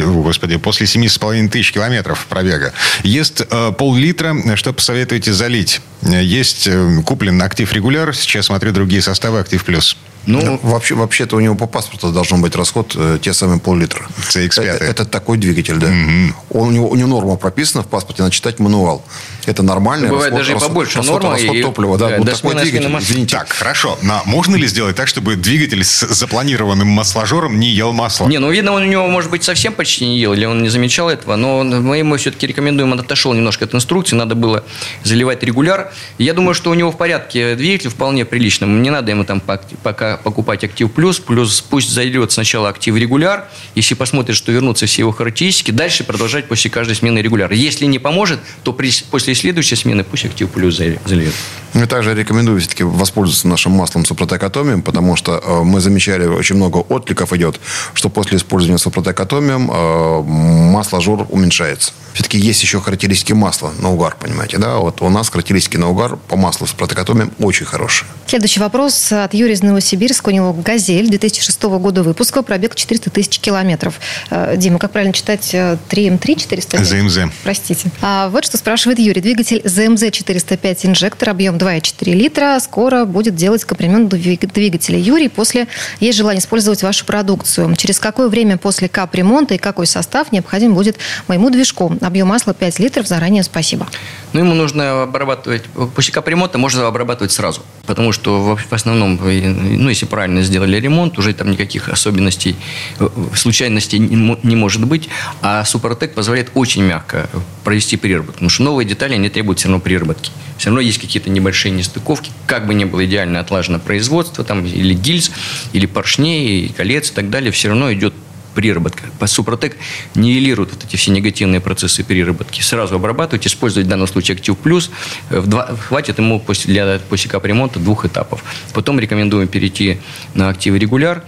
господи, 0.00 0.56
после 0.56 0.86
7 0.86 1.08
с 1.08 1.18
половиной 1.18 1.48
тысяч 1.48 1.72
километров 1.72 2.26
пробега. 2.28 2.72
Ест 3.02 3.46
э, 3.48 3.72
пол-литра. 3.76 4.36
Что 4.56 4.72
посоветуете 4.72 5.32
залить? 5.32 5.80
Есть 6.02 6.66
э, 6.66 7.02
куплен 7.04 7.40
актив 7.42 7.72
регуляр. 7.72 8.14
Сейчас 8.14 8.46
смотрю 8.46 8.72
другие 8.72 9.02
составы 9.02 9.40
актив 9.40 9.64
плюс. 9.64 9.96
Ну, 10.26 10.60
вообще, 10.62 10.94
вообще-то 10.94 11.36
у 11.36 11.40
него 11.40 11.56
по 11.56 11.66
паспорту 11.66 12.12
должен 12.12 12.40
быть 12.40 12.54
расход 12.54 12.94
э, 12.96 13.18
те 13.20 13.32
самые 13.32 13.58
пол-литра. 13.58 14.06
CX-5. 14.30 14.62
Это, 14.62 14.84
это 14.84 15.04
такой 15.04 15.36
двигатель, 15.36 15.78
да. 15.78 15.88
Угу. 15.88 16.60
Он, 16.60 16.68
у, 16.68 16.70
него, 16.70 16.88
у 16.88 16.94
него 16.94 17.08
норма 17.08 17.36
прописана 17.36 17.82
в 17.82 17.88
паспорте, 17.88 18.22
надо 18.22 18.32
читать 18.32 18.60
мануал. 18.60 19.04
Это 19.46 19.64
нормально. 19.64 20.08
Бывает 20.08 20.32
даже 20.32 20.52
расход, 20.52 20.68
побольше 20.68 20.98
расход, 20.98 21.22
норма. 21.22 21.36
Расход 21.36 21.56
и, 21.56 21.62
топлива, 21.62 21.98
да. 21.98 22.10
да 22.10 22.18
вот 22.18 22.30
такой 22.30 22.54
двигатель, 22.54 22.96
извините. 23.00 23.36
Так, 23.36 23.48
хорошо. 23.48 23.98
Но 24.02 24.22
можно 24.24 24.54
ли 24.54 24.66
сделать 24.68 24.94
так, 24.94 25.08
чтобы 25.08 25.34
двигатель 25.34 25.82
с 25.82 26.06
запланированным 26.06 26.86
масложором 26.86 27.58
не 27.58 27.70
ел 27.70 27.92
масло? 27.92 28.28
Не, 28.28 28.38
ну, 28.38 28.50
видно, 28.50 28.72
он 28.72 28.82
у 28.82 28.86
него, 28.86 29.08
может 29.08 29.30
быть, 29.30 29.42
совсем 29.42 29.72
почти 29.82 30.06
не 30.06 30.18
ел, 30.20 30.32
или 30.32 30.44
он 30.44 30.62
не 30.62 30.68
замечал 30.68 31.10
этого. 31.10 31.34
Но 31.34 31.64
мы 31.64 31.98
ему 31.98 32.16
все-таки 32.16 32.46
рекомендуем, 32.46 32.92
он 32.92 33.00
отошел 33.00 33.32
немножко 33.32 33.64
от 33.64 33.74
инструкции, 33.74 34.14
надо 34.14 34.36
было 34.36 34.64
заливать 35.02 35.42
регуляр. 35.42 35.92
Я 36.18 36.34
думаю, 36.34 36.54
что 36.54 36.70
у 36.70 36.74
него 36.74 36.92
в 36.92 36.96
порядке 36.96 37.56
двигатель 37.56 37.90
вполне 37.90 38.24
приличным. 38.24 38.80
Не 38.80 38.90
надо 38.90 39.10
ему 39.10 39.24
там 39.24 39.42
пока 39.82 40.18
покупать 40.18 40.62
актив 40.62 40.90
плюс, 40.92 41.18
плюс 41.18 41.60
пусть 41.60 41.90
зайдет 41.90 42.30
сначала 42.30 42.68
актив 42.68 42.96
регуляр, 42.96 43.48
если 43.74 43.94
посмотрит, 43.94 44.36
что 44.36 44.52
вернутся 44.52 44.86
все 44.86 45.02
его 45.02 45.10
характеристики, 45.10 45.72
дальше 45.72 46.04
продолжать 46.04 46.46
после 46.46 46.70
каждой 46.70 46.94
смены 46.94 47.18
регуляр. 47.18 47.50
Если 47.50 47.86
не 47.86 47.98
поможет, 47.98 48.38
то 48.62 48.72
при, 48.72 48.92
после 49.10 49.34
следующей 49.34 49.74
смены 49.74 50.04
пусть 50.04 50.26
актив 50.26 50.48
плюс 50.48 50.76
зальет. 50.76 51.34
Я 51.74 51.86
также 51.86 52.14
рекомендую 52.14 52.60
все-таки 52.60 52.84
воспользоваться 52.84 53.48
нашим 53.48 53.72
маслом 53.72 54.04
Супротек 54.04 54.42
Атомиум, 54.42 54.82
потому 54.82 55.16
что 55.16 55.42
э, 55.42 55.62
мы 55.62 55.80
замечали, 55.80 56.26
очень 56.26 56.56
много 56.56 56.78
откликов 56.78 57.32
идет, 57.32 57.58
что 57.94 58.10
после 58.10 58.36
использования 58.36 58.78
Супротек 58.78 59.18
Атомиум 59.18 59.70
э, 59.70 59.71
масло 59.72 61.00
жор 61.00 61.26
уменьшается. 61.30 61.92
Все-таки 62.12 62.38
есть 62.38 62.62
еще 62.62 62.80
характеристики 62.80 63.32
масла 63.32 63.72
на 63.78 63.90
угар, 63.90 64.16
понимаете, 64.18 64.58
да? 64.58 64.76
Вот 64.76 65.00
у 65.00 65.08
нас 65.08 65.30
характеристики 65.30 65.78
на 65.78 65.88
угар 65.88 66.16
по 66.28 66.36
маслу 66.36 66.66
Супротек 66.66 66.98
Атомиум 66.98 67.32
очень 67.38 67.64
хорошие. 67.64 68.06
Следующий 68.26 68.60
вопрос 68.60 69.12
от 69.12 69.34
Юрия 69.34 69.54
из 69.54 69.62
Новосибирска. 69.62 70.28
У 70.28 70.32
него 70.32 70.52
«Газель» 70.52 71.08
2006 71.08 71.62
года 71.62 72.02
выпуска, 72.02 72.42
пробег 72.42 72.74
400 72.74 73.10
тысяч 73.10 73.38
километров. 73.38 73.98
Э, 74.30 74.54
Дима, 74.56 74.78
как 74.78 74.92
правильно 74.92 75.12
читать? 75.12 75.54
3М3 75.54 76.38
405? 76.38 76.86
ЗМЗ. 76.86 77.18
Простите. 77.42 77.90
А 78.00 78.28
вот 78.28 78.44
что 78.44 78.58
спрашивает 78.58 78.98
Юрий. 78.98 79.20
Двигатель 79.20 79.62
ЗМЗ 79.64 80.10
405 80.12 80.86
инжектор, 80.86 81.30
объем 81.30 81.56
2,4 81.56 82.12
литра, 82.12 82.58
скоро 82.60 83.04
будет 83.04 83.34
делать 83.34 83.64
капремонт 83.64 84.08
двигателя. 84.08 84.98
Юрий, 84.98 85.28
после 85.28 85.66
есть 86.00 86.18
желание 86.18 86.40
использовать 86.40 86.82
вашу 86.82 87.04
продукцию. 87.04 87.74
Через 87.76 87.98
какое 87.98 88.28
время 88.28 88.58
после 88.58 88.88
капремонта 88.88 89.51
и 89.54 89.58
какой 89.58 89.86
состав 89.86 90.32
необходим 90.32 90.74
будет 90.74 90.98
моему 91.28 91.50
движку? 91.50 91.96
Объем 92.00 92.28
масла 92.28 92.54
5 92.54 92.78
литров. 92.78 93.06
Заранее 93.06 93.42
спасибо. 93.42 93.86
Ну, 94.32 94.40
ему 94.40 94.54
нужно 94.54 95.02
обрабатывать, 95.02 95.64
после 95.94 96.12
капремонта 96.12 96.58
можно 96.58 96.86
обрабатывать 96.86 97.32
сразу. 97.32 97.62
Потому 97.86 98.12
что 98.12 98.56
в 98.56 98.72
основном, 98.72 99.18
ну, 99.22 99.88
если 99.88 100.06
правильно 100.06 100.42
сделали 100.42 100.76
ремонт, 100.78 101.18
уже 101.18 101.34
там 101.34 101.50
никаких 101.50 101.88
особенностей, 101.88 102.56
э, 102.98 103.08
случайностей 103.34 103.98
не 103.98 104.56
может 104.56 104.84
быть. 104.84 105.08
А 105.42 105.64
Супротек 105.64 106.14
позволяет 106.14 106.50
очень 106.54 106.82
мягко 106.82 107.28
провести 107.64 107.96
переработку. 107.96 108.34
Потому 108.34 108.50
что 108.50 108.62
новые 108.62 108.86
детали 108.86 109.16
не 109.16 109.28
требуют 109.28 109.58
все 109.58 109.68
равно 109.68 109.80
переработки. 109.80 110.30
Все 110.58 110.68
равно 110.68 110.80
есть 110.80 110.98
какие-то 110.98 111.28
небольшие 111.28 111.72
нестыковки. 111.72 112.30
Как 112.46 112.66
бы 112.66 112.74
ни 112.74 112.84
было 112.84 113.04
идеально 113.04 113.40
отлажено 113.40 113.78
производство, 113.78 114.44
там, 114.44 114.64
или 114.64 114.94
гильз, 114.94 115.32
или 115.72 115.86
поршней, 115.86 116.66
и 116.66 116.68
колец 116.72 117.10
и 117.10 117.14
так 117.14 117.30
далее, 117.30 117.50
все 117.50 117.68
равно 117.68 117.92
идет 117.92 118.14
переработка. 118.52 119.04
Супротек 119.26 119.76
нивелирует 120.14 120.72
вот 120.72 120.84
эти 120.84 120.96
все 120.96 121.10
негативные 121.10 121.60
процессы 121.60 122.02
переработки. 122.02 122.60
Сразу 122.60 122.96
обрабатывать, 122.96 123.46
использовать 123.46 123.86
в 123.86 123.90
данном 123.90 124.06
случае 124.06 124.36
Актив 124.36 124.56
Плюс. 124.56 124.90
В 125.30 125.46
два, 125.46 125.74
хватит 125.76 126.18
ему 126.18 126.40
после, 126.40 126.72
для, 126.72 127.00
после 127.08 127.30
капремонта 127.30 127.78
двух 127.78 128.04
этапов. 128.04 128.44
Потом 128.72 129.00
рекомендуем 129.00 129.48
перейти 129.48 129.98
на 130.34 130.48
Актив 130.48 130.74
Регуляр 130.74 131.24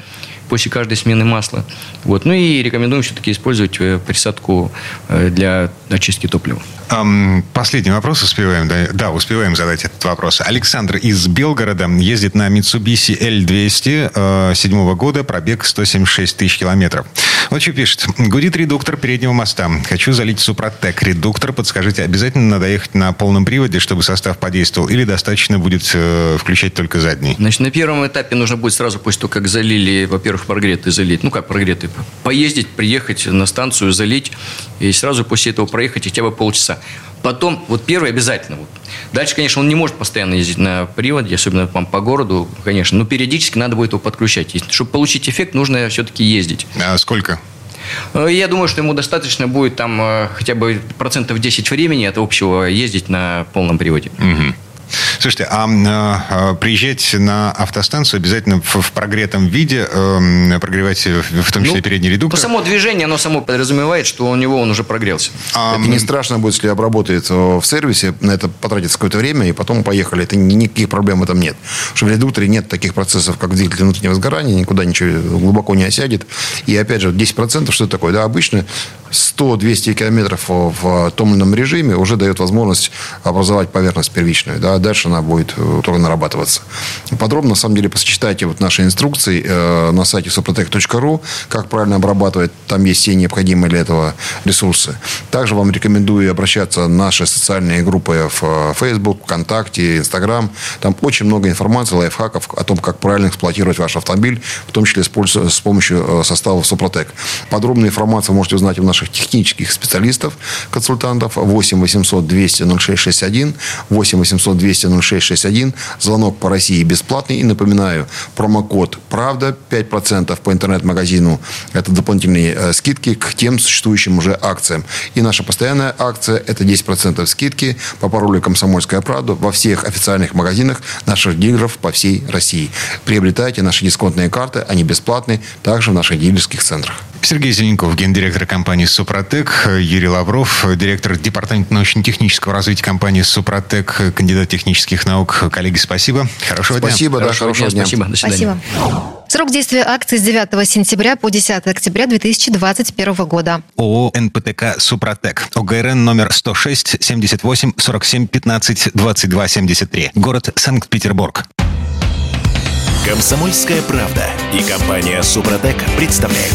после 0.49 0.70
каждой 0.70 0.97
смены 0.97 1.24
масла. 1.24 1.64
Вот. 2.05 2.24
Ну 2.24 2.32
и 2.32 2.62
рекомендуем 2.62 3.03
все-таки 3.03 3.32
использовать 3.32 3.76
э, 3.80 3.99
присадку 4.05 4.72
э, 5.09 5.30
для 5.30 5.70
очистки 5.88 6.26
топлива. 6.26 6.61
Последний 7.53 7.90
вопрос 7.90 8.22
успеваем. 8.22 8.68
Да, 8.68 8.88
да, 8.92 9.11
успеваем 9.11 9.57
задать 9.57 9.84
этот 9.84 10.05
вопрос. 10.05 10.40
Александр 10.40 10.97
из 10.97 11.26
Белгорода 11.26 11.88
ездит 11.88 12.34
на 12.34 12.49
Mitsubishi 12.49 13.18
L200 13.18 14.12
э, 14.14 14.55
седьмого 14.55 14.95
года, 14.95 15.24
пробег 15.24 15.64
176 15.64 16.36
тысяч 16.36 16.59
километров. 16.59 17.07
Вот 17.51 17.62
что 17.62 17.72
пишет. 17.72 18.07
Гудит 18.18 18.57
редуктор 18.57 18.97
переднего 18.97 19.32
моста. 19.32 19.70
Хочу 19.88 20.12
залить 20.12 20.40
Супротек. 20.40 21.03
Редуктор, 21.03 21.53
подскажите, 21.53 22.03
обязательно 22.03 22.49
надо 22.49 22.68
ехать 22.68 22.95
на 22.95 23.12
полном 23.12 23.45
приводе, 23.45 23.78
чтобы 23.78 24.03
состав 24.03 24.38
подействовал, 24.38 24.88
или 24.88 25.05
достаточно 25.05 25.59
будет 25.59 25.90
э, 25.95 26.36
включать 26.38 26.74
только 26.74 27.01
задний? 27.01 27.36
Значит, 27.38 27.61
на 27.61 27.70
первом 27.70 28.07
этапе 28.07 28.36
нужно 28.36 28.57
будет 28.57 28.74
сразу, 28.74 28.99
после 28.99 29.22
того, 29.22 29.32
как 29.32 29.49
залили, 29.49 30.05
во-первых, 30.05 30.34
прогретый 30.43 30.93
залить. 30.93 31.22
Ну, 31.22 31.30
как 31.30 31.47
прогретый? 31.47 31.91
Поездить, 32.22 32.68
приехать 32.68 33.26
на 33.26 33.47
станцию, 33.47 33.93
залить, 33.93 34.32
и 34.80 34.93
сразу 34.93 35.24
после 35.24 35.53
этого 35.53 35.66
проехать 35.66 36.05
хотя 36.05 36.22
бы 36.22 36.30
полчаса. 36.30 36.78
Потом, 37.22 37.64
вот 37.68 37.85
первый 37.85 38.11
обязательно. 38.11 38.59
Вот. 38.59 38.68
Дальше, 39.12 39.35
конечно, 39.35 39.61
он 39.61 39.68
не 39.68 39.74
может 39.74 39.97
постоянно 39.97 40.35
ездить 40.35 40.59
на 40.59 40.85
приводе, 40.85 41.35
особенно 41.35 41.66
по, 41.66 41.82
по 41.85 42.01
городу, 42.01 42.49
конечно. 42.64 42.99
Но 42.99 43.07
периодически 43.07 43.57
надо 43.57 43.76
будет 43.76 43.93
его 43.93 43.99
подключать. 43.99 44.55
Чтобы 44.70 44.91
получить 44.91 45.28
эффект, 45.28 45.55
нужно 45.55 45.89
все-таки 45.89 46.22
ездить. 46.22 46.66
А 46.82 46.99
сколько? 46.99 47.41
Э, 48.12 48.28
я 48.30 48.49
думаю, 48.49 48.68
что 48.68 48.82
ему 48.82 48.95
достаточно 48.95 49.49
будет 49.49 49.76
там 49.76 50.01
э, 50.01 50.28
хотя 50.35 50.55
бы 50.55 50.80
процентов 50.99 51.39
10 51.39 51.70
времени 51.70 52.05
от 52.05 52.18
общего 52.18 52.64
ездить 52.64 53.09
на 53.09 53.47
полном 53.53 53.78
приводе. 53.78 54.11
Угу. 54.18 54.55
Слушайте, 55.18 55.47
а, 55.51 55.66
а 56.30 56.55
приезжать 56.55 57.14
на 57.14 57.51
автостанцию 57.53 58.18
обязательно 58.18 58.61
в, 58.61 58.80
в 58.80 58.93
прогретом 58.93 59.47
виде, 59.47 59.89
э, 59.91 60.59
прогревать 60.61 61.07
в 61.07 61.53
том 61.53 61.64
числе 61.64 61.76
ну, 61.76 61.82
передний 61.82 62.11
редуктор? 62.11 62.39
Само 62.39 62.61
движение, 62.61 63.07
оно 63.07 63.18
само 63.18 63.41
подразумевает, 63.41 64.07
что 64.07 64.26
у 64.30 64.37
него 64.37 64.61
он 64.61 64.70
уже 64.70 64.85
прогрелся. 64.85 65.30
А, 65.55 65.76
это 65.78 65.89
не 65.89 65.99
страшно 65.99 66.39
будет, 66.39 66.55
если 66.55 66.68
обработает 66.68 67.28
в 67.30 67.62
сервисе, 67.62 68.14
на 68.20 68.32
это 68.32 68.49
потратится 68.49 68.99
какое-то 68.99 69.18
время, 69.18 69.49
и 69.49 69.53
потом 69.53 69.85
поехали. 69.85 70.24
Это 70.24 70.37
никаких 70.37 70.89
проблем 70.89 71.20
в 71.20 71.22
этом 71.24 71.41
нет. 71.41 71.57
Что 71.95 72.07
в 72.07 72.11
редукторе 72.11 72.49
нет 72.49 72.68
таких 72.68 72.95
процессов, 72.95 73.39
как 73.39 73.55
двигатель 73.55 73.85
внутреннего 73.85 74.14
сгорания, 74.14 74.55
никуда 74.55 74.85
ничего 74.85 75.39
глубоко 75.39 75.74
не 75.74 75.85
осядет. 75.85 76.26
И 76.66 76.76
опять 76.76 77.01
же, 77.01 77.11
10% 77.11 77.70
что 77.70 77.85
это 77.85 77.91
такое? 77.91 78.12
Да, 78.12 78.24
обычно 78.24 78.64
100-200 79.15 79.95
километров 79.95 80.45
в 80.49 81.11
томленном 81.12 81.55
режиме 81.55 81.97
уже 81.97 82.17
дает 82.17 82.41
возможность 82.41 82.91
образовать 83.23 83.71
поверхность 83.71 84.11
первичную. 84.11 84.59
Да, 84.59 84.79
дальше 84.79 85.09
она 85.09 85.23
будет 85.23 85.55
э, 85.57 85.81
только 85.85 86.01
нарабатываться. 86.01 86.62
Подробно, 87.19 87.51
на 87.51 87.55
самом 87.55 87.77
деле, 87.77 87.89
посчитайте 87.89 88.47
вот 88.47 88.61
наши 88.61 88.83
инструкции 88.83 89.45
э, 89.47 89.91
на 89.93 90.05
сайте 90.05 90.31
suprotec.ru, 90.31 91.21
как 91.49 91.69
правильно 91.69 91.97
обрабатывать. 91.97 92.51
Там 92.67 92.85
есть 92.85 93.03
все 93.03 93.15
необходимые 93.15 93.71
для 93.71 93.81
этого 93.81 94.15
ресурсы. 94.45 94.97
Также 95.31 95.55
вам 95.55 95.71
рекомендую 95.71 96.31
обращаться 96.31 96.85
в 96.85 96.89
наши 96.89 97.27
социальные 97.27 97.83
группы 97.83 98.29
в 98.31 98.43
э, 98.43 98.75
Facebook, 98.77 99.23
ВКонтакте, 99.25 99.99
Instagram. 99.99 100.51
Там 100.81 100.97
очень 101.03 101.27
много 101.27 101.49
информации, 101.49 101.95
лайфхаков 101.95 102.49
о 102.55 102.65
том, 102.65 102.79
как 102.79 102.99
правильно 102.99 103.29
эксплуатировать 103.29 103.79
ваш 103.79 103.97
автомобиль, 103.97 104.43
в 104.67 104.73
том 104.73 104.85
числе 104.85 105.05
с 105.05 105.61
помощью 105.61 106.25
составов 106.25 106.67
Супротек. 106.67 107.09
Подробную 107.51 107.89
информацию 107.89 108.35
можете 108.35 108.57
узнать 108.57 108.79
в 108.79 108.85
наших 108.85 109.04
технических 109.11 109.73
специалистов, 109.73 110.35
консультантов 110.71 111.37
8 111.37 111.81
800 111.81 112.27
200 112.27 112.63
0661, 112.79 113.55
8 113.91 114.19
800 114.19 114.57
200 114.57 114.87
0661. 115.01 115.75
Звонок 116.01 116.39
по 116.39 116.49
России 116.49 116.83
бесплатный. 116.83 117.39
И 117.39 117.45
напоминаю, 117.45 118.07
промокод 118.37 118.99
«Правда» 119.09 119.57
5% 119.71 120.39
по 120.41 120.53
интернет-магазину. 120.53 121.41
Это 121.73 121.91
дополнительные 121.91 122.55
э, 122.55 122.73
скидки 122.73 123.15
к 123.15 123.35
тем 123.35 123.59
существующим 123.59 124.19
уже 124.19 124.39
акциям. 124.41 124.85
И 125.15 125.23
наша 125.23 125.43
постоянная 125.43 125.95
акция– 125.99 126.37
это 126.47 126.65
10% 126.65 127.25
скидки 127.27 127.77
по 128.01 128.09
паролю 128.09 128.41
«Комсомольская 128.41 129.01
правда» 129.01 129.35
во 129.35 129.53
всех 129.53 129.85
официальных 129.85 130.35
магазинах 130.35 130.83
наших 131.07 131.39
дилеров 131.39 131.79
по 131.79 131.91
всей 131.93 132.25
России. 132.29 132.71
Приобретайте 133.05 133.63
наши 133.63 133.85
дисконтные 133.85 134.31
карты, 134.31 134.65
они 134.69 134.85
бесплатные, 134.85 135.41
также 135.63 135.91
в 135.91 135.95
наших 135.95 136.19
дилерских 136.19 136.63
центрах. 136.63 136.97
Сергей 137.25 137.53
Зеленков, 137.53 137.97
гендиректор 137.97 138.45
компании 138.45 138.85
«Супротек», 138.85 139.66
Юрий 139.81 140.09
Лавров, 140.09 140.66
директор 140.77 141.16
департамента 141.16 141.72
научно-технического 141.72 142.53
развития 142.53 142.85
компании 142.85 143.22
«Супротек», 143.22 144.12
кандидат 144.14 144.51
технических 144.51 145.07
наук. 145.07 145.45
Коллеги, 145.51 145.79
спасибо. 145.79 146.29
Хорошего 146.47 146.79
спасибо, 146.79 147.18
дня. 147.18 147.29
Да, 147.29 147.33
хорошего, 147.33 147.70
дня. 147.70 147.87
Спасибо, 147.87 148.05
до 148.05 148.16
свидания. 148.16 148.59
Спасибо. 148.75 149.14
Срок 149.29 149.51
действия 149.51 149.85
акции 149.85 150.18
с 150.18 150.22
9 150.22 150.68
сентября 150.68 151.16
по 151.16 151.31
10 151.31 151.66
октября 151.66 152.07
2021 152.07 153.14
года. 153.14 153.62
ООО 153.77 154.12
«НПТК 154.14 154.79
Супротек». 154.79 155.49
ОГРН 155.55 156.05
номер 156.05 156.31
106 156.31 157.03
78 157.03 157.72
47 157.79 158.27
15 158.27 158.91
22 158.93 159.49
73. 159.49 160.11
Город 160.14 160.51
Санкт-Петербург. 160.57 161.47
Комсомольская 163.07 163.83
правда 163.83 164.31
и 164.53 164.62
компания 164.62 165.22
«Супротек» 165.22 165.77
представляют. 165.97 166.55